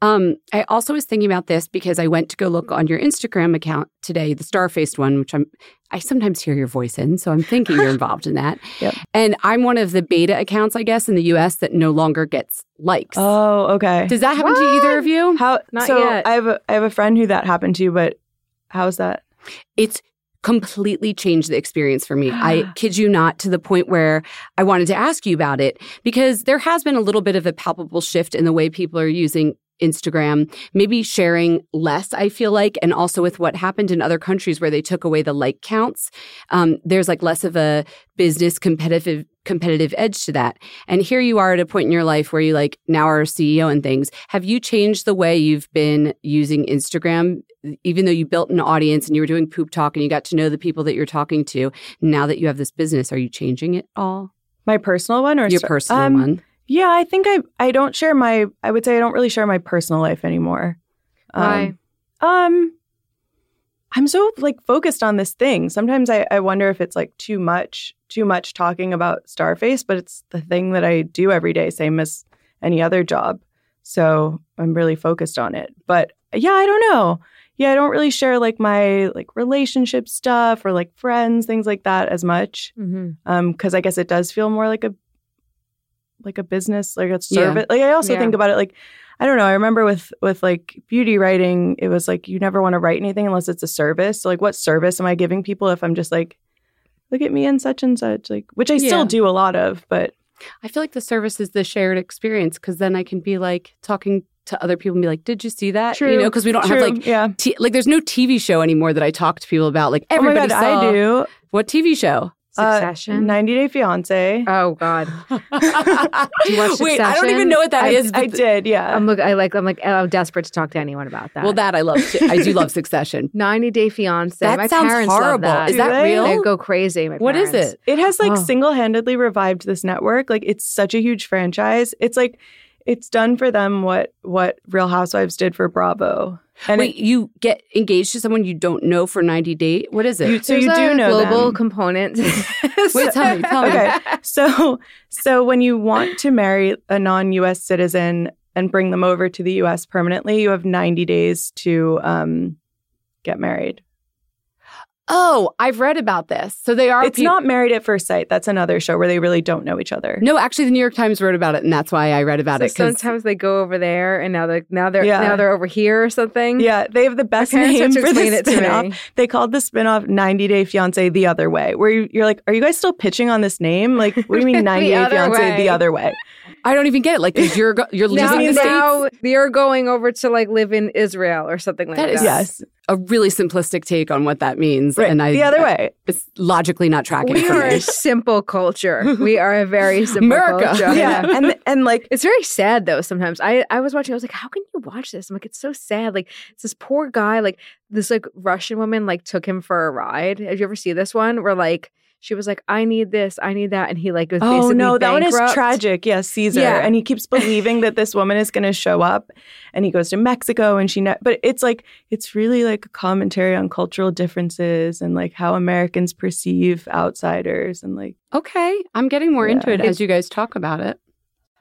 Um, 0.00 0.36
I 0.52 0.64
also 0.68 0.92
was 0.92 1.04
thinking 1.04 1.30
about 1.30 1.46
this 1.46 1.68
because 1.68 1.98
I 1.98 2.06
went 2.06 2.28
to 2.30 2.36
go 2.36 2.48
look 2.48 2.72
on 2.72 2.86
your 2.86 2.98
Instagram 2.98 3.54
account 3.54 3.88
today, 4.02 4.34
the 4.34 4.44
star 4.44 4.68
faced 4.68 4.98
one, 4.98 5.18
which 5.18 5.34
I'm 5.34 5.46
I 5.90 5.98
sometimes 5.98 6.40
hear 6.40 6.54
your 6.54 6.66
voice 6.66 6.98
in, 6.98 7.18
so 7.18 7.30
I'm 7.32 7.42
thinking 7.42 7.76
you're 7.76 7.88
involved 7.90 8.26
in 8.26 8.34
that. 8.34 8.58
Yep. 8.80 8.94
And 9.12 9.36
I'm 9.42 9.62
one 9.62 9.76
of 9.76 9.92
the 9.92 10.00
beta 10.00 10.38
accounts, 10.38 10.74
I 10.74 10.82
guess, 10.82 11.08
in 11.08 11.14
the 11.14 11.22
US 11.34 11.56
that 11.56 11.74
no 11.74 11.90
longer 11.90 12.24
gets 12.24 12.64
likes. 12.78 13.16
Oh, 13.18 13.66
okay. 13.74 14.06
Does 14.06 14.20
that 14.20 14.36
happen 14.36 14.54
to 14.54 14.60
either 14.60 14.98
of 14.98 15.06
you? 15.06 15.36
How 15.36 15.60
Not 15.70 15.86
so? 15.86 15.98
yet. 15.98 16.26
I 16.26 16.32
have 16.32 16.46
a 16.46 16.60
I 16.68 16.72
have 16.72 16.82
a 16.82 16.90
friend 16.90 17.16
who 17.16 17.26
that 17.26 17.44
happened 17.44 17.76
to, 17.76 17.90
but 17.90 18.18
how's 18.68 18.96
that? 18.96 19.22
It's 19.76 20.00
completely 20.42 21.14
changed 21.14 21.50
the 21.50 21.56
experience 21.56 22.06
for 22.06 22.16
me. 22.16 22.30
I 22.32 22.70
kid 22.74 22.96
you 22.96 23.08
not, 23.08 23.38
to 23.40 23.50
the 23.50 23.58
point 23.58 23.88
where 23.88 24.22
I 24.58 24.62
wanted 24.62 24.86
to 24.88 24.94
ask 24.94 25.26
you 25.26 25.34
about 25.34 25.60
it 25.60 25.80
because 26.02 26.44
there 26.44 26.58
has 26.58 26.84
been 26.84 26.96
a 26.96 27.00
little 27.00 27.20
bit 27.20 27.36
of 27.36 27.46
a 27.46 27.52
palpable 27.52 28.00
shift 28.00 28.34
in 28.34 28.44
the 28.44 28.52
way 28.52 28.68
people 28.68 28.98
are 29.00 29.08
using 29.08 29.54
Instagram, 29.82 30.52
maybe 30.72 31.02
sharing 31.02 31.66
less, 31.72 32.14
I 32.14 32.28
feel 32.28 32.52
like, 32.52 32.78
and 32.80 32.94
also 32.94 33.20
with 33.20 33.38
what 33.38 33.56
happened 33.56 33.90
in 33.90 34.00
other 34.00 34.18
countries 34.18 34.60
where 34.60 34.70
they 34.70 34.82
took 34.82 35.04
away 35.04 35.22
the 35.22 35.32
like 35.32 35.60
counts. 35.60 36.10
Um, 36.50 36.78
there's 36.84 37.08
like 37.08 37.22
less 37.22 37.44
of 37.44 37.56
a 37.56 37.84
business 38.16 38.58
competitive 38.58 39.26
competitive 39.44 39.92
edge 39.98 40.24
to 40.24 40.32
that. 40.32 40.58
And 40.86 41.02
here 41.02 41.20
you 41.20 41.38
are 41.38 41.52
at 41.52 41.60
a 41.60 41.66
point 41.66 41.86
in 41.86 41.92
your 41.92 42.04
life 42.04 42.32
where 42.32 42.42
you 42.42 42.54
like 42.54 42.78
now 42.86 43.06
are 43.06 43.22
a 43.22 43.24
CEO 43.24 43.70
and 43.70 43.82
things. 43.82 44.08
Have 44.28 44.44
you 44.44 44.60
changed 44.60 45.04
the 45.04 45.14
way 45.14 45.36
you've 45.36 45.68
been 45.72 46.14
using 46.22 46.64
Instagram, 46.66 47.42
even 47.82 48.04
though 48.04 48.12
you 48.12 48.24
built 48.24 48.50
an 48.50 48.60
audience 48.60 49.08
and 49.08 49.16
you 49.16 49.22
were 49.22 49.26
doing 49.26 49.50
poop 49.50 49.70
talk 49.70 49.96
and 49.96 50.02
you 50.04 50.08
got 50.08 50.24
to 50.26 50.36
know 50.36 50.48
the 50.48 50.58
people 50.58 50.84
that 50.84 50.94
you're 50.94 51.06
talking 51.06 51.44
to? 51.46 51.72
Now 52.00 52.26
that 52.26 52.38
you 52.38 52.46
have 52.46 52.56
this 52.56 52.70
business, 52.70 53.12
are 53.12 53.18
you 53.18 53.28
changing 53.28 53.74
it 53.74 53.88
all? 53.96 54.32
My 54.64 54.78
personal 54.78 55.22
one 55.22 55.40
or 55.40 55.48
Your 55.48 55.58
st- 55.58 55.68
personal 55.68 56.02
um, 56.02 56.14
one? 56.14 56.42
Yeah, 56.72 56.88
I 56.90 57.04
think 57.04 57.26
I 57.28 57.40
I 57.60 57.70
don't 57.70 57.94
share 57.94 58.14
my 58.14 58.46
I 58.62 58.70
would 58.70 58.82
say 58.82 58.96
I 58.96 59.00
don't 59.00 59.12
really 59.12 59.28
share 59.28 59.46
my 59.46 59.58
personal 59.58 60.00
life 60.00 60.24
anymore. 60.24 60.78
Why? 61.34 61.74
Um, 62.20 62.28
um 62.28 62.72
I'm 63.94 64.06
so 64.06 64.30
like 64.38 64.62
focused 64.62 65.02
on 65.02 65.18
this 65.18 65.34
thing. 65.34 65.68
Sometimes 65.68 66.08
I, 66.08 66.26
I 66.30 66.40
wonder 66.40 66.70
if 66.70 66.80
it's 66.80 66.96
like 66.96 67.14
too 67.18 67.38
much, 67.38 67.94
too 68.08 68.24
much 68.24 68.54
talking 68.54 68.94
about 68.94 69.26
Starface, 69.26 69.84
but 69.86 69.98
it's 69.98 70.24
the 70.30 70.40
thing 70.40 70.72
that 70.72 70.82
I 70.82 71.02
do 71.02 71.30
every 71.30 71.52
day, 71.52 71.68
same 71.68 72.00
as 72.00 72.24
any 72.62 72.80
other 72.80 73.04
job. 73.04 73.42
So 73.82 74.40
I'm 74.56 74.72
really 74.72 74.96
focused 74.96 75.38
on 75.38 75.54
it. 75.54 75.74
But 75.86 76.12
yeah, 76.32 76.52
I 76.52 76.64
don't 76.64 76.90
know. 76.90 77.20
Yeah, 77.58 77.72
I 77.72 77.74
don't 77.74 77.90
really 77.90 78.10
share 78.10 78.38
like 78.38 78.58
my 78.58 79.08
like 79.08 79.36
relationship 79.36 80.08
stuff 80.08 80.64
or 80.64 80.72
like 80.72 80.96
friends, 80.96 81.44
things 81.44 81.66
like 81.66 81.82
that 81.82 82.08
as 82.08 82.24
much. 82.24 82.72
Mhm. 82.78 83.16
Um, 83.26 83.52
because 83.52 83.74
I 83.74 83.82
guess 83.82 83.98
it 83.98 84.08
does 84.08 84.32
feel 84.32 84.48
more 84.48 84.68
like 84.68 84.84
a 84.84 84.94
like 86.24 86.38
a 86.38 86.42
business, 86.42 86.96
like 86.96 87.08
a 87.10 87.12
Yeah. 87.12 87.44
service. 87.44 87.66
Like 87.70 87.82
I 87.82 87.92
also 87.92 88.12
Yeah. 88.12 88.18
think 88.20 88.34
about 88.34 88.50
it 88.50 88.56
like 88.56 88.74
I 89.20 89.26
don't 89.26 89.36
know. 89.36 89.44
I 89.44 89.52
remember 89.52 89.84
with 89.84 90.12
with 90.20 90.42
like 90.42 90.82
beauty 90.88 91.16
writing, 91.18 91.76
it 91.78 91.88
was 91.88 92.08
like 92.08 92.26
you 92.28 92.38
never 92.38 92.60
want 92.60 92.72
to 92.72 92.78
write 92.78 93.00
anything 93.00 93.26
unless 93.26 93.48
it's 93.48 93.62
a 93.62 93.68
service. 93.68 94.22
So 94.22 94.28
like, 94.28 94.40
what 94.40 94.56
service 94.56 94.98
am 94.98 95.06
I 95.06 95.14
giving 95.14 95.42
people 95.44 95.68
if 95.68 95.84
I'm 95.84 95.94
just 95.94 96.10
like, 96.10 96.38
look 97.10 97.20
at 97.22 97.30
me 97.32 97.44
and 97.46 97.60
such 97.62 97.82
and 97.82 97.96
such, 97.98 98.30
like 98.30 98.46
which 98.54 98.70
I 98.70 98.74
Yeah. 98.74 98.88
still 98.88 99.04
do 99.04 99.26
a 99.26 99.30
lot 99.30 99.54
of, 99.54 99.84
but 99.88 100.14
I 100.64 100.68
feel 100.68 100.82
like 100.82 100.92
the 100.92 101.00
service 101.00 101.38
is 101.38 101.50
the 101.50 101.62
shared 101.62 101.98
experience 101.98 102.56
because 102.58 102.78
then 102.78 102.96
I 102.96 103.04
can 103.04 103.20
be 103.20 103.38
like 103.38 103.74
talking 103.82 104.24
to 104.46 104.60
other 104.60 104.76
people 104.76 104.96
and 104.96 105.02
be 105.02 105.06
like, 105.08 105.22
"Did 105.22 105.44
you 105.44 105.50
see 105.50 105.70
that?" 105.70 106.00
You 106.00 106.16
know, 106.18 106.24
because 106.24 106.44
we 106.44 106.50
don't 106.50 106.64
true, 106.66 106.78
have 106.80 106.90
like 106.90 107.06
yeah. 107.06 107.28
t- 107.36 107.54
like 107.60 107.72
there's 107.72 107.86
no 107.86 108.00
TV 108.00 108.40
show 108.40 108.60
anymore 108.60 108.92
that 108.92 109.02
I 109.04 109.12
talk 109.12 109.38
to 109.38 109.46
people 109.46 109.68
about. 109.68 109.92
Like 109.92 110.04
Oh 110.10 110.16
everybody 110.16 110.48
god, 110.48 110.60
saw 110.60 110.88
I 110.88 110.92
do. 110.92 111.26
what 111.50 111.68
TV 111.68 111.96
show? 111.96 112.32
Uh, 112.58 112.74
Succession. 112.80 113.26
90 113.26 113.54
Day 113.54 113.68
Fiance. 113.68 114.44
oh 114.46 114.74
God. 114.74 115.08
Do 115.28 115.40
you 116.52 116.58
watch 116.58 116.80
Wait, 116.80 117.00
I 117.00 117.14
don't 117.14 117.30
even 117.30 117.48
know 117.48 117.58
what 117.58 117.70
that 117.70 117.84
I, 117.84 117.88
is. 117.88 118.10
I 118.14 118.26
did, 118.26 118.66
yeah. 118.66 118.94
I'm 118.94 119.06
look. 119.06 119.18
I 119.20 119.34
like. 119.34 119.54
I'm 119.54 119.64
like. 119.64 119.84
I'm 119.84 120.08
desperate 120.08 120.44
to 120.46 120.50
talk 120.50 120.70
to 120.72 120.78
anyone 120.78 121.06
about 121.06 121.32
that. 121.34 121.44
Well, 121.44 121.52
that 121.54 121.74
I 121.74 121.80
love. 121.80 121.98
I 122.22 122.38
do 122.42 122.52
love 122.52 122.70
Succession. 122.80 123.30
90 123.32 123.70
Day 123.70 123.88
Fiance. 123.88 124.36
That 124.40 124.58
My 124.58 124.66
sounds 124.66 124.88
parents 124.88 125.08
love 125.10 125.22
horrible. 125.22 125.42
that. 125.48 125.70
Is 125.70 125.76
that 125.76 126.02
real? 126.02 126.24
They 126.24 126.36
go 126.38 126.56
crazy. 126.58 127.08
My 127.08 127.16
What 127.18 127.36
is 127.36 127.54
it? 127.54 127.80
It 127.86 127.98
has 127.98 128.18
like 128.18 128.32
Oh. 128.32 128.36
single 128.36 128.72
handedly 128.72 129.16
revived 129.16 129.64
this 129.66 129.82
network. 129.84 130.28
Like 130.30 130.42
it's 130.46 130.64
such 130.64 130.94
a 130.94 131.00
huge 131.00 131.26
franchise. 131.26 131.94
It's 132.00 132.16
like 132.16 132.38
it's 132.84 133.08
done 133.08 133.36
for 133.36 133.50
them 133.50 133.82
what 133.82 134.12
what 134.22 134.58
Real 134.68 134.88
Housewives 134.88 135.36
did 135.36 135.54
for 135.54 135.68
Bravo. 135.68 136.38
And 136.68 136.78
Wait, 136.78 136.96
you 136.96 137.30
get 137.40 137.62
engaged 137.74 138.12
to 138.12 138.20
someone 138.20 138.44
you 138.44 138.54
don't 138.54 138.82
know 138.84 139.06
for 139.06 139.22
90 139.22 139.54
days? 139.56 139.86
What 139.90 140.06
is 140.06 140.20
it? 140.20 140.30
You- 140.30 140.42
so 140.42 140.52
There's 140.52 140.64
you 140.64 140.74
do 140.74 140.90
a 140.90 140.94
know 140.94 141.08
global 141.10 141.46
them. 141.46 141.54
component. 141.54 142.16
Wait, 142.18 143.12
tell 143.12 143.36
me, 143.36 143.42
tell 143.42 143.62
me. 143.62 143.68
Okay. 143.68 143.98
so 144.22 144.78
so 145.08 145.44
when 145.44 145.60
you 145.60 145.76
want 145.78 146.18
to 146.20 146.30
marry 146.30 146.76
a 146.88 146.98
non-US 146.98 147.62
citizen 147.64 148.30
and 148.54 148.70
bring 148.70 148.90
them 148.90 149.02
over 149.02 149.28
to 149.28 149.42
the 149.42 149.54
US 149.62 149.86
permanently, 149.86 150.42
you 150.42 150.50
have 150.50 150.64
90 150.64 151.04
days 151.04 151.50
to 151.56 151.98
um 152.02 152.56
get 153.24 153.38
married. 153.38 153.82
Oh, 155.08 155.50
I've 155.58 155.80
read 155.80 155.96
about 155.96 156.28
this. 156.28 156.56
So 156.62 156.74
they 156.76 156.88
are. 156.88 157.04
It's 157.04 157.16
peop- 157.16 157.24
not 157.24 157.44
married 157.44 157.72
at 157.72 157.82
first 157.84 158.06
sight. 158.06 158.28
That's 158.28 158.46
another 158.46 158.78
show 158.78 158.96
where 158.96 159.08
they 159.08 159.18
really 159.18 159.42
don't 159.42 159.64
know 159.64 159.80
each 159.80 159.90
other. 159.92 160.18
No, 160.22 160.38
actually, 160.38 160.66
the 160.66 160.70
New 160.70 160.78
York 160.78 160.94
Times 160.94 161.20
wrote 161.20 161.34
about 161.34 161.56
it, 161.56 161.64
and 161.64 161.72
that's 161.72 161.90
why 161.90 162.12
I 162.12 162.22
read 162.22 162.38
about 162.38 162.60
So 162.60 162.66
it. 162.66 162.68
'cause- 162.68 162.76
sometimes 163.00 163.24
they 163.24 163.34
go 163.34 163.60
over 163.60 163.78
there, 163.78 164.20
and 164.20 164.32
now 164.32 164.46
they're 164.46 164.64
now 164.70 164.90
they're 164.90 165.04
Yeah. 165.04 165.20
now 165.20 165.34
they're 165.36 165.52
over 165.52 165.66
here 165.66 166.04
or 166.04 166.08
something. 166.08 166.60
Yeah, 166.60 166.86
they 166.90 167.02
have 167.04 167.16
the 167.16 167.24
best 167.24 167.50
parents 167.52 167.78
name 167.80 167.92
for 167.92 168.00
the 168.00 168.08
explain 168.08 168.32
it 168.32 168.44
to 168.44 168.50
spinoff. 168.52 168.82
me. 168.90 168.92
They 169.16 169.26
called 169.26 169.50
the 169.52 169.58
spinoff 169.58 170.06
90 170.06 170.46
Day 170.46 170.64
Fiance 170.64 171.08
the 171.08 171.26
other 171.26 171.50
way, 171.50 171.74
where 171.74 171.90
you, 171.90 172.08
you're 172.12 172.24
like, 172.24 172.40
are 172.46 172.54
you 172.54 172.60
guys 172.62 172.78
still 172.78 172.92
pitching 172.92 173.28
on 173.28 173.40
this 173.40 173.60
name? 173.60 173.96
Like, 173.96 174.14
what 174.14 174.36
do 174.36 174.38
you 174.38 174.46
mean 174.46 174.62
90 174.64 174.86
Day 174.88 175.04
Fiance 175.10 175.36
way. 175.38 175.56
the 175.56 175.68
other 175.68 175.90
way? 175.90 176.14
I 176.64 176.74
don't 176.74 176.86
even 176.86 177.02
get 177.02 177.16
it. 177.16 177.20
Like, 177.20 177.34
'cause 177.34 177.56
you're 177.56 177.74
go- 177.74 177.86
you're 177.92 178.08
Now, 178.12 178.36
leaving 178.36 178.54
the 178.54 178.62
now 178.64 179.06
States. 179.06 179.18
you're 179.22 179.50
going 179.50 179.88
over 179.88 180.12
to 180.12 180.28
like 180.30 180.48
live 180.48 180.72
in 180.72 180.90
Israel 180.90 181.48
or 181.48 181.58
something 181.58 181.88
like 181.88 181.96
That 181.96 182.06
that. 182.06 182.14
is- 182.14 182.22
Yes, 182.22 182.62
A 182.88 182.96
really 182.96 183.28
simplistic 183.28 183.84
take 183.84 184.10
on 184.10 184.24
what 184.24 184.40
that 184.40 184.58
means, 184.58 184.96
right. 184.98 185.10
and 185.10 185.22
I 185.22 185.32
the 185.32 185.42
other 185.42 185.62
way. 185.62 185.90
It's 186.06 186.24
logically 186.38 186.88
not 186.88 187.04
tracking 187.04 187.34
We 187.34 187.42
for 187.44 187.54
are 187.54 187.68
me. 187.68 187.74
a 187.76 187.80
simple 187.80 188.42
culture. 188.42 189.16
We 189.20 189.38
are 189.38 189.54
a 189.60 189.66
very 189.66 190.04
simple 190.14 190.24
America. 190.26 190.64
culture. 190.66 190.92
Yeah, 190.94 191.24
and 191.36 191.54
and 191.66 191.84
like 191.84 192.06
It's 192.10 192.22
very 192.22 192.42
sad 192.42 192.86
though. 192.86 193.00
Sometimes 193.00 193.40
I 193.40 193.64
I 193.70 193.80
was 193.80 193.94
watching. 193.94 194.12
I 194.12 194.16
was 194.16 194.22
like, 194.24 194.32
how 194.32 194.48
can 194.48 194.62
you 194.74 194.80
watch 194.80 195.12
this? 195.12 195.30
I'm 195.30 195.34
like, 195.36 195.46
it's 195.46 195.58
so 195.60 195.72
sad. 195.72 196.14
Like 196.14 196.28
it's 196.50 196.62
this 196.62 196.74
poor 196.74 197.08
guy. 197.10 197.40
Like 197.40 197.58
this 197.90 198.10
like 198.10 198.26
Russian 198.34 198.78
woman 198.78 199.06
like 199.06 199.24
took 199.24 199.46
him 199.46 199.60
for 199.62 199.86
a 199.86 199.90
ride. 199.90 200.38
Have 200.40 200.58
you 200.58 200.64
ever 200.64 200.76
seen 200.76 200.96
this 200.96 201.14
one? 201.14 201.42
Where 201.42 201.54
like 201.54 201.90
she 202.24 202.36
was 202.36 202.46
like, 202.46 202.62
I 202.68 202.84
need 202.84 203.10
this, 203.10 203.36
I 203.42 203.52
need 203.52 203.70
that, 203.70 203.88
and 203.90 203.98
he 203.98 204.12
like 204.12 204.30
was 204.30 204.40
Oh 204.42 204.50
basically 204.58 204.74
no, 204.76 204.96
that 204.96 205.10
one 205.10 205.24
is 205.24 205.34
tragic. 205.52 206.06
Yes, 206.06 206.28
Caesar, 206.28 206.60
Yeah. 206.60 206.78
and 206.86 206.94
he 206.94 207.02
keeps 207.02 207.26
believing 207.36 207.80
that 207.80 207.96
this 207.96 208.14
woman 208.14 208.36
is 208.36 208.52
going 208.52 208.62
to 208.62 208.72
show 208.72 209.02
up, 209.02 209.30
and 209.74 209.84
he 209.84 209.90
goes 209.90 210.08
to 210.10 210.16
Mexico, 210.16 210.76
and 210.76 210.88
she. 210.88 211.00
Ne- 211.00 211.16
but 211.20 211.40
it's 211.42 211.64
like 211.64 211.82
it's 212.10 212.36
really 212.36 212.62
like 212.62 212.86
a 212.86 212.88
commentary 212.90 213.56
on 213.56 213.68
cultural 213.68 214.12
differences 214.12 215.02
and 215.02 215.16
like 215.16 215.32
how 215.32 215.56
Americans 215.56 216.12
perceive 216.12 216.86
outsiders, 216.88 217.82
and 217.82 217.96
like 217.96 218.14
Okay, 218.32 218.82
I'm 218.94 219.08
getting 219.08 219.32
more 219.32 219.48
Yeah. 219.48 219.54
into 219.54 219.72
it 219.72 219.80
as 219.80 220.00
you 220.00 220.06
guys 220.06 220.28
talk 220.28 220.54
about 220.54 220.78
it. 220.80 221.00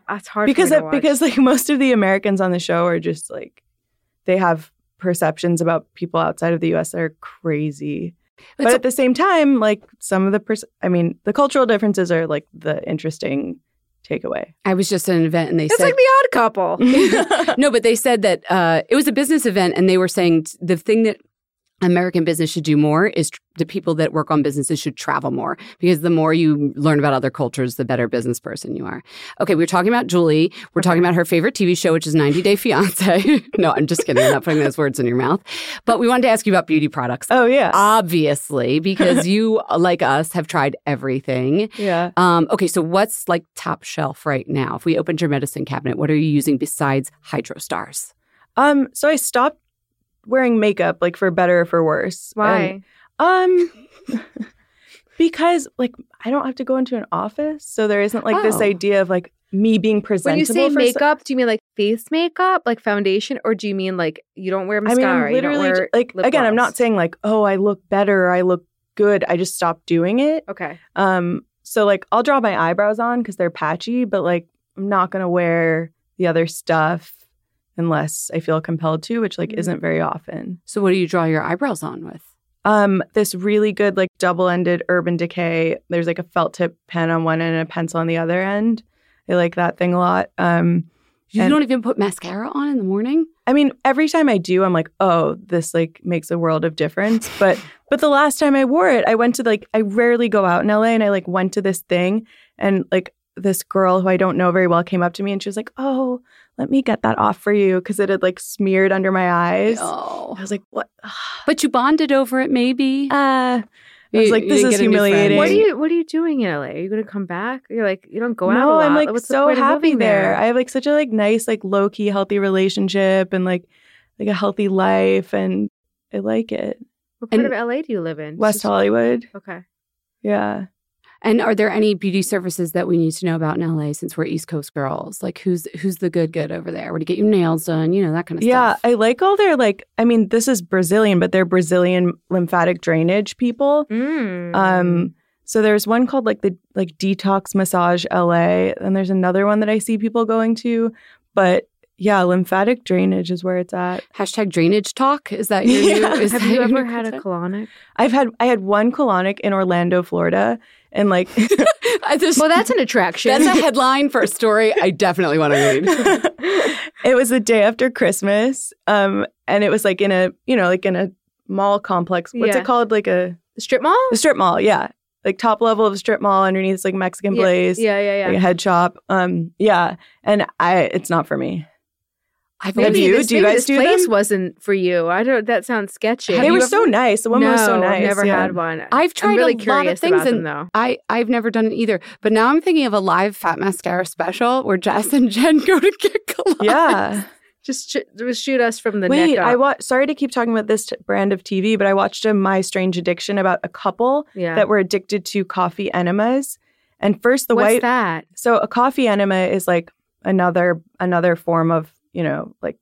That's 0.07 0.27
hard 0.27 0.45
because 0.45 0.69
for 0.69 0.75
me 0.75 0.79
to 0.79 0.81
it, 0.81 0.83
watch. 0.85 0.91
because 1.01 1.21
like 1.21 1.37
most 1.39 1.69
of 1.71 1.79
the 1.79 1.91
Americans 1.91 2.39
on 2.39 2.51
the 2.51 2.59
show 2.59 2.85
are 2.85 2.99
just 2.99 3.31
like 3.31 3.63
they 4.25 4.37
have 4.37 4.71
perceptions 4.99 5.59
about 5.61 5.91
people 5.95 6.19
outside 6.19 6.53
of 6.53 6.59
the 6.59 6.67
U.S. 6.69 6.91
that 6.91 7.01
are 7.01 7.15
crazy. 7.21 8.13
But 8.57 8.63
It's- 8.67 8.75
at 8.75 8.83
the 8.83 8.91
same 8.91 9.13
time, 9.13 9.59
like 9.59 9.81
some 9.99 10.25
of 10.25 10.31
the, 10.31 10.39
pers- 10.39 10.63
I 10.81 10.89
mean, 10.89 11.17
the 11.23 11.33
cultural 11.33 11.65
differences 11.65 12.11
are 12.11 12.27
like 12.27 12.47
the 12.53 12.83
interesting 12.89 13.57
takeaway. 14.07 14.53
I 14.65 14.73
was 14.73 14.89
just 14.89 15.07
at 15.09 15.15
an 15.15 15.25
event, 15.25 15.51
and 15.51 15.59
they 15.59 15.65
it's 15.65 15.77
said 15.77 15.85
like 15.85 15.95
the 15.95 16.09
Odd 16.19 16.31
Couple. 16.31 16.77
no, 17.57 17.71
but 17.71 17.83
they 17.83 17.95
said 17.95 18.21
that 18.23 18.43
uh, 18.49 18.81
it 18.89 18.95
was 18.95 19.07
a 19.07 19.11
business 19.11 19.45
event, 19.45 19.75
and 19.77 19.87
they 19.87 19.97
were 19.97 20.07
saying 20.07 20.45
the 20.59 20.77
thing 20.77 21.03
that 21.03 21.17
American 21.81 22.23
business 22.23 22.49
should 22.51 22.63
do 22.63 22.77
more 22.77 23.07
is 23.07 23.29
tr- 23.29 23.39
the 23.57 23.65
people 23.65 23.93
that 23.95 24.13
work 24.13 24.31
on 24.31 24.41
businesses 24.41 24.79
should 24.79 24.95
travel 24.95 25.29
more 25.29 25.57
because 25.79 26.01
the 26.01 26.09
more 26.09 26.33
you 26.33 26.73
learn 26.77 26.99
about 26.99 27.13
other 27.13 27.29
cultures, 27.29 27.75
the 27.75 27.83
better 27.83 28.07
business 28.07 28.39
person 28.39 28.75
you 28.75 28.85
are. 28.85 29.03
Okay, 29.41 29.55
we 29.55 29.63
are 29.63 29.67
talking 29.67 29.89
about 29.89 30.07
Julie. 30.07 30.53
We're 30.73 30.81
talking 30.81 30.99
about 31.03 31.15
her 31.15 31.25
favorite 31.25 31.53
TV 31.53 31.77
show, 31.77 31.91
which 31.91 32.07
is 32.07 32.15
90 32.15 32.41
Day 32.41 32.55
Fiance. 32.55 33.41
no, 33.57 33.73
I'm 33.75 33.87
just 33.87 34.05
kidding. 34.05 34.23
I'm 34.23 34.31
not 34.31 34.43
putting 34.43 34.61
those 34.63 34.77
words 34.77 34.99
in 34.99 35.05
your 35.05 35.17
mouth. 35.17 35.41
But 35.85 35.99
we 35.99 36.07
wanted 36.07 36.21
to 36.23 36.29
ask 36.29 36.45
you 36.45 36.53
about 36.53 36.65
beauty 36.67 36.87
products. 36.87 37.27
Oh 37.29 37.45
yeah, 37.45 37.71
Obviously, 37.73 38.79
because 38.91 39.27
you, 39.27 39.61
like 39.77 40.01
us, 40.01 40.31
have 40.33 40.47
tried 40.47 40.75
everything. 40.85 41.69
yeah. 41.77 42.11
Um, 42.17 42.47
okay, 42.51 42.67
so 42.67 42.81
what's 42.81 43.27
like 43.27 43.43
top 43.55 43.83
shelf 43.83 44.25
right 44.25 44.47
now? 44.47 44.75
If 44.75 44.85
we 44.85 44.97
opened 44.97 45.19
your 45.21 45.29
medicine 45.29 45.65
cabinet, 45.65 45.97
what 45.97 46.09
are 46.09 46.15
you 46.15 46.29
using 46.29 46.57
besides 46.57 47.11
Hydrostars? 47.27 48.13
Um, 48.57 48.89
so 48.93 49.07
I 49.07 49.15
stopped 49.15 49.60
wearing 50.25 50.59
makeup, 50.59 50.97
like 51.01 51.17
for 51.17 51.31
better 51.31 51.61
or 51.61 51.65
for 51.65 51.83
worse. 51.83 52.31
Why? 52.35 52.81
And, 53.19 53.69
um, 54.09 54.19
because 55.17 55.67
like 55.77 55.93
I 56.23 56.29
don't 56.31 56.45
have 56.45 56.55
to 56.55 56.63
go 56.63 56.77
into 56.77 56.97
an 56.97 57.05
office, 57.11 57.65
so 57.65 57.87
there 57.87 58.01
isn't 58.01 58.25
like 58.25 58.41
this 58.43 58.55
Oh. 58.57 58.61
idea 58.63 59.01
of 59.01 59.09
like 59.09 59.31
me 59.51 59.77
being 59.77 60.01
presentable. 60.01 60.31
when 60.33 60.39
you 60.39 60.45
say 60.45 60.67
for 60.69 60.79
so- 60.79 60.85
makeup, 60.85 61.23
do 61.23 61.33
you 61.33 61.37
mean 61.37 61.47
like 61.47 61.59
face 61.75 62.05
makeup, 62.11 62.63
like 62.65 62.79
foundation, 62.79 63.39
or 63.43 63.53
do 63.53 63.67
you 63.67 63.75
mean 63.75 63.97
like 63.97 64.23
you 64.35 64.49
don't 64.51 64.67
wear 64.67 64.77
I 64.77 64.81
mean, 64.81 64.97
mascara? 64.97 65.31
Literally 65.31 65.67
you 65.67 65.73
don't 65.73 65.77
wear 65.77 65.89
like 65.93 66.13
again. 66.25 66.45
I'm 66.45 66.55
not 66.55 66.77
saying 66.77 66.95
like, 66.95 67.15
oh, 67.23 67.43
I 67.43 67.57
look 67.57 67.87
better, 67.89 68.27
or 68.27 68.31
I 68.31 68.41
look 68.41 68.65
good. 68.95 69.23
I 69.27 69.37
just 69.37 69.55
stopped 69.55 69.85
doing 69.85 70.19
it. 70.19 70.43
Okay. 70.49 70.79
Um, 70.95 71.45
so 71.63 71.85
like 71.85 72.05
I'll 72.11 72.23
draw 72.23 72.39
my 72.39 72.57
eyebrows 72.69 72.99
on 72.99 73.19
because 73.19 73.35
they're 73.35 73.49
patchy, 73.51 74.05
but 74.05 74.23
like 74.23 74.47
I'm 74.77 74.89
not 74.89 75.11
gonna 75.11 75.29
wear 75.29 75.91
the 76.17 76.27
other 76.27 76.47
stuff 76.47 77.13
unless 77.77 78.29
I 78.33 78.39
feel 78.39 78.61
compelled 78.61 79.03
to, 79.03 79.19
which 79.19 79.37
like 79.37 79.49
Mhm. 79.49 79.59
isn't 79.59 79.79
very 79.81 80.01
often. 80.01 80.59
So, 80.65 80.81
what 80.81 80.91
do 80.91 80.97
you 80.97 81.07
draw 81.07 81.25
your 81.25 81.41
eyebrows 81.43 81.83
on 81.83 82.03
with? 82.05 82.21
Um, 82.63 83.01
this 83.13 83.33
really 83.33 83.71
good 83.73 83.97
like 83.97 84.09
double-ended 84.19 84.83
Urban 84.89 85.17
Decay. 85.17 85.77
There's 85.89 86.07
like 86.07 86.19
a 86.19 86.23
felt 86.23 86.53
tip 86.53 86.77
pen 86.87 87.09
on 87.09 87.23
one 87.23 87.41
end 87.41 87.55
and 87.55 87.67
a 87.67 87.71
pencil 87.71 87.99
on 87.99 88.07
the 88.07 88.17
other 88.17 88.41
end. 88.41 88.83
I 89.29 89.33
like 89.35 89.55
that 89.55 89.77
thing 89.77 89.93
a 89.93 89.99
lot. 89.99 90.29
Um, 90.37 90.85
You 91.33 91.43
And- 91.43 91.49
don't 91.49 91.63
even 91.63 91.81
put 91.81 91.97
mascara 91.97 92.49
on 92.53 92.67
in 92.67 92.77
the 92.77 92.83
morning? 92.83 93.25
I 93.47 93.53
mean, 93.53 93.71
every 93.85 94.09
time 94.09 94.27
I 94.27 94.37
do, 94.37 94.65
I'm 94.65 94.73
like, 94.73 94.89
oh, 94.99 95.35
this 95.35 95.73
like 95.73 96.01
makes 96.03 96.29
a 96.29 96.37
world 96.37 96.65
of 96.65 96.75
difference. 96.75 97.29
But 97.39 97.57
but 97.89 98.01
the 98.01 98.09
last 98.09 98.37
time 98.37 98.53
I 98.53 98.65
wore 98.65 98.89
it, 98.89 99.05
I 99.07 99.15
went 99.15 99.35
to 99.35 99.43
like 99.43 99.65
I 99.73 99.79
rarely 99.79 100.27
go 100.27 100.45
out 100.45 100.61
in 100.63 100.67
LA, 100.69 100.87
and 100.93 101.01
I 101.01 101.09
like 101.09 101.29
went 101.29 101.53
to 101.53 101.61
this 101.61 101.79
thing, 101.83 102.27
and 102.57 102.83
like 102.91 103.13
this 103.37 103.63
girl 103.63 104.01
who 104.01 104.07
I 104.07 104.17
don't 104.17 104.37
know 104.37 104.51
very 104.51 104.67
well 104.67 104.83
came 104.83 105.01
up 105.03 105.13
to 105.13 105.23
me, 105.23 105.31
and 105.31 105.41
she 105.41 105.49
was 105.49 105.57
like, 105.57 105.71
oh, 105.77 106.21
let 106.57 106.69
me 106.69 106.81
get 106.81 107.01
that 107.03 107.17
off 107.17 107.37
for 107.37 107.53
you 107.53 107.75
because 107.79 107.99
it 107.99 108.09
had 108.09 108.21
like 108.21 108.39
smeared 108.39 108.91
under 108.91 109.11
my 109.11 109.31
eyes. 109.31 109.77
Oh. 109.79 110.35
I 110.37 110.41
was 110.41 110.51
like, 110.51 110.63
what? 110.69 110.89
But 111.47 111.63
you 111.63 111.69
bonded 111.69 112.11
over 112.11 112.39
it, 112.39 112.51
maybe? 112.51 113.07
Uh, 113.09 113.61
I 114.13 114.17
was 114.17 114.29
like, 114.29 114.47
this 114.47 114.63
is 114.63 114.71
get 114.71 114.81
a 114.81 114.83
new 114.83 114.97
friend. 114.97 115.05
humiliating. 115.07 115.37
What 115.37 115.47
are 115.47 115.53
you 115.53 115.77
What 115.77 115.89
are 115.89 115.93
you 115.93 116.03
doing 116.03 116.41
in 116.41 116.51
LA? 116.53 116.65
Are 116.65 116.77
you 116.77 116.89
going 116.89 117.03
to 117.03 117.09
come 117.09 117.25
back? 117.25 117.63
You're 117.69 117.85
like 117.85 118.05
you 118.11 118.19
don't 118.19 118.33
go 118.35 118.49
out. 118.51 118.55
no, 118.55 118.73
a 118.73 118.75
lot. 118.75 118.83
I'm 118.85 118.95
like 118.95 119.09
What's 119.09 119.27
the 119.27 119.33
so 119.33 119.47
happy 119.55 119.73
living 119.93 119.97
there. 119.99 120.35
I 120.35 120.47
have 120.47 120.55
like 120.55 120.69
such 120.69 120.85
a 120.85 120.91
like 120.93 121.09
nice, 121.09 121.47
like 121.47 121.63
low 121.63 121.89
key, 121.89 122.07
healthy 122.07 122.37
relationship 122.37 123.31
and 123.33 123.45
like 123.45 123.63
like 124.19 124.27
a 124.27 124.33
healthy 124.33 124.67
life, 124.67 125.33
and 125.33 125.69
I 126.13 126.19
like 126.19 126.51
it. 126.51 126.77
what 127.19 127.31
part 127.31 127.43
and- 127.45 127.53
of 127.53 127.67
LA 127.67 127.81
do 127.81 127.93
you 127.93 128.01
live 128.01 128.19
in? 128.19 128.35
West 128.37 128.61
Hollywood, 128.61 129.27
Okay. 129.33 129.61
yeah. 130.21 130.65
And 131.23 131.39
are 131.39 131.53
there 131.53 131.69
any 131.69 131.93
beauty 131.93 132.23
services 132.23 132.71
that 132.71 132.87
we 132.87 132.97
need 132.97 133.11
to 133.11 133.25
know 133.27 133.35
about 133.35 133.55
in 133.59 133.77
LA 133.77 133.93
since 133.93 134.17
we're 134.17 134.25
East 134.25 134.47
Coast 134.47 134.73
girls? 134.73 135.21
Like 135.21 135.39
who's 135.39 135.67
who's 135.79 135.97
the 135.97 136.09
good 136.09 136.31
good 136.33 136.51
over 136.51 136.71
there? 136.71 136.91
Where 136.91 136.97
to 136.99 137.05
get 137.05 137.17
your 137.17 137.27
nails 137.27 137.65
done? 137.65 137.93
You 137.93 138.03
know 138.05 138.11
that 138.13 138.25
kind 138.25 138.39
of 138.39 138.43
Yeah, 138.43 138.71
stuff. 138.73 138.81
Yeah, 138.83 138.89
I 138.91 138.93
like 138.95 139.21
all 139.21 139.37
their 139.37 139.55
like. 139.55 139.87
I 139.99 140.05
mean, 140.05 140.29
this 140.29 140.47
is 140.47 140.61
Brazilian, 140.63 141.19
but 141.19 141.31
they're 141.31 141.45
Brazilian 141.45 142.13
lymphatic 142.31 142.81
drainage 142.81 143.37
people. 143.37 143.85
Mm. 143.91 144.55
Um, 144.55 145.13
so 145.45 145.61
there's 145.61 145.85
one 145.85 146.07
called 146.07 146.25
like 146.25 146.41
the 146.41 146.57
like 146.75 146.97
Detox 146.97 147.53
Massage 147.53 148.05
LA, 148.11 148.71
and 148.81 148.95
there's 148.95 149.09
another 149.11 149.45
one 149.45 149.59
that 149.59 149.69
I 149.69 149.77
see 149.77 149.97
people 149.99 150.25
going 150.25 150.55
to. 150.55 150.91
But 151.35 151.67
yeah, 151.97 152.23
lymphatic 152.23 152.83
drainage 152.83 153.29
is 153.29 153.43
where 153.43 153.57
it's 153.57 153.75
at. 153.75 154.03
Hashtag 154.15 154.49
drainage 154.49 154.95
talk. 154.95 155.31
Is 155.31 155.49
that 155.49 155.67
your 155.67 155.81
Yeah. 155.99 156.15
new? 156.15 156.21
Is 156.21 156.31
have 156.31 156.41
that 156.41 156.49
you 156.49 156.61
ever 156.61 156.83
new 156.83 156.89
had 156.89 157.05
a 157.13 157.19
colonic? 157.19 157.67
I've 157.97 158.11
had 158.11 158.29
I 158.39 158.45
had 158.45 158.61
one 158.61 158.91
colonic 158.91 159.39
in 159.41 159.53
Orlando, 159.53 160.01
Florida, 160.01 160.57
and 160.91 161.09
like 161.09 161.29
I 162.05 162.17
just- 162.19 162.39
Well, 162.39 162.49
that's 162.49 162.69
an 162.69 162.79
attraction. 162.79 163.29
that's 163.31 163.57
a 163.57 163.61
headline 163.61 164.09
for 164.09 164.21
a 164.21 164.27
story 164.39 164.73
I 164.81 164.89
definitely 164.91 165.37
want 165.37 165.53
to 165.53 165.59
read. 165.59 165.83
it 167.05 167.15
was 167.15 167.29
the 167.29 167.39
day 167.39 167.63
after 167.63 167.89
Christmas, 167.89 168.73
um, 168.87 169.25
and 169.47 169.63
it 169.63 169.69
was 169.69 169.83
like 169.85 170.01
in 170.01 170.11
a 170.11 170.31
you 170.45 170.55
know 170.55 170.65
like 170.67 170.85
in 170.85 170.95
a 170.95 171.09
mall 171.47 171.79
complex. 171.79 172.31
What's 172.33 172.55
Yeah. 172.55 172.61
it 172.61 172.65
called? 172.65 172.91
Like 172.91 173.07
a, 173.07 173.37
the 173.55 173.61
strip 173.61 173.81
mall. 173.81 173.97
a 174.11 174.15
strip 174.17 174.37
mall, 174.37 174.59
yeah, 174.61 174.89
like 175.25 175.37
top 175.37 175.61
level 175.61 175.85
of 175.85 175.93
a 175.93 175.97
strip 175.97 176.21
mall 176.21 176.43
underneath 176.45 176.75
is 176.75 176.85
like 176.85 176.95
Mexican 176.95 177.35
Yeah, 177.35 177.41
place. 177.41 177.79
Yeah, 177.79 177.99
yeah, 177.99 178.17
yeah. 178.19 178.27
like 178.27 178.37
a 178.37 178.39
head 178.39 178.61
shop. 178.61 178.97
Um, 179.09 179.51
yeah, 179.59 179.95
and 180.23 180.45
I, 180.59 180.83
it's 180.93 181.09
not 181.09 181.27
for 181.27 181.37
me. 181.37 181.65
I've 182.63 182.75
Have 182.75 182.93
Maybe 182.93 183.01
you? 183.01 183.17
This, 183.17 183.27
Do 183.27 183.37
you 183.37 183.41
guys 183.41 183.55
this 183.55 183.65
do 183.65 183.75
place 183.77 184.03
them? 184.03 184.11
wasn't 184.11 184.61
for 184.61 184.73
you. 184.73 185.09
I 185.09 185.23
don't. 185.23 185.47
That 185.47 185.65
sounds 185.65 185.93
sketchy. 185.93 186.33
Have 186.33 186.43
they 186.43 186.51
were 186.51 186.57
ever- 186.57 186.67
so 186.67 186.83
nice. 186.85 187.23
The 187.23 187.31
one 187.31 187.41
no, 187.41 187.53
was 187.53 187.61
so 187.65 187.79
nice. 187.79 187.97
I've 187.97 188.03
never 188.03 188.25
yeah. 188.25 188.41
had 188.41 188.55
one. 188.55 188.85
I've 188.91 189.13
tried 189.15 189.35
really 189.37 189.55
a 189.55 189.63
lot 189.65 189.87
of 189.87 189.97
things 189.99 190.21
about 190.21 190.25
them 190.25 190.43
though. 190.43 190.69
I, 190.75 190.99
I've 191.09 191.27
never 191.27 191.49
done 191.49 191.65
it 191.65 191.73
either. 191.73 191.99
But 192.21 192.33
now 192.33 192.49
I'm 192.49 192.61
thinking 192.61 192.85
of 192.85 192.93
a 192.93 192.99
live 192.99 193.35
fat 193.35 193.57
mascara 193.59 194.05
special 194.05 194.63
where 194.63 194.77
Jess 194.77 195.11
and 195.11 195.31
Jen 195.31 195.57
go 195.65 195.79
to 195.79 195.91
get 195.99 196.27
collage. 196.27 196.63
Yeah. 196.63 197.23
Just 197.63 197.95
just 198.17 198.41
shoot 198.41 198.59
us 198.59 198.79
from 198.79 199.01
the 199.01 199.07
Wait, 199.07 199.35
neck 199.35 199.37
up. 199.37 199.45
I 199.45 199.55
watched. 199.55 199.83
Sorry 199.83 200.07
to 200.07 200.15
keep 200.15 200.31
talking 200.31 200.51
about 200.51 200.65
this 200.65 200.87
t- 200.87 200.95
brand 201.05 201.31
of 201.31 201.43
TV, 201.43 201.77
but 201.77 201.85
I 201.85 201.93
watched 201.93 202.25
a 202.25 202.33
My 202.33 202.61
Strange 202.61 202.97
Addiction 202.97 203.37
about 203.37 203.59
a 203.63 203.69
couple 203.69 204.25
yeah. 204.33 204.55
that 204.55 204.67
were 204.67 204.79
addicted 204.79 205.25
to 205.25 205.45
coffee 205.45 205.93
enemas. 205.93 206.57
And 206.99 207.21
first, 207.21 207.47
the 207.47 207.53
What's 207.53 207.73
white. 207.73 207.81
that? 207.83 208.25
So 208.33 208.57
a 208.57 208.67
coffee 208.67 209.07
enema 209.07 209.35
is 209.35 209.67
like 209.67 209.91
another 210.23 210.81
another 210.99 211.35
form 211.35 211.69
of 211.69 211.93
you 212.13 212.23
know 212.23 212.55
like 212.61 212.77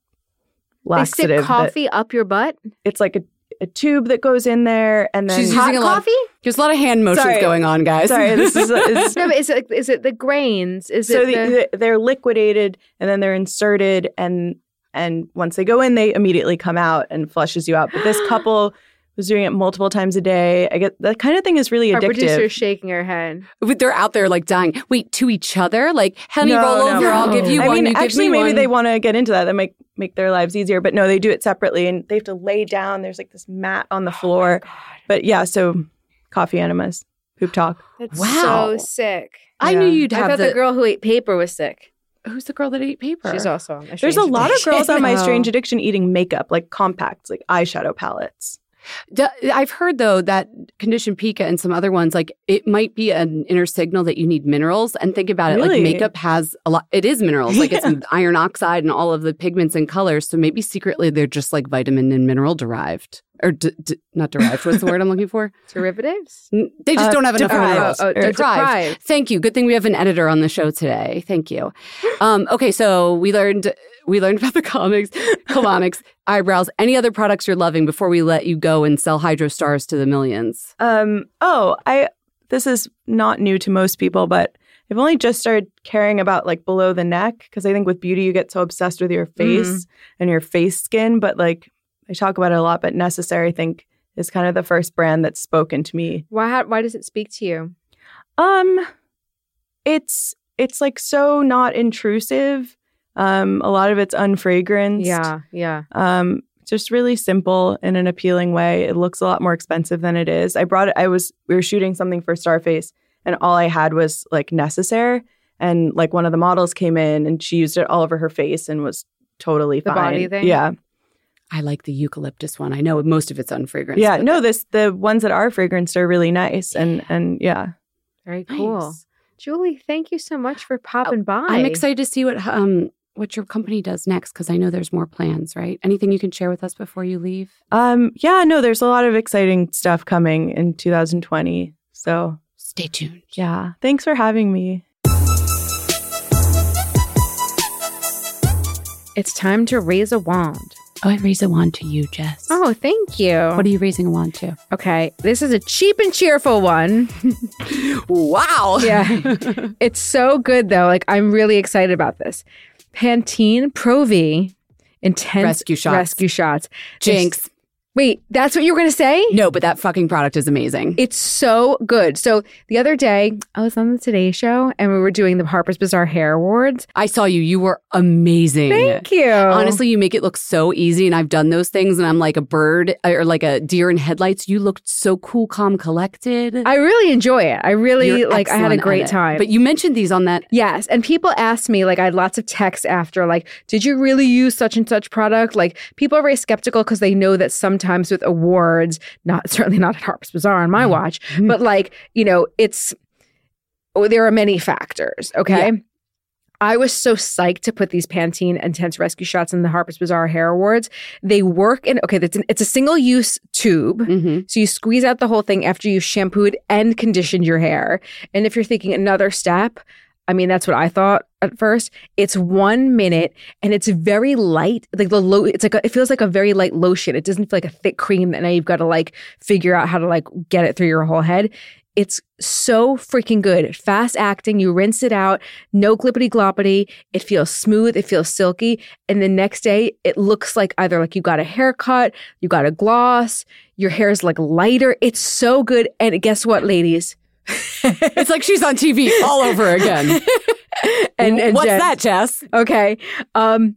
They 0.84 0.90
laxative. 0.90 1.24
stick 1.24 1.28
that- 1.40 1.44
coffee 1.46 1.88
up 1.88 2.12
your 2.12 2.24
butt. 2.24 2.56
it's 2.84 3.00
like 3.00 3.16
a, 3.16 3.22
a 3.60 3.66
tube 3.66 4.08
that 4.08 4.20
goes 4.22 4.46
in 4.46 4.64
there, 4.64 5.10
and 5.14 5.28
then 5.28 5.38
She's 5.38 5.52
Hot 5.54 5.66
using 5.68 5.82
a 5.82 5.84
lot 5.84 5.98
of- 5.98 6.04
coffee? 6.04 6.16
There's 6.42 6.56
a 6.56 6.60
lot 6.60 6.70
of 6.70 6.78
hand 6.78 7.04
motions 7.04 7.22
Sorry. 7.24 7.40
going 7.40 7.64
on, 7.64 7.84
guys. 7.84 8.08
sorry, 8.08 8.34
this 8.34 8.56
is, 8.56 8.70
is 8.70 9.16
No, 9.16 9.28
but 9.28 9.36
is 9.36 9.50
it 9.50 9.70
is 9.70 9.88
it 9.90 10.02
the 10.02 10.12
grains? 10.12 10.88
Is 10.90 11.08
so 11.08 11.20
it 11.22 11.26
the, 11.26 11.32
the, 11.34 11.68
the- 11.72 11.78
they're 11.78 11.98
liquidated 11.98 12.78
and 12.98 13.10
then 13.10 13.20
they're 13.20 13.34
inserted 13.34 14.08
and 14.16 14.56
and 14.94 15.28
once 15.34 15.54
they 15.56 15.64
go 15.64 15.80
in 15.80 15.94
they 15.94 16.12
immediately 16.14 16.56
come 16.56 16.76
out 16.78 17.06
and 17.10 17.30
flushes 17.30 17.68
you 17.68 17.76
out 17.76 17.90
but 17.92 18.02
this 18.02 18.18
couple 18.28 18.74
was 19.16 19.28
doing 19.28 19.44
it 19.44 19.50
multiple 19.50 19.90
times 19.90 20.16
a 20.16 20.20
day 20.20 20.68
i 20.70 20.78
get 20.78 21.00
that 21.00 21.18
kind 21.18 21.36
of 21.36 21.44
thing 21.44 21.56
is 21.58 21.70
really 21.70 21.90
addictive. 21.90 21.94
our 21.94 22.00
producer 22.00 22.40
addictive 22.40 22.50
shaking 22.50 22.90
her 22.90 23.04
head? 23.04 23.44
But 23.60 23.78
They're 23.78 23.92
out 23.92 24.12
there 24.12 24.28
like 24.28 24.46
dying. 24.46 24.74
Wait, 24.88 25.10
to 25.12 25.28
each 25.30 25.56
other? 25.56 25.92
Like, 25.92 26.16
honey, 26.30 26.52
No, 26.52 26.62
roll 26.62 26.86
no. 26.90 26.96
over. 26.96 27.08
I'll 27.08 27.32
give 27.32 27.46
you 27.50 27.60
i 27.62 27.66
one. 27.68 27.74
mean 27.76 27.86
you 27.86 27.92
give 27.94 28.02
actually 28.02 28.28
me 28.28 28.38
maybe 28.38 28.48
one. 28.50 28.56
they 28.56 28.66
want 28.66 28.86
to 28.86 28.98
get 28.98 29.14
into 29.16 29.32
that 29.32 29.44
that 29.44 29.54
make 29.54 29.74
make 29.96 30.14
their 30.14 30.30
lives 30.30 30.56
easier 30.56 30.80
but 30.80 30.94
no 30.94 31.06
they 31.06 31.18
do 31.18 31.30
it 31.30 31.42
separately 31.42 31.86
and 31.86 32.06
they 32.08 32.14
have 32.16 32.24
to 32.24 32.34
lay 32.34 32.64
down 32.64 33.02
there's 33.02 33.18
like 33.18 33.30
this 33.32 33.46
mat 33.48 33.86
on 33.90 34.02
Oh 34.02 34.06
the 34.06 34.12
floor 34.12 34.60
but 35.08 35.24
yeah 35.24 35.44
so 35.44 35.84
coffee 36.30 36.58
enemas 36.58 37.04
poop 37.38 37.52
talk 37.52 37.82
That's 37.98 38.18
Wow. 38.18 38.76
so 38.76 38.76
sick. 38.78 39.38
I 39.58 39.72
Yeah. 39.72 39.78
knew 39.80 39.86
you'd 39.88 40.12
I 40.14 40.16
have 40.18 40.28
thought 40.30 40.38
the, 40.38 40.46
the, 40.46 40.54
girl 40.54 40.72
who 40.72 40.84
ate 40.84 41.02
paper 41.02 41.36
was 41.36 41.52
sick. 41.52 41.92
Who's 42.26 42.44
the 42.44 42.52
girl 42.54 42.70
that 42.70 42.80
ate 42.82 43.00
paper? 43.00 43.30
She's 43.30 43.44
also 43.46 43.74
on. 43.76 43.88
my 43.88 43.94
there's 43.96 44.16
a 44.16 44.22
lot 44.24 44.50
of 44.54 44.62
girls 44.64 44.88
on 44.88 45.02
my 45.02 45.14
Oh. 45.14 45.16
strange 45.16 45.48
addiction 45.52 45.80
eating 45.80 46.12
makeup 46.12 46.46
like 46.50 46.70
compacts 46.70 47.28
like 47.30 47.42
eyeshadow 47.48 47.94
palettes 47.96 48.58
D- 48.58 48.59
I've 49.52 49.70
heard 49.70 49.98
though 49.98 50.20
that 50.22 50.48
condition 50.78 51.16
pica 51.16 51.44
and 51.44 51.60
some 51.60 51.72
other 51.72 51.92
ones 51.92 52.14
like 52.14 52.32
it 52.48 52.66
might 52.66 52.94
be 52.94 53.10
an 53.12 53.44
inner 53.48 53.66
signal 53.66 54.04
that 54.04 54.18
you 54.18 54.26
need 54.26 54.46
minerals. 54.46 54.96
And 54.96 55.14
think 55.14 55.30
about 55.30 55.52
it, 55.52 55.60
like 55.60 55.82
makeup 55.82 56.16
has 56.16 56.56
a 56.66 56.70
lot. 56.70 56.86
It 56.92 57.04
is 57.04 57.22
minerals, 57.22 57.58
like 57.58 57.72
it's 57.72 57.86
iron 58.10 58.36
oxide 58.36 58.82
and 58.84 58.90
all 58.92 59.12
of 59.12 59.22
the 59.22 59.34
pigments 59.34 59.74
and 59.74 59.88
colors. 59.88 60.28
So 60.28 60.36
maybe 60.36 60.62
secretly 60.62 61.10
they're 61.10 61.26
just 61.26 61.52
like 61.52 61.68
vitamin 61.68 62.12
and 62.12 62.26
mineral 62.26 62.54
derived, 62.54 63.22
or 63.42 63.52
d- 63.52 63.72
d- 63.82 63.96
not 64.14 64.30
derived. 64.30 64.64
What's 64.64 64.80
the 64.80 64.86
word 64.86 65.00
I'm 65.00 65.08
looking 65.08 65.28
for? 65.28 65.52
derivatives. 65.72 66.48
They 66.52 66.94
just 66.94 67.10
Uh, 67.10 67.12
don't 67.12 67.24
have 67.24 67.36
enough 67.36 67.50
deprived. 67.50 67.74
minerals. 67.74 68.00
Oh, 68.00 68.06
oh, 68.06 68.18
Or- 68.20 68.22
deprived. 68.32 69.02
Thank 69.02 69.30
you. 69.30 69.40
Good 69.40 69.54
thing 69.54 69.66
we 69.66 69.74
have 69.74 69.84
an 69.86 69.94
editor 69.94 70.28
on 70.28 70.40
the 70.40 70.48
show 70.48 70.70
today. 70.70 71.24
Thank 71.26 71.50
you. 71.50 71.72
Um, 72.20 72.46
okay, 72.50 72.70
so 72.72 73.14
we 73.14 73.32
learned 73.32 73.72
we 74.10 74.20
learned 74.20 74.38
about 74.38 74.54
the 74.54 74.62
comics, 74.62 75.10
colonics, 75.48 76.02
eyebrows. 76.26 76.68
Any 76.78 76.96
other 76.96 77.12
products 77.12 77.46
you're 77.46 77.56
loving 77.56 77.86
before 77.86 78.08
we 78.08 78.22
let 78.22 78.44
you 78.44 78.56
go 78.56 78.84
and 78.84 79.00
sell 79.00 79.18
Hydro 79.18 79.48
Stars 79.48 79.86
to 79.86 79.96
the 79.96 80.06
millions? 80.06 80.74
Um, 80.78 81.24
oh, 81.40 81.76
I 81.86 82.08
this 82.50 82.66
is 82.66 82.88
not 83.06 83.40
new 83.40 83.58
to 83.60 83.70
most 83.70 83.96
people, 83.96 84.26
but 84.26 84.58
I've 84.90 84.98
only 84.98 85.16
just 85.16 85.40
started 85.40 85.70
caring 85.84 86.18
about 86.18 86.46
like 86.46 86.64
below 86.64 86.92
the 86.92 87.04
neck 87.04 87.38
because 87.38 87.64
I 87.64 87.72
think 87.72 87.86
with 87.86 88.00
beauty 88.00 88.24
you 88.24 88.32
get 88.32 88.50
so 88.50 88.60
obsessed 88.60 89.00
with 89.00 89.12
your 89.12 89.26
face 89.26 89.86
and 90.18 90.28
your 90.28 90.40
face 90.40 90.82
skin, 90.82 91.20
but 91.20 91.38
like 91.38 91.70
I 92.08 92.12
talk 92.12 92.36
about 92.36 92.52
it 92.52 92.58
a 92.58 92.62
lot, 92.62 92.82
but 92.82 92.94
Necessaire 92.94 93.44
I 93.44 93.52
think 93.52 93.86
is 94.16 94.30
kind 94.30 94.48
of 94.48 94.54
the 94.54 94.64
first 94.64 94.96
brand 94.96 95.24
that's 95.24 95.40
spoken 95.40 95.84
to 95.84 95.96
me. 95.96 96.26
Why? 96.28 96.48
How, 96.48 96.64
why 96.64 96.82
does 96.82 96.96
it 96.96 97.04
speak 97.04 97.30
to 97.34 97.44
you? 97.44 97.74
Um 98.36 98.86
it's 99.84 100.34
it's 100.58 100.80
like 100.80 100.98
so 100.98 101.40
not 101.40 101.74
intrusive. 101.76 102.76
Um 103.16 103.60
a 103.64 103.70
lot 103.70 103.90
of 103.90 103.98
it's 103.98 104.14
unfragranced. 104.14 105.04
Yeah, 105.04 105.40
yeah. 105.52 105.82
Um, 105.92 106.42
just 106.66 106.90
really 106.92 107.16
simple 107.16 107.76
in 107.82 107.96
an 107.96 108.06
appealing 108.06 108.52
way. 108.52 108.84
It 108.84 108.96
looks 108.96 109.20
a 109.20 109.24
lot 109.24 109.42
more 109.42 109.52
expensive 109.52 110.00
than 110.02 110.16
it 110.16 110.28
is. 110.28 110.54
I 110.54 110.64
brought 110.64 110.88
it. 110.88 110.94
I 110.96 111.08
was 111.08 111.32
we 111.48 111.54
were 111.56 111.62
shooting 111.62 111.94
something 111.94 112.20
for 112.22 112.34
Starface, 112.34 112.92
and 113.24 113.36
all 113.40 113.54
I 113.56 113.66
had 113.68 113.92
was 113.94 114.24
like 114.30 114.52
necessaire. 114.52 115.22
And 115.58 115.92
like 115.94 116.14
one 116.14 116.24
of 116.24 116.32
the 116.32 116.38
models 116.38 116.72
came 116.72 116.96
in, 116.96 117.26
and 117.26 117.42
she 117.42 117.56
used 117.56 117.76
it 117.76 117.90
all 117.90 118.02
over 118.02 118.16
her 118.18 118.30
face 118.30 118.68
and 118.68 118.82
was 118.82 119.04
totally 119.38 119.80
The 119.80 119.90
fine. 119.90 119.96
body 120.12 120.28
thing? 120.28 120.46
Yeah, 120.46 120.70
I 121.50 121.60
like 121.60 121.82
the 121.82 121.92
eucalyptus 121.92 122.58
one. 122.58 122.72
I 122.72 122.80
know 122.80 123.02
most 123.02 123.30
of 123.32 123.38
it's 123.40 123.50
unfragranced. 123.50 123.96
yeah. 123.98 124.16
but 124.18 124.24
No, 124.24 124.40
this 124.40 124.64
the 124.70 124.94
ones 124.94 125.22
that 125.22 125.32
are 125.32 125.50
fragranced 125.50 125.96
are 125.96 126.06
really 126.06 126.30
nice, 126.30 126.74
and 126.76 127.04
and 127.08 127.38
yeah. 127.40 127.72
Very 128.24 128.46
nice. 128.48 128.56
cool. 128.58 128.94
Julie, 129.38 129.82
thank 129.86 130.12
you 130.12 130.18
so 130.18 130.38
much 130.38 130.64
for 130.64 130.78
popping 130.78 131.24
by. 131.24 131.44
I'm 131.48 131.64
excited 131.66 131.96
to 131.96 132.04
see 132.06 132.24
what 132.24 132.46
um 132.46 132.90
what 133.20 133.36
your 133.36 133.44
company 133.44 133.82
does 133.82 134.06
next 134.06 134.32
because 134.32 134.48
I 134.48 134.56
know 134.56 134.70
there's 134.70 134.92
more 134.92 135.06
plans. 135.06 135.54
Right? 135.54 135.78
Anything 135.84 136.10
you 136.10 136.18
can 136.18 136.30
share 136.32 136.48
with 136.50 136.64
us 136.64 136.74
before 136.74 137.04
you 137.04 137.18
leave? 137.20 137.52
Um, 137.70 138.10
yeah. 138.16 138.42
No, 138.44 138.60
there's 138.60 138.80
a 138.82 138.86
lot 138.86 139.04
of 139.04 139.14
exciting 139.14 139.70
stuff 139.72 140.04
coming 140.04 140.50
in 140.50 140.74
2020. 140.74 141.74
So 141.92 142.38
Stay 142.56 142.86
tuned. 142.86 143.22
yeah, 143.34 143.72
thanks 143.82 144.04
for 144.04 144.14
having 144.14 144.52
me. 144.52 144.84
It's 149.16 149.34
time 149.34 149.66
to 149.66 149.80
raise 149.80 150.12
a 150.12 150.18
wand. 150.18 150.74
Oh, 151.04 151.10
I 151.10 151.16
raise 151.16 151.42
a 151.42 151.48
wand 151.48 151.74
to 151.74 151.86
you, 151.86 152.06
Jess. 152.08 152.46
Oh, 152.50 152.72
thank 152.74 153.18
you. 153.18 153.34
What 153.34 153.66
are 153.66 153.68
you 153.68 153.78
raising 153.78 154.06
a 154.06 154.10
wand 154.10 154.34
to? 154.34 154.56
okay, 154.72 155.12
this 155.22 155.42
is 155.42 155.50
a 155.52 155.58
cheap 155.58 155.98
and 155.98 156.12
cheerful 156.12 156.60
one. 156.62 157.08
Wow. 158.08 158.78
Yeah. 158.82 159.06
it's 159.80 160.00
so 160.00 160.38
good 160.38 160.68
though. 160.68 160.86
Like 160.86 161.04
I'm 161.06 161.30
really 161.30 161.58
excited 161.58 161.92
about 161.92 162.18
this. 162.18 162.44
Pantene 162.94 163.72
Pro 163.72 164.04
V 164.04 164.54
intense 165.02 165.44
Rescue 165.44 165.76
shots. 165.76 165.94
Rescue 165.94 166.28
shots. 166.28 166.68
Jinx. 167.00 167.48
Wait, 167.96 168.22
that's 168.30 168.54
what 168.54 168.64
you 168.64 168.72
were 168.72 168.78
going 168.78 168.88
to 168.88 168.96
say? 168.96 169.26
No, 169.32 169.50
but 169.50 169.62
that 169.62 169.76
fucking 169.76 170.06
product 170.06 170.36
is 170.36 170.46
amazing. 170.46 170.94
It's 170.96 171.16
so 171.16 171.76
good. 171.84 172.16
So 172.16 172.44
the 172.68 172.78
other 172.78 172.94
day, 172.94 173.32
I 173.56 173.62
was 173.62 173.76
on 173.76 173.92
the 173.92 173.98
Today 173.98 174.30
Show 174.30 174.72
and 174.78 174.92
we 174.92 174.98
were 174.98 175.10
doing 175.10 175.38
the 175.38 175.44
Harper's 175.44 175.76
Bazaar 175.76 176.06
Hair 176.06 176.34
Awards. 176.34 176.86
I 176.94 177.06
saw 177.06 177.24
you. 177.24 177.40
You 177.40 177.58
were 177.58 177.80
amazing. 177.90 178.70
Thank 178.70 179.10
you. 179.10 179.28
Honestly, 179.28 179.88
you 179.88 179.98
make 179.98 180.14
it 180.14 180.22
look 180.22 180.36
so 180.36 180.72
easy, 180.72 181.06
and 181.06 181.16
I've 181.16 181.28
done 181.28 181.50
those 181.50 181.68
things, 181.68 181.98
and 181.98 182.06
I'm 182.06 182.20
like 182.20 182.36
a 182.36 182.42
bird 182.42 182.94
uh, 183.02 183.10
or 183.10 183.24
like 183.24 183.42
a 183.42 183.58
deer 183.58 183.90
in 183.90 183.96
headlights. 183.96 184.48
You 184.48 184.60
looked 184.60 184.88
so 184.88 185.16
cool, 185.16 185.48
calm, 185.48 185.76
collected. 185.76 186.62
I 186.64 186.76
really 186.76 187.12
enjoy 187.12 187.42
it. 187.42 187.60
I 187.64 187.70
really 187.70 188.06
You're 188.06 188.30
like. 188.30 188.48
I 188.48 188.56
had 188.56 188.70
a 188.70 188.76
great 188.76 189.08
time. 189.08 189.36
But 189.36 189.48
you 189.48 189.58
mentioned 189.58 189.96
these 189.96 190.12
on 190.12 190.26
that. 190.26 190.44
Yes. 190.52 190.86
And 190.86 191.02
people 191.02 191.32
asked 191.36 191.68
me, 191.68 191.84
like, 191.84 191.98
I 191.98 192.04
had 192.04 192.14
lots 192.14 192.38
of 192.38 192.46
texts 192.46 192.84
after, 192.84 193.26
like, 193.26 193.48
did 193.66 193.84
you 193.84 193.98
really 193.98 194.26
use 194.26 194.54
such 194.54 194.76
and 194.76 194.88
such 194.88 195.10
product? 195.10 195.56
Like, 195.56 195.76
people 195.96 196.16
are 196.16 196.22
very 196.22 196.36
skeptical 196.36 196.84
because 196.84 197.00
they 197.00 197.16
know 197.16 197.36
that 197.36 197.50
sometimes 197.80 198.10
with 198.10 198.22
awards, 198.22 199.00
not 199.24 199.48
certainly 199.50 199.78
not 199.78 199.96
at 199.96 200.02
Harper's 200.02 200.30
Bazaar 200.30 200.62
on 200.62 200.70
my 200.70 200.80
Mm-hmm. 200.82 200.90
watch, 200.90 201.20
but 201.46 201.60
like, 201.60 201.92
you 202.14 202.24
know, 202.24 202.46
it's, 202.58 202.92
oh, 203.94 204.08
there 204.08 204.26
are 204.26 204.30
many 204.30 204.58
factors. 204.58 205.30
Okay. 205.36 205.66
Yeah. 205.66 205.78
I 206.62 206.76
was 206.76 206.92
so 206.92 207.14
psyched 207.14 207.60
to 207.60 207.72
put 207.72 207.88
these 207.90 208.06
Pantene 208.06 208.62
Intense 208.62 208.98
Rescue 208.98 209.24
Shots 209.24 209.54
in 209.54 209.62
the 209.62 209.68
Harper's 209.70 209.96
Bazaar 209.98 210.26
Hair 210.26 210.50
Awards. 210.50 210.90
They 211.22 211.42
work 211.42 211.86
in, 211.86 212.00
okay, 212.04 212.16
it's, 212.18 212.36
an, 212.36 212.44
it's 212.50 212.60
a 212.60 212.66
single 212.66 212.98
use 212.98 213.38
tube. 213.52 214.00
Mhm. 214.00 214.50
So 214.50 214.60
you 214.60 214.66
squeeze 214.66 215.04
out 215.04 215.20
the 215.20 215.28
whole 215.28 215.40
thing 215.42 215.64
after 215.64 215.88
you've 215.88 216.04
shampooed 216.04 216.58
and 216.68 216.96
conditioned 216.98 217.46
your 217.46 217.58
hair. 217.58 218.00
And 218.34 218.44
if 218.46 218.54
you're 218.56 218.64
thinking 218.64 218.92
another 218.92 219.30
step, 219.30 219.80
I 220.30 220.32
mean, 220.32 220.48
that's 220.48 220.68
what 220.68 220.76
I 220.76 220.88
thought 220.88 221.24
at 221.42 221.58
first. 221.58 221.90
It's 222.16 222.36
one 222.36 222.94
minute 222.94 223.34
and 223.62 223.74
it's 223.74 223.88
very 223.88 224.36
light. 224.36 224.86
Like 224.96 225.08
the 225.08 225.20
low, 225.20 225.44
it's 225.44 225.64
like, 225.64 225.74
a, 225.74 225.84
it 225.84 225.88
feels 225.88 226.08
like 226.08 226.20
a 226.20 226.28
very 226.28 226.52
light 226.52 226.72
lotion. 226.72 227.16
It 227.16 227.24
doesn't 227.24 227.50
feel 227.50 227.56
like 227.56 227.64
a 227.64 227.68
thick 227.68 227.98
cream 227.98 228.30
that 228.30 228.42
now 228.42 228.48
you've 228.48 228.64
got 228.64 228.76
to 228.76 228.84
like 228.84 229.12
figure 229.42 229.74
out 229.74 229.88
how 229.88 229.98
to 229.98 230.06
like 230.06 230.28
get 230.48 230.64
it 230.64 230.76
through 230.76 230.86
your 230.86 231.04
whole 231.04 231.22
head. 231.22 231.50
It's 231.96 232.20
so 232.40 232.96
freaking 232.96 233.42
good. 233.42 233.76
Fast 233.76 234.16
acting. 234.16 234.60
You 234.60 234.72
rinse 234.72 235.02
it 235.02 235.10
out. 235.10 235.40
No 235.72 235.96
glippity 235.96 236.30
gloppity. 236.30 236.88
It 237.12 237.24
feels 237.24 237.50
smooth. 237.50 237.96
It 237.96 238.04
feels 238.04 238.28
silky. 238.28 238.80
And 239.08 239.20
the 239.20 239.28
next 239.28 239.62
day, 239.62 239.96
it 240.04 240.16
looks 240.16 240.54
like 240.54 240.74
either 240.78 241.00
like 241.00 241.16
you 241.16 241.22
got 241.22 241.40
a 241.40 241.44
haircut, 241.44 242.14
you 242.40 242.48
got 242.48 242.66
a 242.66 242.70
gloss, 242.70 243.44
your 243.76 243.90
hair 243.90 244.10
is 244.10 244.22
like 244.22 244.38
lighter. 244.38 244.96
It's 245.00 245.18
so 245.18 245.64
good. 245.64 245.88
And 245.98 246.22
guess 246.22 246.46
what, 246.46 246.62
ladies? 246.62 247.16
It's 247.48 248.30
like 248.30 248.42
she's 248.42 248.62
on 248.62 248.76
TV 248.76 249.10
all 249.24 249.40
over 249.40 249.68
again. 249.70 250.20
and, 251.18 251.40
and 251.40 251.54
what's 251.54 251.66
Jen- 251.66 251.78
that, 251.78 251.98
Jess? 251.98 252.44
Okay. 252.52 252.98
Um, 253.34 253.76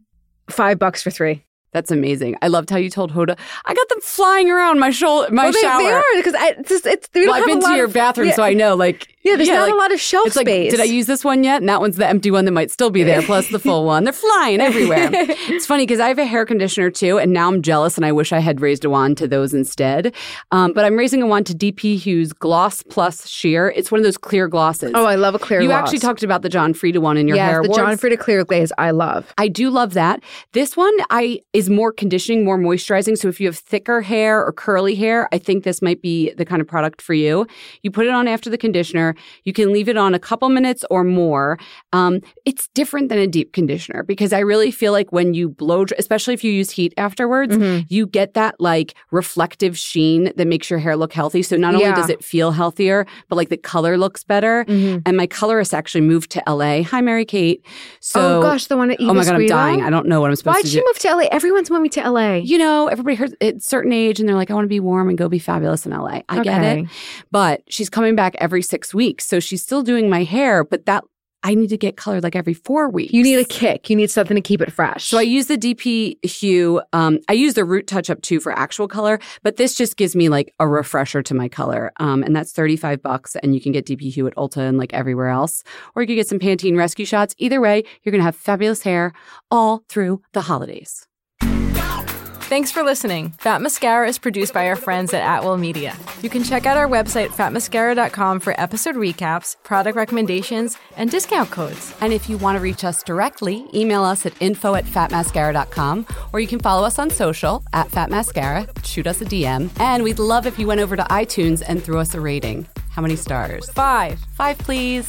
five 0.50 0.78
bucks 0.78 1.02
for 1.02 1.10
three. 1.10 1.44
That's 1.72 1.90
amazing. 1.90 2.36
I 2.40 2.48
loved 2.48 2.70
how 2.70 2.76
you 2.76 2.88
told 2.88 3.12
Hoda. 3.12 3.36
I 3.64 3.74
got 3.74 3.88
them 3.88 4.00
flying 4.00 4.48
around 4.50 4.78
my 4.78 4.90
shoulder, 4.90 5.32
my 5.32 5.44
well, 5.44 5.52
they, 5.52 5.60
shower. 5.60 5.82
they 5.82 5.90
are 5.90 6.04
because 6.16 6.34
it's 6.36 6.68
just 6.68 6.86
it's. 6.86 7.08
We 7.14 7.26
Well, 7.26 7.34
don't 7.34 7.34
I've 7.34 7.48
have 7.50 7.60
been 7.60 7.70
to 7.70 7.76
your 7.76 7.86
of- 7.86 7.92
bathroom, 7.92 8.28
Yeah. 8.28 8.34
so 8.36 8.42
I 8.44 8.54
know. 8.54 8.76
Like 8.76 9.13
Yeah, 9.24 9.36
there's 9.36 9.48
Yeah, 9.48 9.54
not 9.54 9.62
like, 9.62 9.72
a 9.72 9.76
lot 9.76 9.92
of 9.92 10.00
shelf 10.00 10.26
It's 10.26 10.36
like, 10.36 10.46
space. 10.46 10.70
did 10.70 10.80
I 10.80 10.84
use 10.84 11.06
this 11.06 11.24
one 11.24 11.44
yet? 11.44 11.62
And 11.62 11.68
that 11.70 11.80
one's 11.80 11.96
the 11.96 12.06
empty 12.06 12.30
one 12.30 12.44
that 12.44 12.52
might 12.52 12.70
still 12.70 12.90
be 12.90 13.02
there, 13.02 13.22
plus 13.22 13.48
the 13.48 13.58
full 13.58 13.86
one. 13.86 14.04
They're 14.04 14.12
flying 14.12 14.60
everywhere. 14.60 15.08
it's 15.12 15.64
funny 15.64 15.86
because 15.86 15.98
I 15.98 16.08
have 16.08 16.18
a 16.18 16.26
hair 16.26 16.44
conditioner 16.44 16.90
too, 16.90 17.18
and 17.18 17.32
now 17.32 17.48
I'm 17.48 17.62
jealous 17.62 17.96
and 17.96 18.04
I 18.04 18.12
wish 18.12 18.32
I 18.32 18.40
had 18.40 18.60
raised 18.60 18.84
a 18.84 18.90
wand 18.90 19.16
to 19.18 19.26
those 19.26 19.54
instead. 19.54 20.14
Um, 20.50 20.74
but 20.74 20.84
I'm 20.84 20.96
raising 20.96 21.22
a 21.22 21.26
wand 21.26 21.46
to 21.46 21.54
DP 21.54 21.98
Hue's 21.98 22.34
Gloss 22.34 22.82
Plus 22.82 23.26
Sheer. 23.26 23.70
It's 23.74 23.90
one 23.90 23.98
of 23.98 24.04
those 24.04 24.18
clear 24.18 24.46
glosses. 24.46 24.92
Oh, 24.94 25.06
I 25.06 25.14
love 25.14 25.34
a 25.34 25.38
clear 25.38 25.62
you 25.62 25.68
gloss. 25.68 25.84
actually 25.84 26.00
talked 26.00 26.22
about 26.22 26.42
the 26.42 26.50
John 26.50 26.74
Frieda 26.74 27.00
one 27.00 27.16
in 27.16 27.26
your 27.26 27.38
yes, 27.38 27.50
hair 27.50 27.62
the 27.62 27.68
awards. 27.68 27.78
John 27.78 27.96
Frieda 27.96 28.18
clear 28.18 28.44
glaze 28.44 28.72
I 28.76 28.90
love. 28.90 29.32
I 29.38 29.48
do 29.48 29.70
love 29.70 29.94
that. 29.94 30.22
This 30.52 30.76
one 30.76 30.92
I 31.08 31.40
is 31.54 31.70
more 31.70 31.92
conditioning, 31.92 32.44
more 32.44 32.58
moisturizing. 32.58 33.16
So 33.16 33.28
if 33.28 33.40
you 33.40 33.46
have 33.46 33.56
thicker 33.56 34.02
hair 34.02 34.44
or 34.44 34.52
curly 34.52 34.94
hair, 34.94 35.30
I 35.32 35.38
think 35.38 35.64
this 35.64 35.80
might 35.80 36.02
be 36.02 36.32
the 36.34 36.44
kind 36.44 36.60
of 36.60 36.68
product 36.68 37.00
for 37.00 37.14
you. 37.14 37.46
You 37.82 37.90
put 37.90 38.06
it 38.06 38.12
on 38.12 38.28
after 38.28 38.50
the 38.50 38.58
conditioner. 38.58 39.13
You 39.44 39.52
can 39.52 39.72
leave 39.72 39.88
it 39.88 39.96
on 39.96 40.14
a 40.14 40.18
couple 40.18 40.48
minutes 40.48 40.84
or 40.90 41.04
more. 41.04 41.58
Um, 41.92 42.20
it's 42.44 42.68
different 42.74 43.08
than 43.08 43.18
a 43.18 43.26
deep 43.26 43.52
conditioner 43.52 44.02
because 44.02 44.32
I 44.32 44.40
really 44.40 44.70
feel 44.70 44.92
like 44.92 45.12
when 45.12 45.34
you 45.34 45.48
blow, 45.48 45.84
especially 45.98 46.34
if 46.34 46.44
you 46.44 46.52
use 46.52 46.70
heat 46.70 46.92
afterwards, 46.96 47.56
Mhm. 47.56 47.86
you 47.88 48.06
get 48.06 48.34
that 48.34 48.54
like 48.60 48.94
reflective 49.10 49.76
sheen 49.78 50.32
that 50.36 50.46
makes 50.46 50.70
your 50.70 50.78
hair 50.78 50.96
look 50.96 51.12
healthy. 51.12 51.42
So 51.42 51.56
not 51.56 51.74
only 51.74 51.86
Yeah. 51.86 51.94
does 51.94 52.10
it 52.10 52.22
feel 52.24 52.52
healthier, 52.52 53.06
but 53.28 53.36
like 53.36 53.48
the 53.48 53.56
color 53.56 53.96
looks 53.96 54.24
better. 54.24 54.64
Mhm. 54.68 55.02
And 55.06 55.16
my 55.16 55.26
colorist 55.26 55.72
actually 55.74 56.00
moved 56.02 56.30
to 56.32 56.42
LA. 56.48 56.82
Hi, 56.82 57.00
Mary 57.00 57.24
Kate. 57.24 57.64
So 58.00 58.38
oh 58.38 58.42
gosh, 58.42 58.66
the 58.66 58.76
one 58.76 58.90
at 58.90 58.98
Oh 59.00 59.12
my 59.14 59.24
god, 59.24 59.34
I'm 59.34 59.46
dying. 59.46 59.82
I 59.82 59.90
don't 59.90 60.06
know 60.06 60.20
what 60.20 60.30
I'm 60.30 60.36
supposed 60.36 60.58
to 60.58 60.62
do. 60.62 60.68
Why'd 60.68 60.72
she 60.72 60.86
move 60.86 60.98
to 61.00 61.08
LA? 61.08 61.28
Everyone's 61.30 61.70
moving 61.70 61.90
to 61.90 62.00
LA. 62.00 62.36
You 62.36 62.58
know, 62.58 62.88
everybody 62.88 63.16
heard 63.16 63.34
at 63.40 63.56
a 63.56 63.60
certain 63.60 63.92
age 63.92 64.20
and 64.20 64.28
they're 64.28 64.36
like, 64.36 64.50
I 64.50 64.54
want 64.54 64.64
to 64.64 64.68
be 64.68 64.80
warm 64.80 65.08
and 65.08 65.16
go 65.18 65.28
be 65.28 65.38
fabulous 65.38 65.86
in 65.86 65.92
LA. 65.92 66.22
I 66.28 66.42
get 66.42 66.62
it. 66.62 66.86
But 67.30 67.62
she's 67.68 67.88
coming 67.90 68.14
back 68.14 68.34
every 68.38 68.62
six 68.62 68.92
weeks. 68.94 69.03
So 69.20 69.40
she's 69.40 69.62
still 69.62 69.82
doing 69.82 70.08
my 70.08 70.24
hair, 70.24 70.64
but 70.64 70.86
that 70.86 71.04
I 71.44 71.54
need 71.54 71.68
to 71.68 71.76
get 71.76 71.98
colored 71.98 72.22
like 72.22 72.34
every 72.34 72.54
four 72.54 72.88
weeks. 72.88 73.12
You 73.12 73.22
need 73.22 73.38
a 73.38 73.44
kick. 73.44 73.90
You 73.90 73.96
need 73.96 74.10
something 74.10 74.34
to 74.34 74.40
keep 74.40 74.62
it 74.62 74.72
fresh. 74.72 75.04
So 75.04 75.18
I 75.18 75.22
use 75.22 75.46
the 75.46 75.58
DP 75.58 76.24
Hue. 76.24 76.80
Um, 76.94 77.18
I 77.28 77.34
use 77.34 77.52
the 77.52 77.66
Root 77.66 77.86
Touch 77.86 78.08
Up 78.08 78.22
too 78.22 78.40
for 78.40 78.50
actual 78.50 78.88
color, 78.88 79.20
but 79.42 79.56
this 79.56 79.74
just 79.74 79.98
gives 79.98 80.16
me 80.16 80.30
like 80.30 80.54
a 80.58 80.66
refresher 80.66 81.22
to 81.22 81.34
my 81.34 81.50
color. 81.50 81.92
Um, 82.00 82.22
and 82.22 82.34
that's 82.34 82.52
35 82.52 83.02
bucks. 83.02 83.36
And 83.36 83.54
you 83.54 83.60
can 83.60 83.72
get 83.72 83.84
DP 83.84 84.10
Hue 84.10 84.26
at 84.26 84.34
Ulta 84.36 84.66
and 84.66 84.78
like 84.78 84.94
everywhere 84.94 85.28
else. 85.28 85.62
Or 85.94 86.02
you 86.02 86.06
can 86.06 86.16
get 86.16 86.28
some 86.28 86.38
Pantene 86.38 86.78
Rescue 86.78 87.04
Shots. 87.04 87.34
Either 87.36 87.60
way, 87.60 87.84
you're 88.02 88.12
going 88.12 88.20
to 88.20 88.26
have 88.26 88.36
fabulous 88.36 88.82
hair 88.82 89.12
all 89.50 89.84
through 89.90 90.22
the 90.32 90.40
holidays. 90.40 91.06
Thanks 92.54 92.70
for 92.70 92.84
listening. 92.84 93.30
Fat 93.30 93.62
Mascara 93.62 94.06
is 94.06 94.16
produced 94.16 94.54
by 94.54 94.68
our 94.68 94.76
friends 94.76 95.12
at 95.12 95.24
Atwell 95.26 95.56
Media. 95.56 95.96
You 96.22 96.30
can 96.30 96.44
check 96.44 96.66
out 96.66 96.76
our 96.76 96.86
website, 96.86 97.30
fatmascara.com, 97.30 98.38
for 98.38 98.54
episode 98.60 98.94
recaps, 98.94 99.56
product 99.64 99.96
recommendations, 99.96 100.78
and 100.96 101.10
discount 101.10 101.50
codes. 101.50 101.92
And 102.00 102.12
if 102.12 102.30
you 102.30 102.38
want 102.38 102.54
to 102.54 102.60
reach 102.62 102.84
us 102.84 103.02
directly, 103.02 103.66
email 103.74 104.04
us 104.04 104.24
at 104.24 104.40
info 104.40 104.76
at 104.76 104.84
fatmascara.com 104.84 106.06
or 106.32 106.38
you 106.38 106.46
can 106.46 106.60
follow 106.60 106.86
us 106.86 107.00
on 107.00 107.10
social 107.10 107.64
at 107.72 107.88
fatmascara, 107.88 108.86
shoot 108.86 109.08
us 109.08 109.20
a 109.20 109.24
DM. 109.24 109.68
And 109.80 110.04
we'd 110.04 110.20
love 110.20 110.46
if 110.46 110.56
you 110.56 110.68
went 110.68 110.80
over 110.80 110.94
to 110.94 111.02
iTunes 111.10 111.60
and 111.66 111.82
threw 111.82 111.98
us 111.98 112.14
a 112.14 112.20
rating. 112.20 112.68
How 112.90 113.02
many 113.02 113.16
stars? 113.16 113.68
Five. 113.70 114.20
Five, 114.36 114.58
please. 114.58 115.08